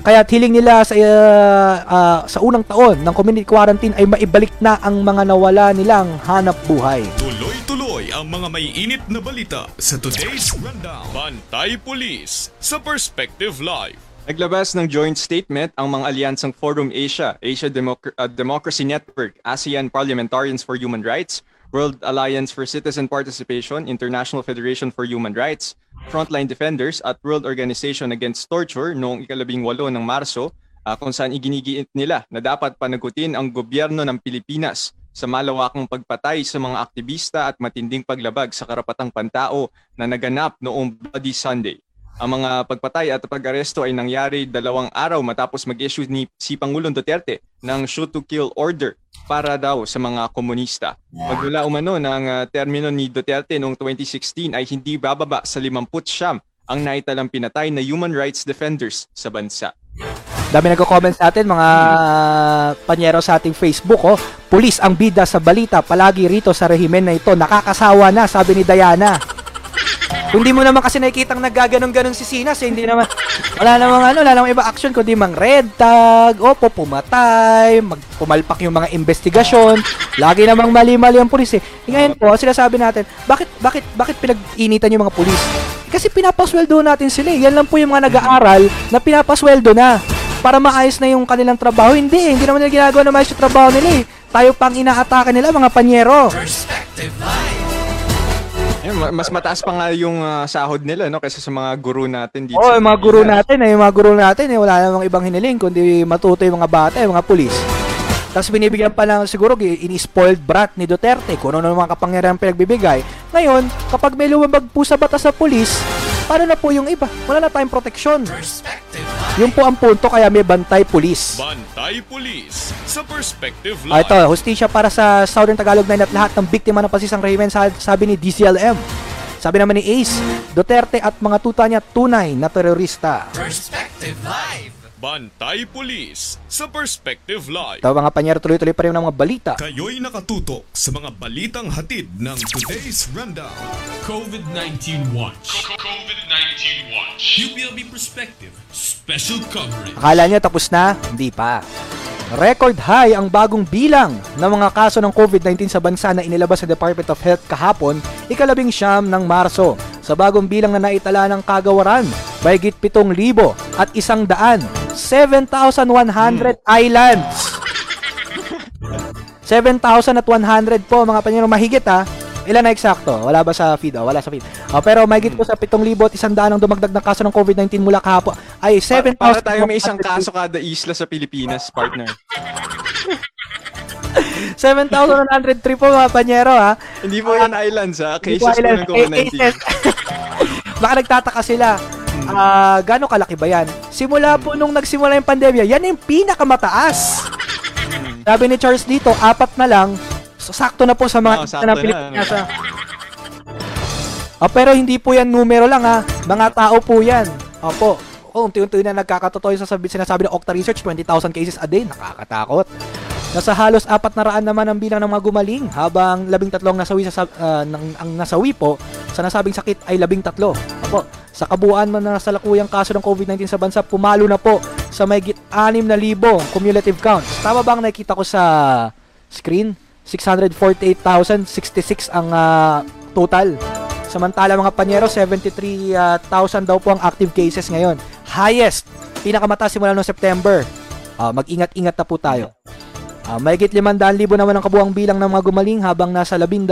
Kaya 0.00 0.24
hiling 0.24 0.56
nila 0.56 0.80
sa 0.80 0.96
ah, 0.96 1.76
ah, 1.84 2.20
sa 2.24 2.40
unang 2.40 2.64
taon 2.64 3.04
ng 3.04 3.12
community 3.12 3.44
quarantine 3.44 3.92
ay 4.00 4.08
maibalik 4.08 4.48
na 4.56 4.80
ang 4.80 5.04
mga 5.04 5.28
nawala 5.28 5.76
nilang 5.76 6.16
hanap 6.24 6.56
buhay. 6.64 7.04
Tuloy-tuloy 7.20 8.08
ang 8.08 8.24
mga 8.32 8.48
maiinit 8.48 9.02
na 9.12 9.20
balita 9.20 9.68
sa 9.76 10.00
Today's 10.00 10.56
Rundown. 10.56 11.04
Bantay 11.12 11.76
Police 11.76 12.48
sa 12.56 12.80
Perspective 12.80 13.60
Live. 13.60 14.00
Naglabas 14.24 14.72
ng 14.72 14.88
joint 14.88 15.20
statement 15.20 15.68
ang 15.76 15.92
mga 15.92 16.04
alyansang 16.08 16.56
Forum 16.56 16.88
Asia, 16.96 17.36
Asia 17.44 17.68
Democ- 17.68 18.16
uh, 18.16 18.24
Democracy 18.24 18.88
Network, 18.88 19.36
ASEAN 19.44 19.92
Parliamentarians 19.92 20.64
for 20.64 20.80
Human 20.80 21.04
Rights, 21.04 21.44
World 21.70 22.02
Alliance 22.02 22.50
for 22.50 22.66
Citizen 22.66 23.06
Participation, 23.06 23.86
International 23.86 24.42
Federation 24.42 24.90
for 24.90 25.06
Human 25.06 25.30
Rights, 25.30 25.78
Frontline 26.10 26.50
Defenders 26.50 26.98
at 27.06 27.22
World 27.22 27.46
Organization 27.46 28.10
Against 28.10 28.50
Torture 28.50 28.90
noong 28.98 29.22
ikalabing 29.22 29.62
walo 29.62 29.86
ng 29.86 30.02
Marso 30.02 30.50
ah, 30.82 30.98
kung 30.98 31.14
saan 31.14 31.30
iginigiit 31.30 31.86
nila 31.94 32.26
na 32.26 32.42
dapat 32.42 32.74
panagutin 32.74 33.38
ang 33.38 33.54
gobyerno 33.54 34.02
ng 34.02 34.18
Pilipinas 34.18 34.90
sa 35.14 35.30
malawakang 35.30 35.86
pagpatay 35.86 36.42
sa 36.42 36.58
mga 36.58 36.76
aktivista 36.82 37.40
at 37.46 37.56
matinding 37.62 38.02
paglabag 38.02 38.50
sa 38.50 38.66
karapatang 38.66 39.14
pantao 39.14 39.70
na 39.94 40.10
naganap 40.10 40.58
noong 40.58 40.90
Bloody 40.90 41.30
Sunday. 41.30 41.78
Ang 42.20 42.36
mga 42.36 42.68
pagpatay 42.68 43.08
at 43.16 43.24
pag-aresto 43.24 43.80
ay 43.80 43.96
nangyari 43.96 44.44
dalawang 44.44 44.92
araw 44.92 45.24
matapos 45.24 45.64
mag-issue 45.64 46.04
ni 46.04 46.28
si 46.36 46.52
Pangulong 46.52 46.92
Duterte 46.92 47.40
ng 47.64 47.88
shoot 47.88 48.12
to 48.12 48.20
kill 48.20 48.52
order 48.60 49.00
para 49.24 49.56
daw 49.56 49.88
sa 49.88 49.96
mga 49.96 50.28
komunista. 50.36 51.00
Magmula 51.08 51.64
umano 51.64 51.96
ng 51.96 52.24
ah, 52.28 52.44
termino 52.44 52.92
ni 52.92 53.08
Duterte 53.08 53.56
noong 53.56 53.72
2016 53.72 54.52
ay 54.52 54.68
hindi 54.68 55.00
bababa 55.00 55.40
sa 55.48 55.64
50 55.64 55.80
siyam 56.04 56.36
ang 56.68 56.78
naitalang 56.84 57.32
pinatay 57.32 57.72
na 57.72 57.80
human 57.80 58.12
rights 58.12 58.44
defenders 58.44 59.08
sa 59.16 59.32
bansa. 59.32 59.72
Dami 60.52 60.76
nagko-comment 60.76 61.16
sa 61.16 61.32
atin, 61.32 61.48
mga 61.48 61.68
panyero 62.84 63.24
sa 63.24 63.40
ating 63.40 63.56
Facebook, 63.56 64.02
oh. 64.04 64.20
Pulis 64.50 64.76
ang 64.82 64.92
bida 64.92 65.24
sa 65.24 65.40
balita, 65.40 65.80
palagi 65.80 66.28
rito 66.28 66.52
sa 66.52 66.68
rehimen 66.68 67.06
na 67.06 67.16
ito. 67.16 67.32
Nakakasawa 67.32 68.12
na, 68.12 68.28
sabi 68.28 68.60
ni 68.60 68.64
Diana. 68.66 69.39
Kung 70.30 70.46
di 70.46 70.54
mo 70.54 70.62
naman 70.62 70.78
kasi 70.78 71.02
nakikitang 71.02 71.42
naggaganong-ganon 71.42 72.14
si 72.14 72.22
Sinas, 72.22 72.62
eh, 72.62 72.70
hindi 72.70 72.86
naman, 72.86 73.02
wala 73.58 73.72
namang 73.82 74.04
ano, 74.14 74.18
wala 74.22 74.32
namang 74.38 74.54
iba 74.54 74.62
action, 74.62 74.94
kundi 74.94 75.18
mang 75.18 75.34
red 75.34 75.66
tag, 75.74 76.38
opo, 76.38 76.70
pumatay, 76.70 77.82
magpumalpak 77.82 78.62
yung 78.62 78.78
mga 78.78 78.94
investigasyon, 78.94 79.82
lagi 80.22 80.46
namang 80.46 80.70
mali-mali 80.70 81.18
ang 81.18 81.26
pulis 81.26 81.58
eh. 81.58 81.62
E 81.82 81.90
ngayon 81.90 82.14
po, 82.14 82.30
sila 82.38 82.54
sabi 82.54 82.78
natin, 82.78 83.02
bakit, 83.26 83.50
bakit, 83.58 83.82
bakit 83.98 84.14
pinag-initan 84.22 84.94
yung 84.94 85.02
mga 85.02 85.14
pulis? 85.18 85.40
Kasi 85.90 86.06
pinapasweldo 86.06 86.78
natin 86.78 87.10
sila 87.10 87.34
eh. 87.34 87.42
Yan 87.42 87.58
lang 87.58 87.66
po 87.66 87.74
yung 87.82 87.90
mga 87.90 88.06
nag-aaral 88.06 88.70
na 88.94 89.02
pinapasweldo 89.02 89.74
na 89.74 89.98
para 90.38 90.62
maayos 90.62 91.02
na 91.02 91.10
yung 91.10 91.26
kanilang 91.26 91.58
trabaho. 91.58 91.98
Hindi 91.98 92.30
eh. 92.30 92.38
Hindi 92.38 92.46
naman 92.46 92.62
nila 92.62 92.70
ginagawa 92.70 93.02
na 93.02 93.10
maayos 93.10 93.34
yung 93.34 93.42
trabaho 93.42 93.68
nila 93.74 93.88
eh. 93.98 94.02
Tayo 94.30 94.54
pang 94.54 94.70
inaatake 94.70 95.34
nila 95.34 95.50
mga 95.50 95.70
panyero. 95.74 96.30
Perspective 96.30 97.10
Live. 97.18 97.69
Ma- 98.80 99.12
mas 99.12 99.28
mataas 99.28 99.60
pa 99.60 99.72
nga 99.76 99.86
yung 99.92 100.24
ah, 100.24 100.48
sahod 100.48 100.80
nila 100.80 101.12
no 101.12 101.20
kaysa 101.20 101.44
sa 101.44 101.52
mga 101.52 101.70
guru 101.76 102.08
natin 102.08 102.48
dito. 102.48 102.56
Sa 102.56 102.80
yung 102.80 102.88
mga 102.88 103.00
guru 103.00 103.20
natin, 103.28 103.56
eh, 103.60 103.68
yung 103.76 103.82
mga 103.84 103.94
guru 103.94 104.12
natin, 104.16 104.46
eh, 104.48 104.58
wala 104.58 104.74
namang 104.88 105.04
ibang 105.04 105.24
hiniling 105.24 105.60
kundi 105.60 106.02
matuto 106.08 106.40
yung 106.48 106.56
mga 106.56 106.70
bata, 106.70 106.96
yung 107.04 107.12
mga 107.12 107.26
pulis. 107.28 107.52
Tapos 108.30 108.46
binibigyan 108.48 108.94
pa 108.94 109.02
lang 109.02 109.26
siguro 109.26 109.58
ini-spoiled 109.58 110.38
brat 110.38 110.70
ni 110.78 110.86
Duterte 110.86 111.34
kung 111.34 111.50
ano 111.50 111.74
mga 111.74 111.98
kapangyarihan 111.98 112.38
pinagbibigay. 112.38 113.02
Ngayon, 113.34 113.66
kapag 113.90 114.14
may 114.14 114.30
lumabag 114.30 114.64
po 114.70 114.86
sa 114.86 114.94
batas 114.94 115.26
sa 115.26 115.34
pulis, 115.34 115.82
paano 116.30 116.46
na 116.46 116.54
po 116.54 116.70
yung 116.70 116.86
iba? 116.86 117.10
Wala 117.26 117.42
na 117.42 117.50
tayong 117.50 117.66
proteksyon. 117.66 118.22
Yun 119.34 119.50
po 119.50 119.66
ang 119.66 119.74
punto 119.74 120.06
kaya 120.06 120.30
may 120.30 120.46
bantay 120.46 120.86
pulis. 120.86 121.34
Bantay 121.34 121.98
Police 122.02 122.70
sa 122.86 123.02
Perspective 123.02 123.74
Ah, 123.90 123.98
Live. 123.98 124.06
ito, 124.06 124.18
hustisya 124.30 124.66
para 124.66 124.86
sa 124.86 125.26
Southern 125.26 125.58
Tagalog 125.58 125.90
Nine 125.90 126.06
at 126.06 126.12
lahat 126.12 126.30
ng 126.34 126.46
biktima 126.46 126.78
ng 126.78 126.88
pasisang 126.88 127.18
rehimen 127.18 127.50
sa- 127.50 127.74
sabi 127.74 128.06
ni 128.06 128.14
DCLM. 128.14 128.78
Sabi 129.40 129.56
naman 129.58 129.74
ni 129.74 129.82
Ace, 129.98 130.14
Duterte 130.52 131.00
at 131.00 131.16
mga 131.16 131.40
tuta 131.40 131.64
niya 131.64 131.80
tunay 131.80 132.36
na 132.36 132.46
terorista. 132.46 133.26
Perspective 133.32 134.14
Live. 134.22 134.79
Bantay 135.00 135.64
Police 135.64 136.36
sa 136.44 136.68
Perspective 136.68 137.48
Live. 137.48 137.80
Ito 137.80 137.88
mga 137.88 138.12
panyero 138.12 138.36
tuloy-tuloy 138.36 138.76
pa 138.76 138.84
rin 138.84 138.92
ng 138.92 139.08
mga 139.08 139.16
balita. 139.16 139.52
Kayo'y 139.56 139.96
nakatutok 139.96 140.68
sa 140.76 140.92
mga 140.92 141.16
balitang 141.16 141.72
hatid 141.72 142.12
ng 142.20 142.36
Today's 142.52 143.08
Rundown. 143.16 143.48
COVID-19 144.04 145.08
Watch. 145.16 145.64
COVID-19 145.80 146.92
Watch. 146.92 147.22
UPLB 147.40 147.88
Perspective. 147.88 148.52
Special 148.76 149.40
coverage. 149.48 149.96
Akala 149.96 150.28
niya 150.28 150.36
tapos 150.36 150.68
na? 150.68 150.92
Hindi 151.08 151.32
pa. 151.32 151.64
Record 152.36 152.76
high 152.84 153.16
ang 153.16 153.32
bagong 153.32 153.64
bilang 153.64 154.20
ng 154.36 154.50
mga 154.52 154.68
kaso 154.68 155.00
ng 155.00 155.16
COVID-19 155.16 155.64
sa 155.72 155.80
bansa 155.80 156.12
na 156.12 156.20
inilabas 156.20 156.60
sa 156.60 156.68
Department 156.68 157.08
of 157.08 157.24
Health 157.24 157.40
kahapon, 157.48 158.04
ikalabing 158.28 158.68
siyam 158.68 159.08
ng 159.08 159.24
Marso. 159.24 159.80
Sa 160.04 160.12
bagong 160.12 160.44
bilang 160.44 160.76
na 160.76 160.92
naitala 160.92 161.24
ng 161.24 161.40
kagawaran, 161.40 162.04
mahigit 162.40 162.74
7,000 162.76 163.76
at 163.76 163.88
isang 163.92 164.24
daan, 164.24 164.60
7,100 164.92 166.60
islands. 166.64 167.60
7,000 169.44 170.20
at 170.20 170.26
100 170.26 170.86
po 170.86 171.02
mga 171.02 171.20
panyero 171.26 171.46
mahigit 171.50 171.82
ha. 171.90 172.06
Ilan 172.48 172.64
na 172.64 172.72
eksakto? 172.72 173.28
Wala 173.28 173.44
ba 173.44 173.52
sa 173.52 173.76
feed? 173.76 174.00
Oh, 174.00 174.08
wala 174.08 174.24
sa 174.24 174.32
feed. 174.32 174.42
Oh, 174.72 174.80
pero 174.80 175.04
mahigit 175.04 175.36
po 175.36 175.44
sa 175.44 175.58
7,000 175.58 176.08
at 176.08 176.14
isang 176.16 176.34
daan 176.34 176.56
ang 176.56 176.62
dumagdag 176.62 176.90
na 176.90 177.04
kaso 177.04 177.20
ng 177.26 177.34
COVID-19 177.34 177.82
mula 177.84 178.00
kahapon. 178.00 178.32
Ay, 178.62 178.80
7,000. 178.80 179.20
Para 179.20 179.42
tayo 179.44 179.68
may 179.68 179.76
isang 179.76 180.00
kaso 180.00 180.32
kada 180.32 180.56
isla 180.56 180.96
sa 180.96 181.04
Pilipinas, 181.04 181.68
partner. 181.68 182.08
7,103 184.58 185.78
po 185.78 185.86
mga 185.86 186.10
panyero 186.10 186.50
ha. 186.50 186.74
Hindi 187.04 187.22
po 187.22 187.36
yan 187.36 187.54
islands 187.54 187.98
ha, 188.02 188.18
cases 188.18 188.42
po 188.42 188.50
ng 188.50 188.88
COVID-19. 188.88 189.14
Eh, 189.14 189.24
cases. 189.30 189.54
Baka 190.82 190.92
nagtataka 191.04 191.42
sila. 191.44 191.99
Ah, 192.28 192.78
gaano 192.84 193.08
kalaki 193.08 193.34
ba 193.34 193.46
yan? 193.48 193.66
Simula 193.88 194.36
po 194.36 194.52
nung 194.52 194.74
nagsimula 194.74 195.16
yung 195.16 195.26
pandemya, 195.26 195.64
yan 195.64 195.86
yung 195.88 196.00
pinakamataas. 196.00 197.28
Sabi 198.20 198.44
ni 198.46 198.56
Charles 198.60 198.84
dito, 198.84 199.10
apat 199.18 199.56
na 199.56 199.66
lang. 199.66 199.88
So, 200.36 200.52
sakto 200.52 200.84
na 200.84 200.96
po 200.96 201.08
sa 201.08 201.20
mga 201.20 201.44
ng 201.44 201.64
na, 201.64 201.74
Pilipinas. 201.76 202.30
ah. 202.32 202.46
Ah, 204.40 204.48
pero 204.48 204.72
hindi 204.72 204.96
po 204.96 205.12
yan 205.12 205.28
numero 205.28 205.68
lang 205.68 205.84
ha. 205.84 206.00
Mga 206.24 206.46
tao 206.56 206.76
po 206.80 207.04
yan. 207.04 207.28
Opo. 207.60 208.00
Oh, 208.30 208.46
unti-unti 208.46 208.80
na 208.80 209.02
nagkakatotoo 209.02 209.52
yung 209.52 209.60
sasabi, 209.60 209.90
sinasabi 209.90 210.24
ng 210.24 210.32
Okta 210.32 210.54
Research, 210.54 210.80
20,000 210.86 211.34
cases 211.34 211.58
a 211.60 211.66
day. 211.66 211.82
Nakakatakot. 211.84 212.64
Nasa 213.30 213.54
halos 213.54 213.86
apat 213.86 214.18
na 214.18 214.26
raan 214.26 214.42
naman 214.42 214.66
ang 214.66 214.74
bilang 214.74 214.98
ng 214.98 215.06
mga 215.06 215.22
gumaling 215.22 215.70
habang 215.70 216.26
labing 216.26 216.50
tatlong 216.50 216.74
nasawi 216.74 217.06
sa 217.06 217.30
ah, 217.38 217.62
ng, 217.62 217.94
ang 217.94 218.18
nasawi 218.18 218.50
po 218.50 218.74
sa 219.14 219.22
nasabing 219.22 219.54
sakit 219.54 219.86
ay 219.86 220.02
labing 220.02 220.18
tatlo. 220.18 220.50
Opo, 220.90 221.06
sa 221.30 221.46
kabuuan 221.46 221.94
man 221.94 222.02
na 222.02 222.18
nasalakuyang 222.18 222.66
kaso 222.66 222.90
ng 222.90 222.98
COVID-19 222.98 223.46
sa 223.46 223.54
bansa, 223.54 223.86
pumalo 223.86 224.26
na 224.26 224.34
po 224.34 224.58
sa 224.90 225.06
mayigit 225.06 225.38
6,000 225.46 225.86
cumulative 226.50 226.98
count. 226.98 227.22
Tama 227.38 227.62
ba 227.62 227.78
ang 227.78 227.86
nakikita 227.86 228.18
ko 228.18 228.26
sa 228.26 228.90
screen? 229.30 229.78
648,066 230.02 232.10
ang 232.10 232.34
ah, 232.34 232.82
total. 233.14 233.54
Samantala 234.10 234.58
mga 234.58 234.74
panyero, 234.74 235.06
73,000 235.06 236.66
daw 236.66 236.82
po 236.82 236.98
ang 236.98 237.00
active 237.06 237.30
cases 237.30 237.70
ngayon. 237.70 237.94
Highest, 238.26 238.90
pinakamataas 239.22 239.70
simula 239.70 239.94
noong 239.94 240.02
September. 240.02 240.66
Ah, 241.14 241.30
mag-ingat-ingat 241.30 241.94
na 241.94 242.02
po 242.02 242.18
tayo. 242.18 242.50
Ah, 243.28 243.36
mahigit 243.36 243.68
500,000 243.68 244.40
naman 244.40 244.56
ang 244.56 244.64
kabuang 244.64 244.92
bilang 244.96 245.20
ng 245.20 245.30
mga 245.30 245.44
gumaling 245.44 245.80
habang 245.84 246.10
nasa 246.10 246.40
12,000 246.40 246.70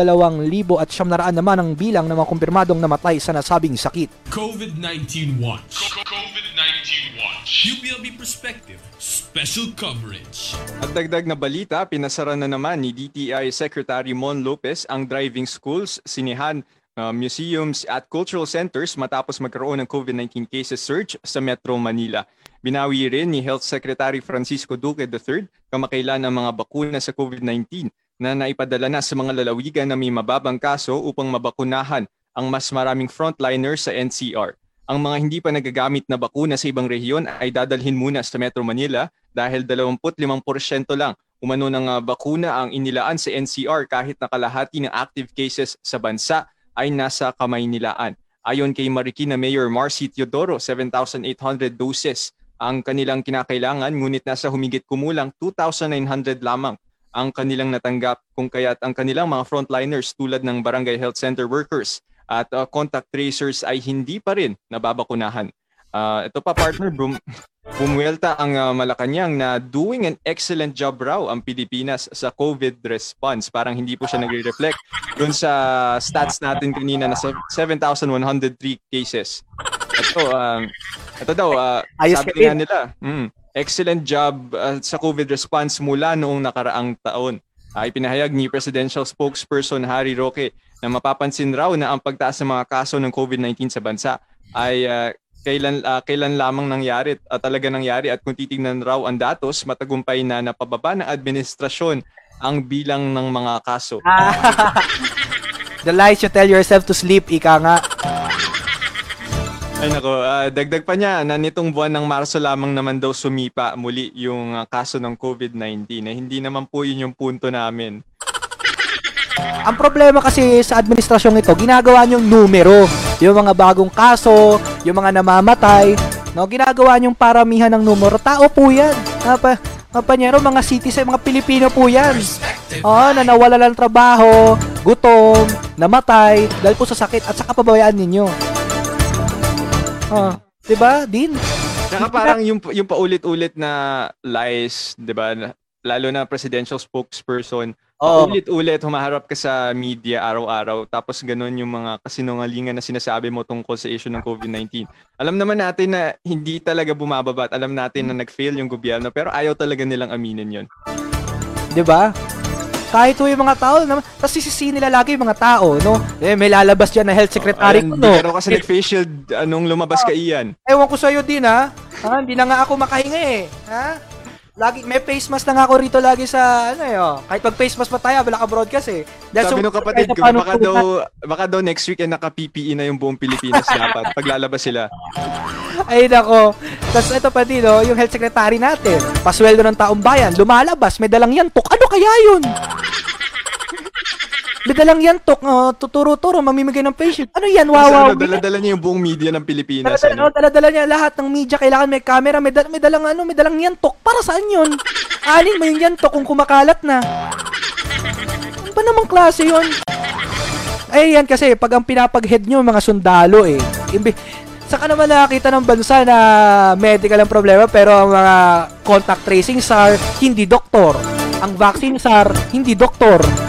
at 0.80 0.88
900 0.88 1.36
naman 1.36 1.56
ang 1.60 1.70
bilang 1.76 2.08
ng 2.08 2.16
mga 2.16 2.28
kumpirmadong 2.28 2.80
namatay 2.80 3.20
sa 3.20 3.36
nasabing 3.36 3.76
sakit. 3.76 4.08
COVID-19 4.32 5.38
Watch. 5.38 5.92
COVID-19 6.08 7.20
Watch. 7.20 7.50
UPLB 7.68 8.16
Perspective. 8.16 8.80
Special 8.98 9.70
coverage. 9.76 10.56
At 10.80 10.90
dagdag 10.96 11.28
na 11.28 11.36
balita, 11.36 11.84
pinasara 11.84 12.34
na 12.34 12.48
naman 12.48 12.80
ni 12.80 12.96
DTI 12.96 13.52
Secretary 13.52 14.16
Mon 14.16 14.40
Lopez 14.40 14.88
ang 14.88 15.04
driving 15.04 15.46
schools, 15.46 16.00
sinihan, 16.02 16.64
uh, 16.98 17.14
museums 17.14 17.86
at 17.86 18.10
cultural 18.10 18.42
centers 18.42 18.98
matapos 18.98 19.38
magkaroon 19.38 19.78
ng 19.80 19.88
COVID-19 19.88 20.50
cases 20.50 20.82
surge 20.82 21.14
sa 21.22 21.38
Metro 21.38 21.78
Manila. 21.78 22.26
Binawi 22.58 23.06
rin 23.06 23.30
ni 23.30 23.38
Health 23.38 23.62
Secretary 23.62 24.18
Francisco 24.18 24.74
Duque 24.74 25.06
III 25.06 25.46
kamakailan 25.70 26.26
ang 26.26 26.34
mga 26.34 26.50
bakuna 26.58 26.98
sa 26.98 27.14
COVID-19 27.14 27.86
na 28.18 28.34
naipadala 28.34 28.90
na 28.90 28.98
sa 28.98 29.14
mga 29.14 29.30
lalawigan 29.30 29.86
na 29.86 29.94
may 29.94 30.10
mababang 30.10 30.58
kaso 30.58 30.98
upang 30.98 31.30
mabakunahan 31.30 32.02
ang 32.34 32.46
mas 32.50 32.66
maraming 32.74 33.06
frontliners 33.06 33.86
sa 33.86 33.94
NCR. 33.94 34.58
Ang 34.88 34.98
mga 35.04 35.16
hindi 35.20 35.38
pa 35.38 35.54
nagagamit 35.54 36.08
na 36.10 36.18
bakuna 36.18 36.58
sa 36.58 36.66
ibang 36.66 36.90
rehiyon 36.90 37.30
ay 37.38 37.54
dadalhin 37.54 37.94
muna 37.94 38.24
sa 38.24 38.40
Metro 38.40 38.64
Manila 38.66 39.06
dahil 39.30 39.62
25% 39.62 40.42
lang 40.98 41.14
umano 41.38 41.70
ng 41.70 41.86
ah, 41.86 42.02
bakuna 42.02 42.58
ang 42.58 42.74
inilaan 42.74 43.20
sa 43.20 43.30
NCR 43.30 43.86
kahit 43.86 44.18
nakalahati 44.18 44.82
ng 44.82 44.90
active 44.90 45.30
cases 45.30 45.78
sa 45.84 46.02
bansa 46.02 46.48
ay 46.78 46.94
nasa 46.94 47.34
kamay 47.34 47.66
nilaan. 47.66 48.14
Ayon 48.46 48.70
kay 48.70 48.86
Marikina 48.86 49.34
Mayor 49.34 49.66
Marcy 49.66 50.06
Teodoro, 50.06 50.62
7,800 50.62 51.74
doses 51.74 52.30
ang 52.62 52.86
kanilang 52.86 53.26
kinakailangan 53.26 53.90
ngunit 53.90 54.22
nasa 54.22 54.46
humigit 54.46 54.86
kumulang 54.86 55.34
2,900 55.42 56.38
lamang 56.38 56.78
ang 57.10 57.34
kanilang 57.34 57.74
natanggap 57.74 58.22
kung 58.38 58.46
kaya't 58.46 58.78
ang 58.78 58.94
kanilang 58.94 59.26
mga 59.26 59.42
frontliners 59.48 60.14
tulad 60.14 60.46
ng 60.46 60.62
barangay 60.62 60.94
health 61.02 61.18
center 61.18 61.50
workers 61.50 61.98
at 62.28 62.46
uh, 62.54 62.68
contact 62.68 63.10
tracers 63.10 63.66
ay 63.66 63.82
hindi 63.82 64.22
pa 64.22 64.36
rin 64.38 64.54
nababakunahan. 64.70 65.50
Uh, 65.88 66.28
ito 66.28 66.38
pa 66.44 66.52
partner, 66.52 66.92
brum, 66.92 67.16
bumuelta 67.80 68.36
ang 68.36 68.52
uh, 68.52 68.72
Malacanang 68.76 69.32
na 69.40 69.56
doing 69.56 70.04
an 70.04 70.20
excellent 70.20 70.76
job 70.76 71.00
raw 71.00 71.32
ang 71.32 71.40
Pilipinas 71.40 72.12
sa 72.12 72.28
COVID 72.28 72.84
response. 72.84 73.48
Parang 73.48 73.72
hindi 73.72 73.96
po 73.96 74.04
siya 74.04 74.20
nagre-reflect 74.20 74.76
dun 75.16 75.32
sa 75.32 75.96
stats 75.96 76.44
natin 76.44 76.76
kanina 76.76 77.08
na 77.08 77.16
sev- 77.16 77.40
7,103 77.52 78.76
cases. 78.92 79.40
Ito, 79.98 80.20
um, 80.28 80.62
ito 81.24 81.32
daw, 81.32 81.56
uh, 81.56 81.80
Ayos 81.96 82.20
sabi 82.20 82.44
nga 82.44 82.54
nila, 82.54 82.78
mm, 83.00 83.26
excellent 83.56 84.02
job 84.04 84.52
uh, 84.52 84.76
sa 84.84 85.00
COVID 85.00 85.26
response 85.26 85.80
mula 85.80 86.12
noong 86.14 86.44
nakaraang 86.44 87.00
taon. 87.00 87.40
Ay 87.72 87.92
pinahayag 87.92 88.32
ni 88.32 88.48
Presidential 88.48 89.04
Spokesperson 89.04 89.84
Harry 89.84 90.16
Roque 90.16 90.52
na 90.82 90.88
mapapansin 90.88 91.52
raw 91.52 91.72
na 91.74 91.92
ang 91.92 92.00
pagtaas 92.00 92.40
ng 92.40 92.48
mga 92.48 92.64
kaso 92.68 92.96
ng 93.00 93.12
COVID-19 93.12 93.68
sa 93.68 93.80
bansa 93.82 94.12
ay 94.56 94.88
uh, 94.88 95.10
kailan 95.48 95.80
uh, 95.80 96.04
kailan 96.04 96.36
lamang 96.36 96.68
nangyari 96.68 97.16
at 97.16 97.40
talaga 97.40 97.72
nangyari 97.72 98.12
at 98.12 98.20
kung 98.20 98.36
titingnan 98.36 98.84
raw 98.84 99.00
ang 99.08 99.16
datos 99.16 99.64
matagumpay 99.64 100.20
na 100.20 100.44
napababa 100.44 100.92
ng 100.92 101.08
administrasyon 101.08 102.04
ang 102.44 102.60
bilang 102.68 103.16
ng 103.16 103.28
mga 103.32 103.54
kaso. 103.64 103.98
The 105.86 105.94
lies 105.94 106.20
you 106.20 106.28
tell 106.28 106.44
yourself 106.44 106.84
to 106.90 106.94
sleep, 106.94 107.32
ika 107.32 107.56
nga. 107.62 107.76
Ay 109.78 109.94
nako, 109.94 110.10
ah, 110.26 110.50
dagdag 110.50 110.82
pa 110.82 110.98
niya 110.98 111.22
na 111.22 111.38
nitong 111.38 111.70
buwan 111.70 111.94
ng 111.94 112.02
Marso 112.02 112.42
lamang 112.42 112.74
naman 112.74 112.98
daw 112.98 113.14
sumipa 113.14 113.78
muli 113.78 114.10
yung 114.18 114.58
ah, 114.58 114.66
kaso 114.66 114.98
ng 114.98 115.14
COVID-19 115.14 116.02
na 116.02 116.10
hindi 116.10 116.42
naman 116.42 116.66
po 116.66 116.82
yun 116.82 117.08
yung 117.08 117.14
punto 117.14 117.46
namin. 117.46 118.02
Ang 119.68 119.76
problema 119.76 120.24
kasi 120.24 120.64
sa 120.64 120.80
administrasyong 120.80 121.38
ito, 121.38 121.52
ginagawa 121.52 122.08
niyong 122.08 122.24
numero. 122.24 122.88
Yung 123.20 123.36
mga 123.36 123.52
bagong 123.52 123.92
kaso, 123.92 124.56
yung 124.86 124.96
mga 124.96 125.20
namamatay, 125.20 125.92
no, 126.32 126.48
ginagawa 126.48 126.96
niyong 126.96 127.16
paramihan 127.16 127.68
ng 127.76 127.82
numero. 127.84 128.16
Tao 128.16 128.48
po 128.48 128.72
yan. 128.72 128.96
Apa, 129.26 129.60
Kapanyero, 129.88 130.36
mga 130.36 130.60
citizen, 130.60 131.08
mga 131.08 131.24
Pilipino 131.24 131.66
po 131.72 131.88
yan. 131.88 132.20
Oo, 132.84 133.08
na 133.16 133.24
nawala 133.24 133.56
ng 133.56 133.72
trabaho, 133.72 134.52
gutom, 134.84 135.48
namatay, 135.80 136.44
dahil 136.60 136.76
po 136.76 136.84
sa 136.84 136.92
sakit 136.92 137.24
at 137.24 137.32
sa 137.32 137.48
kapabayaan 137.48 137.96
ninyo. 137.96 138.28
Oh, 140.12 140.32
'di 140.60 140.76
ba? 140.76 141.08
Din. 141.08 141.32
Saka 141.88 142.12
parang 142.12 142.44
yung, 142.44 142.60
yung 142.68 142.84
paulit-ulit 142.84 143.56
na 143.56 144.04
lies, 144.20 144.92
di 145.00 145.16
ba? 145.16 145.32
Lalo 145.88 146.12
na 146.12 146.28
presidential 146.28 146.76
spokesperson. 146.76 147.72
Oo. 147.98 148.28
Paulit-ulit, 148.28 148.78
humaharap 148.84 149.24
ka 149.24 149.34
sa 149.34 149.72
media 149.72 150.22
araw-araw. 150.22 150.84
Tapos 150.86 151.18
ganun 151.24 151.56
yung 151.56 151.72
mga 151.72 151.98
kasinungalingan 152.04 152.76
na 152.76 152.84
sinasabi 152.84 153.32
mo 153.32 153.42
tungkol 153.42 153.74
sa 153.74 153.88
issue 153.88 154.12
ng 154.12 154.20
COVID-19. 154.20 154.84
Alam 155.16 155.40
naman 155.40 155.58
natin 155.58 155.96
na 155.96 156.14
hindi 156.22 156.60
talaga 156.60 156.92
bumababa 156.92 157.48
at 157.48 157.56
alam 157.56 157.72
natin 157.72 158.12
na 158.12 158.14
nag-fail 158.20 158.54
yung 158.54 158.68
gobyerno 158.68 159.08
pero 159.08 159.32
ayaw 159.32 159.56
talaga 159.56 159.82
nilang 159.82 160.12
aminin 160.12 160.62
yon. 160.62 160.66
'Di 161.74 161.82
ba? 161.82 162.12
Kahit 162.88 163.20
ho 163.20 163.28
yung 163.28 163.44
mga 163.44 163.56
tao, 163.60 163.84
naman, 163.84 164.00
tapos 164.00 164.32
sisisi 164.32 164.72
nila 164.72 164.88
lagi 164.88 165.12
yung 165.12 165.28
mga 165.28 165.36
tao, 165.36 165.76
no? 165.84 166.00
Eh, 166.24 166.32
may 166.32 166.48
lalabas 166.48 166.88
dyan 166.88 167.04
na 167.04 167.12
health 167.12 167.36
secretary 167.36 167.84
Ayun, 167.84 168.00
di 168.00 168.00
no? 168.00 168.16
raw 168.16 168.32
kasi 168.40 168.48
nag-face 168.48 168.86
shield 168.88 169.28
anong 169.28 169.68
lumabas 169.68 170.00
ka 170.00 170.12
iyan. 170.16 170.56
Ewan 170.64 170.88
ko 170.88 170.96
sa'yo 170.96 171.20
din, 171.20 171.44
ha? 171.44 171.68
ha? 172.00 172.16
Hindi 172.16 172.32
na 172.32 172.48
nga 172.48 172.64
ako 172.64 172.80
makahinga, 172.80 173.20
eh. 173.20 173.44
Ha? 173.68 173.86
Lagi, 174.58 174.82
may 174.82 174.98
face 174.98 175.30
mask 175.30 175.46
na 175.46 175.54
nga 175.54 175.64
ako 175.70 175.74
rito 175.78 175.98
lagi 176.02 176.26
sa, 176.26 176.74
ano 176.74 176.82
eh, 176.82 176.98
oh. 176.98 177.22
Kahit 177.30 177.46
pag 177.46 177.54
face 177.54 177.78
mask 177.78 177.94
pa 177.94 178.02
tayo, 178.02 178.26
wala 178.26 178.42
ka 178.42 178.46
broadcast, 178.50 178.90
eh. 178.90 179.06
Dahil 179.30 179.46
Sabi 179.46 179.54
so- 179.54 179.62
nung 179.62 179.78
kapatid 179.78 180.10
ko, 180.10 180.18
baka 180.18 180.54
daw, 180.58 180.76
baka 181.22 181.44
daw 181.46 181.60
next 181.62 181.86
week 181.86 182.02
eh 182.02 182.10
naka-PPE 182.10 182.74
na 182.74 182.90
yung 182.90 182.98
buong 182.98 183.14
Pilipinas 183.14 183.62
dapat 183.62 184.10
paglalabas 184.18 184.58
sila. 184.58 184.90
Ay, 185.86 186.10
nako. 186.10 186.58
Tapos 186.90 187.06
ito 187.14 187.30
pa 187.30 187.46
din, 187.46 187.62
oh, 187.70 187.86
yung 187.86 187.94
health 187.94 188.10
secretary 188.10 188.58
natin. 188.58 188.98
Pasweldo 189.22 189.62
ng 189.62 189.78
taong 189.78 190.02
bayan, 190.02 190.34
lumalabas, 190.34 190.98
may 190.98 191.06
dalang 191.06 191.30
yantok. 191.30 191.70
Ano 191.70 191.86
kaya 191.86 192.10
yun? 192.26 192.42
May 194.68 194.76
dalang 194.76 195.00
yantok, 195.00 195.40
oh, 195.40 195.72
tuturo-turo, 195.72 196.44
mamimigay 196.44 196.84
ng 196.84 196.92
patient. 196.92 197.32
Ano 197.32 197.48
yan, 197.48 197.64
Wow, 197.64 197.88
wawaw? 197.88 198.04
ano, 198.12 198.20
dala-dala 198.20 198.60
niya 198.60 198.76
yung 198.76 198.82
buong 198.84 199.00
media 199.00 199.32
ng 199.32 199.40
Pilipinas. 199.40 199.96
Dala-dala, 199.96 200.12
Ano? 200.12 200.22
oh, 200.22 200.30
dala-dala 200.30 200.68
niya 200.68 200.84
lahat 200.84 201.12
ng 201.16 201.28
media, 201.32 201.56
kailangan 201.56 201.88
may 201.88 202.04
camera, 202.04 202.36
may, 202.36 202.52
dal- 202.52 202.68
may 202.68 202.76
dalang 202.76 203.00
ano, 203.00 203.24
may 203.24 203.32
dalang 203.32 203.56
yantok. 203.56 203.96
Para 204.04 204.20
saan 204.20 204.44
yun? 204.44 204.76
Anin 205.24 205.56
mo 205.56 205.64
yung 205.64 205.80
yantok 205.80 206.12
kung 206.12 206.28
kumakalat 206.28 206.84
na. 206.84 207.00
Ano 208.60 208.70
ba 208.76 208.82
namang 208.84 209.08
klase 209.08 209.48
yun? 209.48 209.64
Ay, 210.92 211.16
yan 211.16 211.24
kasi, 211.24 211.56
pag 211.56 211.72
ang 211.72 211.84
pinapag-head 211.84 212.44
nyo, 212.44 212.60
mga 212.60 212.84
sundalo 212.84 213.48
eh. 213.48 213.56
Imbi 213.88 214.12
Saka 214.68 214.84
naman 214.84 215.08
nakakita 215.08 215.48
ng 215.48 215.64
bansa 215.64 216.04
na 216.04 216.18
medical 216.76 217.16
ang 217.16 217.30
problema 217.32 217.64
pero 217.64 217.88
ang 217.88 218.12
mga 218.12 218.36
contact 218.84 219.24
tracing 219.24 219.64
SAR, 219.64 219.96
hindi 220.20 220.44
doktor. 220.44 220.92
Ang 221.40 221.56
vaccine 221.56 221.96
SAR, 221.96 222.28
hindi 222.52 222.76
doktor. 222.76 223.47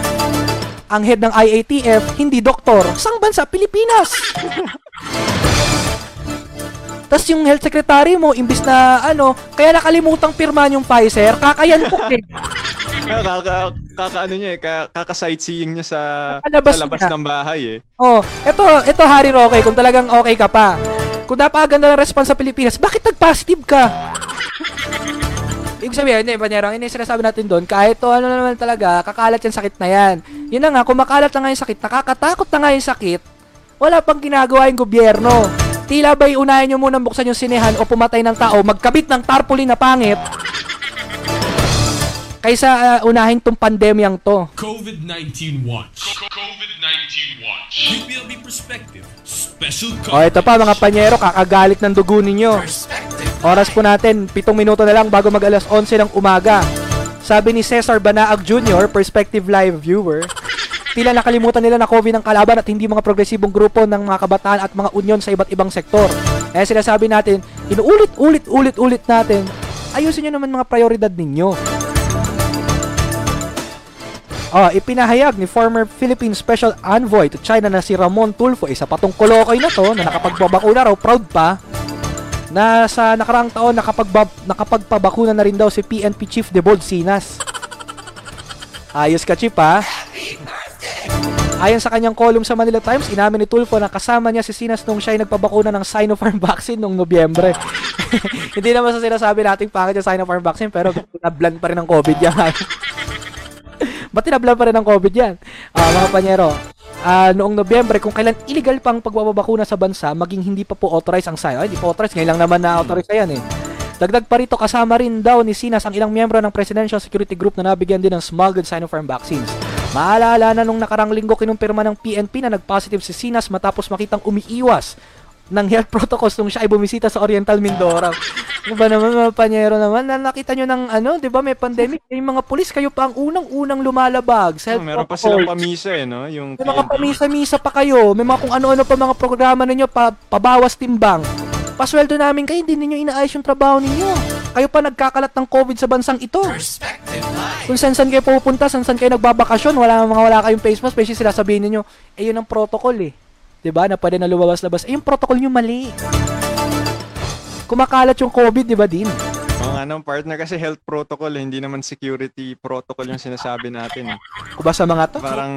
Ang 0.90 1.02
head 1.06 1.22
ng 1.22 1.30
IATF, 1.30 2.18
hindi 2.18 2.42
doktor. 2.42 2.82
Sang 2.98 3.22
bansa? 3.22 3.46
Pilipinas! 3.46 4.10
Tapos 7.06 7.26
yung 7.26 7.42
health 7.42 7.62
secretary 7.62 8.14
mo, 8.14 8.30
imbis 8.32 8.58
na 8.60 8.98
ano, 9.04 9.34
kaya 9.54 9.70
nakalimutang 9.72 10.30
pirmahan 10.30 10.74
yung 10.74 10.82
Pfizer, 10.82 11.38
kakayantok 11.38 12.10
eh. 12.10 12.22
Kaka, 13.00 13.74
kaka 13.98 14.18
ano 14.22 14.34
niya 14.38 14.54
eh, 14.54 14.58
ka- 14.58 14.86
kaka-sightseeing 14.88 15.74
niya 15.74 15.82
sa, 15.84 16.00
Kakalabas 16.38 16.74
sa 16.74 16.82
labas 16.86 17.00
niya. 17.00 17.10
ng 17.10 17.24
bahay 17.24 17.60
eh. 17.66 17.78
Oh, 17.96 18.22
eto, 18.44 18.62
eto 18.86 19.02
Harry 19.02 19.34
Roque, 19.34 19.58
kung 19.62 19.74
talagang 19.74 20.06
okay 20.06 20.38
ka 20.38 20.46
pa. 20.46 20.78
Kung 21.26 21.34
napakaganda 21.34 21.90
ng 21.90 21.98
response 21.98 22.30
sa 22.30 22.38
Pilipinas, 22.38 22.78
bakit 22.78 23.02
nag-positive 23.02 23.66
ka? 23.66 24.14
Ibig 25.90 26.06
sabihin, 26.06 26.22
hindi, 26.22 26.38
Banyerang, 26.38 26.78
hindi 26.78 26.86
sinasabi 26.86 27.18
natin 27.18 27.50
doon, 27.50 27.66
kahit 27.66 27.98
to 27.98 28.06
ano 28.06 28.30
naman 28.30 28.54
talaga, 28.54 29.02
kakalat 29.02 29.42
yung 29.42 29.50
sakit 29.50 29.74
na 29.74 29.90
yan. 29.90 30.14
Yun 30.46 30.62
na 30.62 30.70
nga, 30.70 30.86
kung 30.86 30.94
makalat 30.94 31.34
na 31.34 31.42
nga 31.42 31.50
yung 31.50 31.62
sakit, 31.66 31.78
nakakatakot 31.82 32.46
na 32.46 32.58
nga 32.62 32.70
yung 32.70 32.86
sakit, 32.94 33.20
wala 33.74 33.98
pang 33.98 34.22
ginagawa 34.22 34.70
yung 34.70 34.78
gobyerno. 34.78 35.50
Tila 35.90 36.14
ba'y 36.14 36.38
unahin 36.38 36.70
nyo 36.70 36.78
munang 36.78 37.02
buksan 37.02 37.26
yung 37.26 37.34
sinehan 37.34 37.74
o 37.74 37.82
pumatay 37.82 38.22
ng 38.22 38.38
tao, 38.38 38.62
magkabit 38.62 39.10
ng 39.10 39.18
tarpaulin 39.26 39.66
na 39.66 39.74
pangit, 39.74 40.14
kaysa 42.40 42.68
uh, 43.04 43.08
unahin 43.08 43.38
tong 43.38 43.54
pandemyang 43.54 44.16
to. 44.16 44.48
COVID-19 44.56 45.60
Watch. 45.68 46.16
COVID-19 46.32 47.44
Watch. 47.44 47.74
UPLB 48.00 48.30
Perspective. 48.40 49.04
Special 49.22 49.92
O 50.08 50.24
ito 50.24 50.40
pa 50.40 50.56
mga 50.56 50.74
panyero, 50.80 51.20
kakagalit 51.20 51.78
ng 51.84 51.92
dugo 51.92 52.24
ninyo. 52.24 52.64
Oras 53.44 53.68
po 53.68 53.84
natin, 53.84 54.24
pitong 54.26 54.56
minuto 54.56 54.82
na 54.88 54.96
lang 54.96 55.12
bago 55.12 55.28
mag 55.28 55.44
alas 55.44 55.68
11 55.68 56.08
ng 56.08 56.10
umaga. 56.16 56.64
Sabi 57.20 57.52
ni 57.52 57.60
Cesar 57.60 58.00
Banaag 58.00 58.42
Jr., 58.42 58.88
Perspective 58.88 59.44
Live 59.44 59.84
viewer, 59.84 60.24
tila 60.96 61.12
nakalimutan 61.12 61.60
nila 61.60 61.76
na 61.76 61.86
COVID 61.86 62.18
ang 62.18 62.24
kalaban 62.24 62.58
at 62.58 62.66
hindi 62.66 62.88
mga 62.88 63.04
progresibong 63.04 63.52
grupo 63.52 63.84
ng 63.84 64.08
mga 64.08 64.18
kabataan 64.18 64.60
at 64.64 64.72
mga 64.72 64.90
unyon 64.96 65.20
sa 65.20 65.30
iba't 65.30 65.52
ibang 65.52 65.68
sektor. 65.68 66.08
Kaya 66.50 66.64
sinasabi 66.64 67.06
natin, 67.06 67.44
inuulit-ulit-ulit-ulit 67.68 69.04
natin, 69.04 69.44
ayusin 69.94 70.26
nyo 70.26 70.40
naman 70.40 70.50
mga 70.50 70.66
prioridad 70.66 71.12
ninyo. 71.12 71.54
Oh, 74.50 74.66
ipinahayag 74.66 75.38
ni 75.38 75.46
former 75.46 75.86
Philippine 75.86 76.34
Special 76.34 76.74
Envoy 76.82 77.30
to 77.30 77.38
China 77.38 77.70
na 77.70 77.78
si 77.78 77.94
Ramon 77.94 78.34
Tulfo, 78.34 78.66
isa 78.66 78.82
patong 78.82 79.14
kolokoy 79.14 79.62
na 79.62 79.70
to, 79.70 79.94
na 79.94 80.10
nakapagbabakuna 80.10 80.90
raw, 80.90 80.94
proud 80.98 81.22
pa, 81.30 81.62
na 82.50 82.90
sa 82.90 83.14
nakaraang 83.14 83.54
taon 83.54 83.78
nakapagbab, 83.78 84.26
nakapagpabakuna 84.50 85.30
na 85.30 85.46
rin 85.46 85.54
daw 85.54 85.70
si 85.70 85.86
PNP 85.86 86.20
Chief 86.26 86.46
de 86.50 86.58
Sinas. 86.82 87.38
Ayos 88.90 89.22
ka, 89.22 89.38
Chip, 89.38 89.54
ha? 89.54 89.86
Ayon 91.62 91.78
sa 91.78 91.94
kanyang 91.94 92.18
column 92.18 92.42
sa 92.42 92.58
Manila 92.58 92.82
Times, 92.82 93.06
inamin 93.14 93.44
ni 93.44 93.46
Tulfo 93.46 93.78
na 93.78 93.86
kasama 93.86 94.34
niya 94.34 94.42
si 94.42 94.50
Sinas 94.50 94.82
nung 94.82 94.98
siya 94.98 95.14
ay 95.14 95.22
nagpabakuna 95.22 95.70
ng 95.70 95.86
Sinopharm 95.86 96.42
vaccine 96.50 96.82
noong 96.82 96.98
Nobyembre. 96.98 97.54
Hindi 98.58 98.70
naman 98.74 98.90
sa 98.90 98.98
sinasabi 98.98 99.46
nating 99.46 99.70
pangit 99.70 99.94
yung 99.94 100.08
Sinopharm 100.10 100.42
vaccine, 100.42 100.74
pero 100.74 100.90
nablan 101.22 101.62
pa 101.62 101.70
rin 101.70 101.78
ng 101.78 101.86
COVID 101.86 102.18
yan. 102.18 102.50
Ba't 104.10 104.26
tinablan 104.26 104.58
pa 104.58 104.66
rin 104.66 104.74
ng 104.74 104.86
COVID 104.86 105.12
yan? 105.14 105.34
Ah, 105.70 105.90
mga 105.94 106.08
panyero, 106.10 106.50
ah, 107.06 107.30
noong 107.30 107.54
Nobyembre, 107.54 108.02
kung 108.02 108.10
kailan 108.10 108.34
illegal 108.50 108.82
pang 108.82 108.98
pagbabakuna 108.98 109.62
sa 109.62 109.78
bansa, 109.78 110.10
maging 110.18 110.42
hindi 110.42 110.66
pa 110.66 110.74
po 110.74 110.90
authorized 110.90 111.30
ang 111.30 111.38
sayo. 111.38 111.62
Ay, 111.62 111.70
hindi 111.70 111.78
po 111.78 111.94
authorized. 111.94 112.18
Ngayon 112.18 112.30
lang 112.34 112.40
naman 112.42 112.58
na 112.58 112.82
authorized 112.82 113.06
yan 113.06 113.38
eh. 113.38 113.42
Dagdag 114.02 114.26
pa 114.26 114.40
rito, 114.40 114.58
kasama 114.58 114.98
rin 114.98 115.22
daw 115.22 115.44
ni 115.46 115.54
Sinas 115.54 115.86
ang 115.86 115.94
ilang 115.94 116.10
miyembro 116.10 116.42
ng 116.42 116.50
Presidential 116.50 116.98
Security 116.98 117.36
Group 117.38 117.54
na 117.60 117.70
nabigyan 117.70 118.02
din 118.02 118.10
ng 118.10 118.24
smuggled 118.24 118.66
Sinopharm 118.66 119.06
vaccines. 119.06 119.46
Maalala 119.94 120.56
na 120.56 120.62
nung 120.64 120.80
nakarang 120.80 121.12
linggo 121.12 121.36
kinumpirma 121.36 121.84
ng 121.86 121.98
PNP 122.00 122.46
na 122.46 122.56
nag-positive 122.56 123.04
si 123.04 123.12
Sinas 123.12 123.46
matapos 123.52 123.92
makitang 123.92 124.22
umiiwas 124.24 124.96
ng 125.50 125.66
health 125.66 125.90
protocols 125.94 126.38
nung 126.38 126.48
siya 126.48 126.64
ay 126.64 126.70
bumisita 126.70 127.10
sa 127.10 127.20
Oriental 127.20 127.58
Mindoro. 127.58 128.14
Ano 128.60 128.74
ba 128.76 128.86
naman 128.86 129.10
mga 129.10 129.32
panyero 129.34 129.74
naman 129.76 130.06
na 130.06 130.16
nakita 130.20 130.54
nyo 130.54 130.66
ng 130.68 130.82
ano, 130.92 131.10
'di 131.18 131.28
ba 131.32 131.40
may 131.42 131.56
pandemic, 131.58 132.04
yung 132.12 132.30
mga 132.36 132.42
pulis 132.46 132.70
kayo 132.70 132.92
pa 132.92 133.08
ang 133.08 133.14
unang-unang 133.16 133.80
lumalabag 133.80 134.60
sa 134.60 134.76
Oh, 134.76 134.84
meron 134.84 135.08
pa 135.08 135.16
silang 135.16 135.48
pamisa 135.48 135.90
eh, 135.96 136.04
no? 136.04 136.28
Yung 136.30 136.54
May 136.54 136.68
mga 136.68 136.84
pamisa-misa 136.86 137.56
pa 137.58 137.72
kayo. 137.72 138.12
May 138.14 138.22
mga 138.22 138.38
kung 138.46 138.54
ano-ano 138.54 138.82
pa 138.84 138.94
mga 138.94 139.14
programa 139.16 139.62
ninyo 139.64 139.88
pa, 139.90 140.12
pabawas 140.12 140.76
timbang. 140.76 141.24
Pasweldo 141.80 142.12
namin 142.20 142.44
kayo, 142.44 142.60
hindi 142.60 142.76
ninyo 142.76 143.08
inaayos 143.08 143.32
yung 143.32 143.46
trabaho 143.46 143.80
ninyo. 143.80 144.12
Kayo 144.52 144.68
pa 144.68 144.84
nagkakalat 144.84 145.32
ng 145.32 145.46
COVID 145.48 145.76
sa 145.80 145.88
bansang 145.88 146.20
ito. 146.20 146.44
Kung 147.64 147.78
saan 147.80 147.96
saan 147.96 148.12
kayo 148.12 148.20
pupunta, 148.20 148.68
saan 148.68 148.84
saan 148.84 149.00
kayo 149.00 149.16
nagbabakasyon, 149.16 149.72
wala 149.72 150.04
mga 150.04 150.22
wala 150.28 150.38
kayong 150.44 150.60
face 150.60 150.84
mask, 150.84 150.92
especially 150.92 151.16
sila 151.16 151.32
sabihin 151.32 151.64
ninyo, 151.64 151.80
eh 152.20 152.28
yun 152.28 152.36
ang 152.36 152.44
protocol 152.44 152.92
eh. 153.00 153.16
'Di 153.60 153.70
ba? 153.72 153.86
Na 153.86 154.00
pwede 154.00 154.16
na 154.16 154.28
lumabas-labas. 154.28 154.88
Eh 154.88 154.96
yung 154.96 155.04
protocol 155.04 155.36
nyo 155.36 155.52
mali. 155.52 155.92
Kumakalat 157.68 158.18
yung 158.20 158.32
COVID, 158.32 158.64
'di 158.66 158.76
ba 158.76 158.88
din? 158.88 159.06
Mga 159.60 159.80
ano, 159.84 160.00
partner 160.00 160.40
kasi 160.40 160.56
health 160.56 160.80
protocol, 160.88 161.28
eh, 161.36 161.44
hindi 161.44 161.60
naman 161.60 161.84
security 161.84 162.56
protocol 162.56 163.04
yung 163.04 163.20
sinasabi 163.20 163.68
natin. 163.68 164.16
Eh. 164.16 164.18
Kung 164.56 164.64
ba 164.64 164.72
sa 164.72 164.88
mga 164.88 165.04
to? 165.12 165.18
Parang 165.20 165.52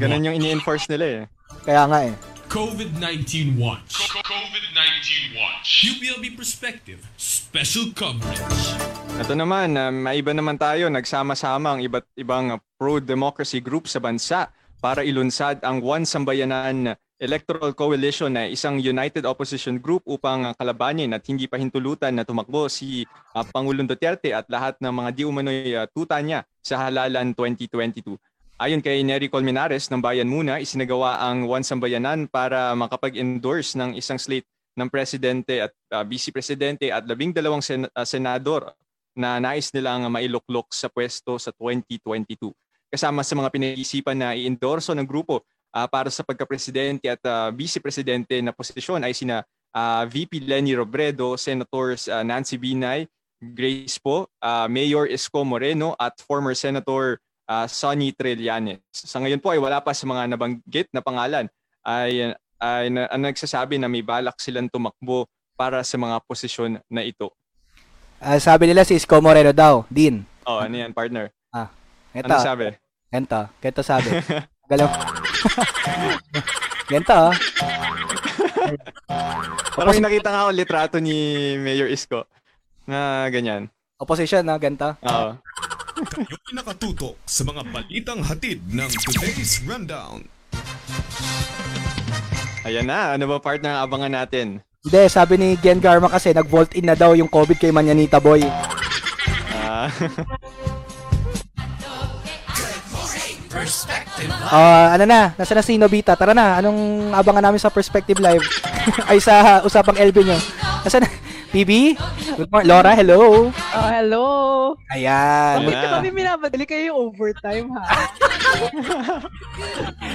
ganun 0.00 0.26
yung 0.32 0.36
ini-enforce 0.40 0.88
nila 0.88 1.04
eh. 1.04 1.20
Kaya 1.68 1.84
nga 1.84 2.08
eh. 2.08 2.16
COVID-19 2.48 3.60
Watch. 3.60 4.08
COVID-19 4.08 5.36
Watch. 5.36 5.68
UPLB 5.84 6.32
Perspective. 6.32 7.04
Special 7.20 7.92
coverage. 7.92 8.72
Ito 9.20 9.36
naman, 9.36 9.76
uh, 9.76 9.92
maiba 9.92 10.32
naman 10.32 10.56
tayo, 10.56 10.88
nagsama-sama 10.88 11.76
ang 11.76 11.80
iba't 11.84 12.08
ibang 12.16 12.56
pro-democracy 12.80 13.60
group 13.60 13.84
sa 13.84 14.00
bansa 14.00 14.48
para 14.80 15.04
ilunsad 15.04 15.60
ang 15.60 15.84
One 15.84 16.08
Sambayanan 16.08 16.96
Electoral 17.18 17.74
Coalition 17.74 18.30
na 18.30 18.46
isang 18.46 18.78
united 18.78 19.26
opposition 19.26 19.74
group 19.82 20.06
upang 20.06 20.46
uh, 20.46 20.54
kalabanin 20.54 21.10
at 21.10 21.26
hindi 21.26 21.50
pa 21.50 21.58
hintulutan 21.58 22.14
na 22.14 22.22
tumakbo 22.22 22.70
si 22.70 23.02
uh, 23.34 23.42
Pangulong 23.42 23.90
Duterte 23.90 24.30
at 24.30 24.46
lahat 24.46 24.78
ng 24.78 24.94
mga 24.94 25.10
di 25.10 25.22
umano'y 25.26 25.74
uh, 25.74 25.90
tuta 25.90 26.14
niya 26.22 26.46
sa 26.62 26.86
halalan 26.86 27.34
2022. 27.34 28.14
Ayon 28.62 28.78
kay 28.78 29.02
Nery 29.02 29.26
Colmenares 29.26 29.90
ng 29.90 29.98
Bayan 29.98 30.30
Muna, 30.30 30.62
isinagawa 30.62 31.18
ang 31.18 31.50
One 31.50 31.66
Sambayanan 31.66 32.30
para 32.30 32.70
makapag-endorse 32.78 33.74
ng 33.74 33.98
isang 33.98 34.18
slate 34.22 34.46
ng 34.78 34.86
presidente 34.86 35.58
at 35.58 35.74
uh, 35.90 36.06
vice 36.06 36.30
presidente 36.30 36.86
at 36.94 37.02
labing 37.02 37.34
dalawang 37.34 37.62
sen- 37.66 37.90
uh, 37.90 38.06
senador 38.06 38.70
na 39.18 39.42
nais 39.42 39.74
nilang 39.74 40.06
mailuklok 40.06 40.70
sa 40.70 40.86
pwesto 40.86 41.34
sa 41.34 41.50
2022. 41.50 42.54
Kasama 42.94 43.26
sa 43.26 43.34
mga 43.34 43.50
pinag-iisipan 43.50 44.14
na 44.14 44.38
i-endorso 44.38 44.94
ng 44.94 45.02
grupo 45.02 45.42
ah, 45.74 45.88
para 45.88 46.08
sa 46.08 46.24
pagka-presidente 46.24 47.08
at 47.08 47.22
ah, 47.26 47.50
vice-presidente 47.52 48.40
na 48.40 48.52
posisyon 48.54 49.04
ay 49.04 49.12
sina 49.12 49.44
ah, 49.72 50.04
VP 50.08 50.44
Lenny 50.44 50.76
Robredo, 50.76 51.36
Senators 51.36 52.08
ah, 52.08 52.24
Nancy 52.24 52.56
Binay, 52.56 53.08
Grace 53.38 54.00
Po, 54.00 54.28
ah, 54.42 54.66
Mayor 54.66 55.06
Esco 55.08 55.44
Moreno 55.44 55.94
at 55.98 56.16
former 56.24 56.54
Senator 56.56 57.20
ah, 57.46 57.66
Sonny 57.68 58.12
Trillanes. 58.12 58.82
Sa 58.92 59.20
ngayon 59.22 59.40
po 59.42 59.52
ay 59.52 59.60
wala 59.60 59.82
pa 59.82 59.92
sa 59.92 60.08
mga 60.08 60.30
nabanggit 60.34 60.88
na 60.90 61.04
pangalan 61.04 61.46
ay, 61.86 62.34
ay 62.60 62.84
na, 62.92 63.08
ang 63.08 63.22
nagsasabi 63.24 63.78
na 63.78 63.88
may 63.88 64.02
balak 64.02 64.36
silang 64.42 64.68
tumakbo 64.68 65.28
para 65.58 65.82
sa 65.82 65.98
mga 65.98 66.22
posisyon 66.26 66.78
na 66.86 67.02
ito. 67.02 67.30
Ah, 68.18 68.38
sabi 68.42 68.66
nila 68.66 68.82
si 68.82 68.98
Isko 68.98 69.22
Moreno 69.22 69.54
daw, 69.54 69.86
din. 69.86 70.26
Oh, 70.42 70.58
ano 70.58 70.74
yan, 70.74 70.90
partner? 70.90 71.30
Ito. 72.14 72.34
Ano 72.34 72.42
sabi? 72.42 72.64
Ganto, 73.12 73.40
ganto 73.60 73.82
sabi. 73.84 74.10
Galaw. 74.70 75.27
Ganto, 76.90 77.14
oh. 77.14 77.32
Parang 79.78 79.94
may 79.94 80.02
nakita 80.02 80.28
nga 80.34 80.40
ako 80.46 80.50
litrato 80.52 80.96
ni 80.98 81.14
Mayor 81.60 81.88
Isko 81.88 82.26
na 82.88 83.28
ganyan. 83.30 83.70
Opposition, 83.98 84.42
na 84.46 84.58
ganto. 84.58 84.94
Oo. 85.04 85.30
Kayo'y 85.98 86.54
nakatutok 86.54 87.18
sa 87.26 87.42
mga 87.42 87.62
balitang 87.74 88.22
hatid 88.22 88.62
ng 88.70 88.90
today's 89.02 89.58
rundown. 89.66 90.22
Ayan 92.62 92.86
na, 92.86 93.18
ano 93.18 93.26
ba 93.26 93.42
partner 93.42 93.74
ang 93.74 93.82
abangan 93.90 94.12
natin? 94.22 94.62
Hindi, 94.86 95.02
sabi 95.10 95.34
ni 95.34 95.48
Gen 95.58 95.82
Garma 95.82 96.06
kasi 96.06 96.30
nag-vault 96.30 96.78
in 96.78 96.86
na 96.86 96.94
daw 96.94 97.18
yung 97.18 97.26
COVID 97.26 97.58
kay 97.58 97.74
Manyanita 97.74 98.22
Boy. 98.22 98.46
Ah, 99.58 99.90
Perspective 103.58 104.30
Live. 104.30 104.54
Ah, 104.54 104.94
ano 104.94 105.04
na, 105.04 105.20
nasa 105.34 105.50
na 105.50 105.66
si 105.66 105.74
Nobita? 105.74 106.14
Tara 106.14 106.30
na, 106.30 106.62
anong 106.62 107.10
abangan 107.10 107.50
namin 107.50 107.58
sa 107.58 107.74
Perspective 107.74 108.22
Live? 108.22 108.46
Ay 109.10 109.18
sa 109.18 109.66
usapang 109.66 109.98
LB 109.98 110.16
nyo. 110.22 110.38
Nasa 110.86 111.02
na? 111.02 111.10
PB? 111.48 111.96
Good 112.36 112.52
morning. 112.52 112.68
Laura, 112.68 112.92
hello. 112.92 113.48
Oh, 113.48 113.88
hello. 113.88 114.26
Ayan. 114.92 115.64
Bakit 115.64 115.80
na. 115.80 115.92
kami 115.96 116.08
minabadali 116.12 116.64
kayo 116.68 116.92
yung 116.92 116.98
overtime, 117.08 117.72
ha? 117.72 117.84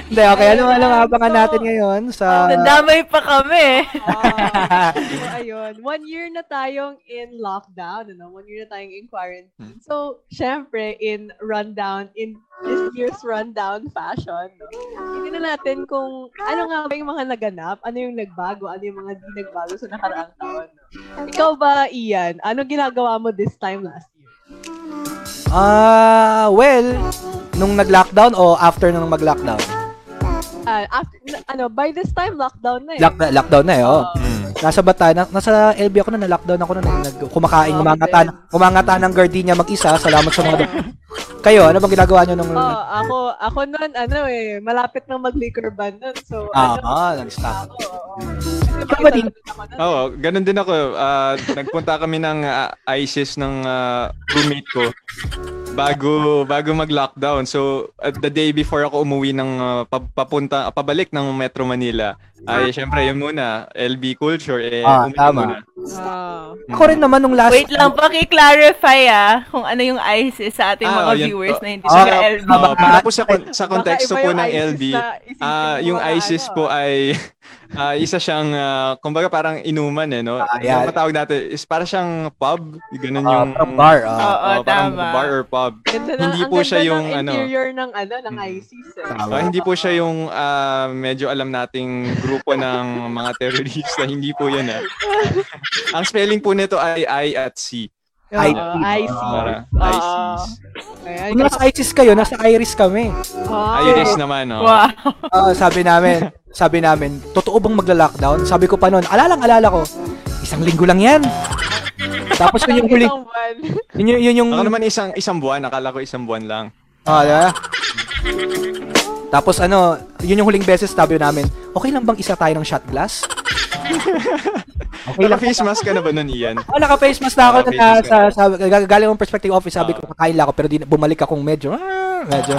Hindi, 0.08 0.22
okay. 0.22 0.48
Ano, 0.54 0.70
ano 0.70 0.86
ang 0.86 1.02
abangan 1.10 1.34
natin 1.34 1.60
ngayon 1.66 2.00
sa... 2.14 2.46
Nadamay 2.54 3.02
pa 3.10 3.18
kami. 3.18 3.82
Ah, 4.06 4.94
so, 4.94 5.26
ayun. 5.42 5.82
One 5.82 6.06
year 6.06 6.30
na 6.30 6.46
tayong 6.46 7.02
in 7.10 7.42
lockdown, 7.42 8.14
ano? 8.14 8.30
One 8.30 8.46
year 8.46 8.62
na 8.62 8.70
tayong 8.70 8.94
in 8.94 9.10
quarantine. 9.10 9.82
So, 9.82 10.22
syempre, 10.30 10.94
in 11.02 11.34
rundown, 11.42 12.14
in 12.14 12.38
this 12.62 12.82
year's 12.94 13.20
rundown 13.26 13.90
fashion, 13.90 14.54
no? 14.54 14.66
Hindi 15.18 15.34
na 15.34 15.54
natin 15.54 15.88
kung 15.90 16.30
ano 16.38 16.62
nga 16.70 16.78
ba 16.86 16.94
yung 16.94 17.10
mga 17.10 17.24
naganap, 17.26 17.78
ano 17.82 17.96
yung 17.98 18.14
nagbago, 18.14 18.70
ano 18.70 18.82
yung 18.86 18.98
mga 19.02 19.12
di 19.18 19.42
nagbago 19.42 19.72
sa 19.74 19.90
nakaraang 19.90 20.32
taon. 20.38 20.68
No? 20.70 21.26
Ikaw 21.26 21.50
ba, 21.58 21.90
Ian? 21.90 22.38
Ano 22.46 22.62
ginagawa 22.62 23.18
mo 23.18 23.34
this 23.34 23.58
time 23.58 23.82
last 23.82 24.06
year? 24.14 24.30
Ah, 25.50 26.46
well, 26.50 26.86
nung 27.58 27.74
nag-lockdown 27.74 28.34
o 28.38 28.54
after 28.58 28.94
nung 28.94 29.10
mag-lockdown? 29.10 29.60
Ah, 30.64 30.86
after, 30.88 31.18
ano, 31.50 31.68
by 31.68 31.92
this 31.92 32.10
time, 32.14 32.38
lockdown 32.40 32.86
na 32.86 32.96
eh. 32.96 33.00
Lock, 33.02 33.18
lockdown 33.20 33.64
na 33.66 33.74
eh, 33.74 33.84
oh. 33.84 34.02
hmm. 34.16 34.43
Nasa 34.54 34.80
bata, 34.80 35.10
na, 35.10 35.26
nasa 35.26 35.50
LB 35.74 35.94
ako 35.98 36.10
na, 36.12 36.20
na-lockdown 36.22 36.60
ako 36.60 36.72
na, 36.74 36.82
nag, 36.82 37.16
kumakain, 37.28 37.74
Oh, 37.74 37.82
umangata, 37.82 38.18
then. 38.22 38.28
umangata 38.50 38.94
ng 38.98 39.12
gardenia 39.12 39.54
mag-isa. 39.54 39.96
Salamat 39.96 40.30
sa 40.30 40.42
mga... 40.42 40.66
Kayo, 41.44 41.68
ano 41.68 41.76
bang 41.76 41.94
ginagawa 41.94 42.24
nyo 42.24 42.34
nung... 42.34 42.50
Oh, 42.50 42.82
ako, 42.88 43.16
ako 43.36 43.58
nun, 43.68 43.90
ano 43.92 44.18
eh, 44.24 44.58
malapit 44.58 45.04
nang 45.04 45.20
mag-liquor 45.20 45.68
ban 45.70 45.92
nun. 45.94 46.16
So, 46.24 46.48
Ah, 46.50 46.74
ano, 46.74 46.86
ah, 46.86 47.12
nag-stop. 47.16 47.68
Oo. 47.76 48.16
Ikaw 48.80 48.98
ba 48.98 49.10
din? 49.12 49.26
Oo, 49.76 50.00
ganun 50.16 50.44
din 50.44 50.56
ako. 50.56 50.72
Ah, 50.96 51.36
nagpunta 51.52 52.00
kami 52.00 52.16
ng 52.18 52.38
ah, 52.42 52.72
ISIS 52.90 53.36
ng 53.36 53.62
ah, 53.62 54.08
roommate 54.30 54.68
ko 54.70 54.88
bago 55.74 56.12
bago 56.44 56.70
mag-lockdown. 56.72 57.44
So, 57.44 57.60
at 57.98 58.14
the 58.16 58.30
day 58.30 58.50
before 58.50 58.82
ako 58.82 59.02
umuwi 59.02 59.34
ng 59.34 59.50
ah, 59.58 59.82
pa- 59.84 60.06
papunta 60.14 60.70
pabalik 60.70 61.10
ng 61.10 61.34
Metro 61.34 61.62
Manila, 61.62 62.14
ay 62.44 62.70
syempre 62.70 63.02
yun 63.02 63.16
muna, 63.16 63.66
LB 63.72 64.14
culture 64.14 64.60
eh 64.60 64.82
Ah, 64.82 65.10
tama. 65.10 65.40
muna. 65.42 65.56
Ah. 65.94 66.52
Ako 66.70 66.82
rin 66.86 66.96
naman 66.96 67.20
nung 67.20 67.34
last... 67.34 67.52
Wait 67.52 67.68
lang, 67.68 67.92
paki-clarify 67.92 69.00
ah 69.08 69.34
kung 69.48 69.64
ano 69.64 69.80
yung 69.80 70.00
ISIS 70.00 70.54
sa 70.54 70.72
ating 70.72 70.86
Ah, 70.86 70.96
mga 71.04 71.12
yun 71.16 71.26
viewers 71.28 71.58
po. 71.58 71.62
na 71.62 71.68
hindi 71.68 71.86
Ah, 71.86 72.06
LB. 72.30 72.48
ah, 72.48 72.74
para 72.74 72.96
po 73.00 73.10
sa 73.10 73.22
sa 73.50 73.64
konteksto 73.66 74.14
po 74.14 74.28
ng 74.30 74.46
ISIS 74.46 74.64
LB, 74.70 74.82
ah, 75.40 75.76
mo 75.76 75.84
yung 75.84 76.00
ISIS 76.14 76.44
ano, 76.46 76.54
po 76.54 76.64
ay 76.68 77.16
ah, 77.72 77.94
isa 77.94 78.16
siyang 78.16 78.50
ah, 78.50 78.94
kumbaga 78.98 79.26
parang 79.26 79.60
inuman 79.60 80.06
eh 80.08 80.20
no. 80.20 80.36
Ah, 80.36 80.58
Yung 80.58 80.64
yan. 80.64 80.86
matawag 80.86 81.12
natin 81.12 81.48
is 81.48 81.62
para 81.62 81.82
siyang 81.82 82.28
pub, 82.30 82.60
ganun 82.92 83.22
yung 83.22 83.50
parang 83.52 83.72
bar, 83.74 83.98
ah. 84.02 84.16
Oo, 84.16 84.50
parang 84.62 84.92
tama. 84.92 85.04
bar 85.10 85.28
or 85.30 85.42
pub. 85.42 85.72
Ganda 85.82 86.12
na, 86.14 86.22
Hindi 86.26 86.40
ang 86.40 86.48
po 86.48 86.56
ganda 86.56 86.66
siya 86.66 86.78
ng 86.78 86.86
yung 86.86 87.04
ano. 87.10 87.30
interior 87.32 87.66
ng 87.70 87.90
ano 87.90 88.14
ng. 88.20 88.34
ISIS. 88.36 88.88
Eh. 88.94 89.08
Ah, 89.08 89.40
hindi 89.40 89.60
po 89.60 89.72
siya 89.72 89.92
yung 89.96 90.28
ah, 90.28 90.86
medyo 90.86 91.26
alam 91.26 91.48
nating 91.48 91.90
grupo 92.20 92.52
ng 92.52 92.84
mga 93.10 93.30
terrorista. 93.36 94.02
Hindi 94.04 94.30
po 94.32 94.46
yan 94.46 94.68
ah. 94.70 94.82
Ang 95.96 96.04
spelling 96.04 96.38
po 96.38 96.52
nito 96.52 96.76
ay 96.76 97.02
I 97.02 97.26
at 97.34 97.54
C. 97.54 97.88
I- 98.30 98.50
Oo, 98.50 98.76
ISIS. 98.82 99.14
Para 99.14 99.52
Ah. 99.74 99.88
ISIS. 99.88 100.42
Ayan, 101.04 101.28
Kung 101.30 101.40
nasa 101.40 101.60
ISIS 101.62 101.90
kayo, 101.92 102.12
nasa 102.12 102.34
Iris 102.42 102.72
kami. 102.74 103.12
Ah. 103.46 103.84
Iris 103.84 104.16
naman, 104.16 104.50
oh. 104.50 104.64
Wow. 104.64 104.90
Ah, 105.28 105.52
sabi 105.52 105.80
namin, 105.80 106.32
sabi 106.54 106.78
namin, 106.78 107.18
totoo 107.34 107.58
bang 107.58 107.74
magla-lockdown? 107.74 108.46
Sabi 108.46 108.64
ko 108.64 108.78
pa 108.78 108.86
noon, 108.86 109.02
alalang 109.04 109.42
alala 109.42 109.66
ko, 109.68 109.82
isang 110.40 110.62
linggo 110.62 110.86
lang 110.86 111.02
yan. 111.02 111.22
Tapos 112.32 112.62
yun 112.64 112.78
yung 112.80 112.88
buwan. 112.92 113.54
yun, 113.92 114.06
yung- 114.08 114.22
yun 114.22 114.34
yung, 114.38 114.50
Ako 114.52 114.62
naman 114.64 114.82
isang 114.82 115.10
isang 115.12 115.38
buwan, 115.38 115.60
akala 115.60 115.90
ko 115.90 115.98
isang 115.98 116.22
buwan 116.22 116.46
lang. 116.46 116.64
ah, 117.04 117.20
diba? 117.20 117.44
Tapos 119.28 119.58
ano, 119.58 119.98
yun 120.24 120.40
yung 120.40 120.48
huling 120.48 120.64
beses 120.64 120.90
sabi 120.90 121.20
namin, 121.20 121.44
okay 121.70 121.92
lang 121.92 122.02
bang 122.02 122.18
isa 122.18 122.34
tayo 122.34 122.52
ng 122.56 122.64
shot 122.64 122.82
glass? 122.88 123.22
Okay 125.04 125.28
lang. 125.28 125.36
Naka-face 125.36 125.60
mask 125.60 125.82
ka 125.84 125.92
na 125.92 126.00
ba 126.00 126.10
nun, 126.10 126.32
Ian? 126.32 126.56
Oh, 126.64 126.80
naka-face 126.80 127.20
mask 127.20 127.36
na 127.36 127.52
ako 127.52 127.58
Ah, 127.60 127.64
face 127.68 128.08
na, 128.08 128.32
sa, 128.32 128.48
sa, 128.48 128.82
galing 128.88 129.06
akong 129.06 129.20
perspective 129.20 129.52
office, 129.52 129.76
sabi 129.76 129.92
Ah. 129.92 130.00
ko, 130.00 130.08
kakain 130.16 130.32
lang 130.32 130.44
ako, 130.48 130.52
pero 130.56 130.66
di, 130.66 130.80
bumalik 130.80 131.20
akong 131.20 131.44
medyo, 131.44 131.76
ah, 131.76 132.24
medyo. 132.24 132.56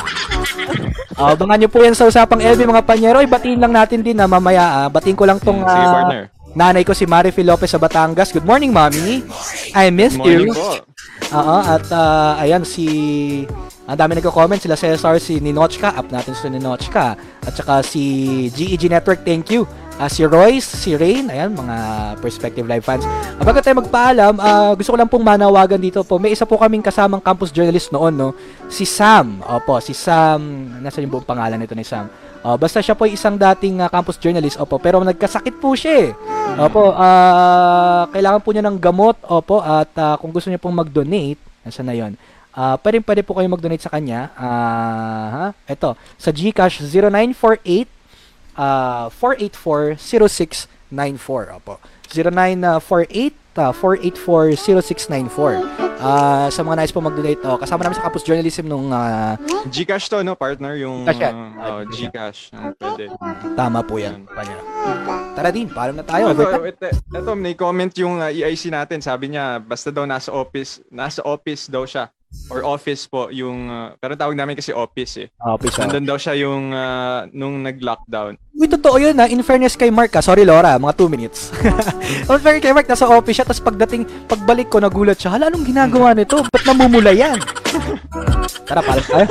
Ah, 1.18 1.32
abangan 1.34 1.58
nyo 1.58 1.70
po 1.74 1.82
yan 1.82 1.98
sa 1.98 2.06
usapang 2.06 2.38
LB 2.38 2.70
mga 2.70 2.86
panyero. 2.86 3.18
Ay, 3.18 3.26
batiin 3.26 3.58
lang 3.58 3.74
natin 3.74 4.06
din 4.06 4.14
na 4.14 4.30
mamaya. 4.30 4.86
Ah. 4.86 4.90
Batiin 4.94 5.18
ko 5.18 5.26
lang 5.26 5.42
tong 5.42 5.58
Hmm, 5.58 5.74
Sige, 5.74 5.82
ah, 5.82 5.94
partner. 5.98 6.22
Nanay 6.56 6.88
ko 6.88 6.96
si 6.96 7.04
Marifi 7.04 7.44
Lopez 7.44 7.76
sa 7.76 7.78
Batangas. 7.78 8.32
Good 8.32 8.48
morning, 8.48 8.72
mommy. 8.72 9.22
I 9.76 9.92
miss 9.92 10.16
Morning 10.16 10.50
you. 10.50 10.82
Oo, 11.36 11.58
at 11.62 11.86
ah, 11.92 12.40
ayan 12.40 12.64
si 12.64 12.88
ang 13.86 14.02
dami 14.02 14.18
nagko-comment 14.18 14.58
sila 14.58 14.74
Cesar, 14.74 15.22
si 15.22 15.38
Ninochka, 15.38 15.94
up 15.94 16.10
natin 16.10 16.34
si 16.34 16.50
Ninochka. 16.50 17.14
At 17.46 17.54
saka 17.54 17.86
si 17.86 18.04
GEG 18.50 18.90
Network, 18.90 19.22
thank 19.22 19.54
you. 19.54 19.70
Ah, 19.96 20.10
si 20.10 20.26
Royce, 20.26 20.66
si 20.66 20.98
Rain, 20.98 21.30
ayan 21.30 21.56
mga 21.56 21.76
Perspective 22.20 22.66
Live 22.66 22.84
fans. 22.84 23.06
Ah, 23.38 23.44
bago 23.46 23.62
tayo 23.62 23.80
magpaalam, 23.80 24.34
ah, 24.42 24.74
gusto 24.74 24.92
ko 24.92 24.98
lang 24.98 25.08
pong 25.12 25.24
manawagan 25.24 25.78
dito 25.78 26.02
po. 26.02 26.18
May 26.18 26.34
isa 26.34 26.50
po 26.50 26.58
kaming 26.58 26.82
kasamang 26.82 27.22
campus 27.22 27.54
journalist 27.54 27.94
noon, 27.94 28.12
no? 28.16 28.30
Si 28.68 28.84
Sam. 28.84 29.40
Opo, 29.46 29.78
si 29.80 29.94
Sam. 29.94 30.42
Nasa 30.82 31.00
yung 31.00 31.14
buong 31.14 31.28
pangalan 31.28 31.62
nito 31.62 31.78
ni 31.78 31.86
Sam. 31.86 32.10
Ah, 32.46 32.62
basta 32.62 32.78
siya 32.78 32.94
po 32.94 33.10
ay 33.10 33.18
isang 33.18 33.42
dating 33.42 33.82
ah, 33.82 33.90
campus 33.90 34.22
journalist, 34.22 34.62
opo, 34.62 34.78
pero 34.78 35.02
nagkasakit 35.02 35.58
po 35.58 35.74
siya 35.74 36.06
eh. 36.06 36.14
Opo, 36.62 36.94
ah, 36.94 38.06
kailangan 38.14 38.46
po 38.46 38.54
niya 38.54 38.62
ng 38.70 38.78
gamot, 38.78 39.18
opo, 39.26 39.66
at 39.66 39.90
ah, 39.98 40.14
kung 40.22 40.30
gusto 40.30 40.54
niya 40.54 40.62
pong 40.62 40.78
mag-donate, 40.78 41.42
nasa 41.66 41.82
na 41.82 41.98
yon? 41.98 42.14
Ah, 42.54 42.78
pwede 42.78 43.02
pwede 43.02 43.26
po 43.26 43.34
kayo 43.34 43.50
mag-donate 43.50 43.82
sa 43.82 43.90
kanya. 43.90 44.30
Ah, 44.38 45.26
ha? 45.34 45.58
Ito, 45.66 45.98
sa 46.22 46.30
GCash 46.30 46.86
0948 46.86 47.90
ah 48.62 49.10
4840694. 49.10 51.58
Opo. 51.58 51.82
0948 52.14 53.42
uh, 56.00 56.48
4840694. 56.48 56.56
Sa 56.56 56.62
mga 56.64 56.76
nais 56.76 56.94
po 56.94 57.00
mag-donate, 57.04 57.42
oh, 57.46 57.58
kasama 57.60 57.82
namin 57.86 57.98
sa 57.98 58.04
Campus 58.08 58.24
Journalism 58.24 58.66
nung 58.68 58.92
ah, 58.92 59.36
Gcash 59.70 60.08
to, 60.12 60.24
no, 60.24 60.36
partner? 60.36 60.76
Yung 60.80 61.04
Gcash 61.08 61.22
yan. 61.22 61.36
uh, 61.56 61.66
oh, 61.66 61.82
Gcash. 61.88 62.40
Pwede. 62.80 63.06
tama 63.56 63.80
po 63.84 64.00
yan. 64.00 64.28
Panya. 64.28 64.58
Tara 65.36 65.50
din, 65.52 65.68
paalam 65.68 66.00
na 66.00 66.06
tayo. 66.06 66.32
Ito, 66.32 66.64
ito, 66.64 66.88
ito, 66.94 67.32
may 67.36 67.56
comment 67.58 67.92
yung 68.00 68.24
uh, 68.24 68.32
EIC 68.32 68.72
natin. 68.72 69.04
Sabi 69.04 69.36
niya, 69.36 69.60
basta 69.60 69.92
daw 69.92 70.08
nasa 70.08 70.32
office, 70.32 70.80
nasa 70.88 71.20
office 71.26 71.68
daw 71.68 71.84
siya. 71.84 72.08
Or 72.54 72.62
office 72.62 73.10
po 73.10 73.34
yung, 73.34 73.68
uh, 73.68 73.98
pero 73.98 74.14
tawag 74.14 74.38
namin 74.38 74.54
kasi 74.54 74.70
office 74.70 75.26
eh. 75.26 75.28
Oh, 75.42 75.58
please, 75.58 75.74
oh. 75.82 75.90
Nandun 75.90 76.06
daw 76.06 76.18
siya 76.18 76.38
yung, 76.38 76.70
uh, 76.70 77.26
nung 77.34 77.66
nag-lockdown. 77.66 78.38
Uy, 78.56 78.70
totoo 78.70 79.02
yun 79.02 79.18
ha. 79.18 79.26
In 79.28 79.42
fairness 79.42 79.74
kay 79.74 79.90
Mark 79.90 80.14
ha. 80.14 80.22
Sorry 80.22 80.46
Laura, 80.46 80.78
mga 80.78 80.94
2 80.94 81.10
minutes. 81.10 81.50
In 82.30 82.40
fairness 82.40 82.64
kay 82.64 82.72
Mark, 82.72 82.86
nasa 82.86 83.10
office 83.10 83.42
siya. 83.42 83.46
Tapos 83.50 83.66
pagdating, 83.66 84.06
pagbalik 84.30 84.70
ko, 84.70 84.78
nagulat 84.78 85.18
siya. 85.18 85.36
Hala, 85.36 85.50
anong 85.50 85.66
ginagawa 85.66 86.14
nito? 86.14 86.46
Ba't 86.54 86.64
namumula 86.64 87.12
yan? 87.12 87.42
Tara, 88.70 88.82
paalam 88.82 89.06
tayo. 89.06 89.28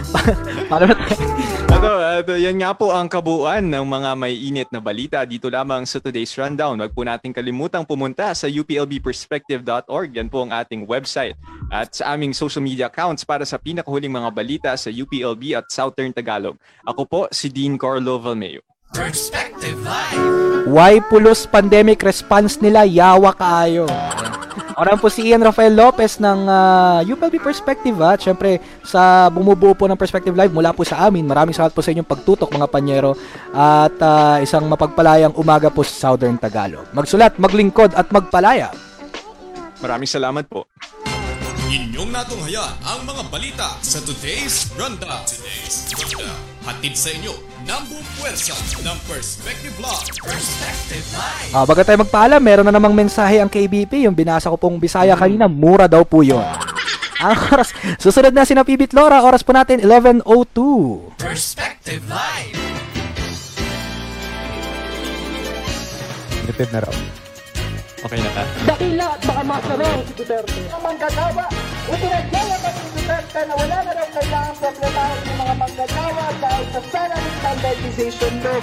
paalam 0.72 0.86
na 0.90 0.96
tayo. 0.96 1.65
Ito, 1.76 1.92
ito, 2.24 2.32
yan 2.40 2.56
nga 2.56 2.72
po 2.72 2.88
ang 2.88 3.04
kabuuan 3.04 3.68
ng 3.68 3.84
mga 3.84 4.10
may 4.16 4.32
init 4.32 4.64
na 4.72 4.80
balita 4.80 5.20
dito 5.28 5.52
lamang 5.52 5.84
sa 5.84 6.00
today's 6.00 6.32
rundown. 6.32 6.80
Huwag 6.80 6.96
po 6.96 7.04
nating 7.04 7.36
kalimutang 7.36 7.84
pumunta 7.84 8.32
sa 8.32 8.48
uplbperspective.org. 8.48 10.08
Yan 10.16 10.32
po 10.32 10.48
ang 10.48 10.56
ating 10.56 10.88
website. 10.88 11.36
At 11.68 11.92
sa 11.92 12.16
aming 12.16 12.32
social 12.32 12.64
media 12.64 12.88
accounts 12.88 13.28
para 13.28 13.44
sa 13.44 13.60
pinakahuling 13.60 14.08
mga 14.08 14.30
balita 14.32 14.72
sa 14.72 14.88
UPLB 14.88 15.52
at 15.52 15.68
Southern 15.68 16.16
Tagalog. 16.16 16.56
Ako 16.88 17.04
po 17.04 17.20
si 17.28 17.52
Dean 17.52 17.76
Carlo 17.76 18.16
Valmeo. 18.24 18.64
Perspective 18.96 19.76
Live. 19.84 20.72
Why 20.72 21.04
pulos 21.12 21.44
pandemic 21.44 22.00
response 22.00 22.56
nila? 22.56 22.88
Yawa 22.88 23.36
kaayo. 23.36 23.84
Ako 24.76 24.84
naman 24.84 25.00
po 25.00 25.08
si 25.08 25.24
Ian 25.24 25.40
Rafael 25.40 25.72
Lopez 25.72 26.20
ng 26.20 26.44
uh, 26.44 27.00
UPLB 27.00 27.40
Perspective 27.40 27.96
at 28.04 28.20
syempre 28.20 28.60
sa 28.84 29.32
bumubuo 29.32 29.72
po 29.72 29.88
ng 29.88 29.96
Perspective 29.96 30.36
Live 30.36 30.52
mula 30.52 30.76
po 30.76 30.84
sa 30.84 31.08
amin. 31.08 31.24
Maraming 31.24 31.56
salamat 31.56 31.72
po 31.72 31.80
sa 31.80 31.96
inyong 31.96 32.04
pagtutok 32.04 32.52
mga 32.52 32.68
panyero 32.68 33.16
at 33.56 33.96
uh, 33.96 34.36
isang 34.36 34.68
mapagpalayang 34.68 35.32
umaga 35.40 35.72
po 35.72 35.80
sa 35.80 36.12
Southern 36.12 36.36
Tagalog. 36.36 36.92
Magsulat, 36.92 37.40
maglingkod 37.40 37.96
at 37.96 38.12
magpalaya. 38.12 38.68
Maraming 39.80 40.12
salamat 40.12 40.44
po. 40.44 40.68
Inyong 41.72 42.12
natunghayan 42.12 42.76
ang 42.84 43.00
mga 43.08 43.32
balita 43.32 43.80
sa 43.80 43.96
Today's 44.04 44.76
Rundown. 44.76 45.24
Today's 45.24 45.88
Rundown. 45.88 46.36
Hatid 46.68 46.92
sa 46.92 47.16
inyo 47.16 47.55
ng 47.66 47.82
buong 47.90 48.08
puwersa 48.14 48.54
ng 48.78 48.98
Perspective 49.10 49.74
Live. 49.82 50.06
Perspective 50.22 51.06
Live. 51.18 51.50
Ah, 51.50 51.66
baga 51.66 51.82
tayo 51.82 51.98
magpaalam, 52.06 52.38
meron 52.38 52.62
na 52.62 52.70
namang 52.70 52.94
mensahe 52.94 53.42
ang 53.42 53.50
KBP. 53.50 54.06
Yung 54.06 54.14
binasa 54.14 54.46
ko 54.46 54.54
pong 54.54 54.78
Bisaya 54.78 55.18
kanina, 55.18 55.50
mura 55.50 55.90
daw 55.90 56.06
po 56.06 56.22
yun. 56.22 56.38
Ang 57.16 57.32
oras, 57.48 57.72
susunod 57.96 58.28
na 58.36 58.44
si 58.44 58.52
na 58.52 58.60
Pibit 58.60 58.92
Lora, 58.92 59.24
oras 59.24 59.40
po 59.40 59.56
natin 59.56 59.80
11.02. 59.80 61.16
Perspective 61.16 62.04
Live. 62.06 62.60
Repeat 66.44 66.70
na 66.76 66.84
raw. 66.84 66.94
Okay 68.04 68.20
na 68.20 68.30
ka? 68.36 68.42
Dakila 68.68 69.06
at 69.16 69.20
baka 69.24 69.42
masarang 69.42 70.00
si 70.04 70.12
Duterte. 70.12 70.60
Ang 70.70 70.82
manggagawa, 70.84 71.44
ipinagyayabang 71.88 72.76
si 72.76 72.95
Duterte 73.06 73.46
na 73.46 73.54
wala 73.54 73.78
na 73.86 73.92
raw 74.02 74.08
kailangan 74.18 74.54
problemahin 74.58 75.20
ng 75.30 75.38
mga 75.38 75.54
manggagawa 75.62 76.26
dahil 76.42 76.66
sa 76.74 76.80
salary 76.90 77.30
standardization 77.38 78.34
law. 78.42 78.60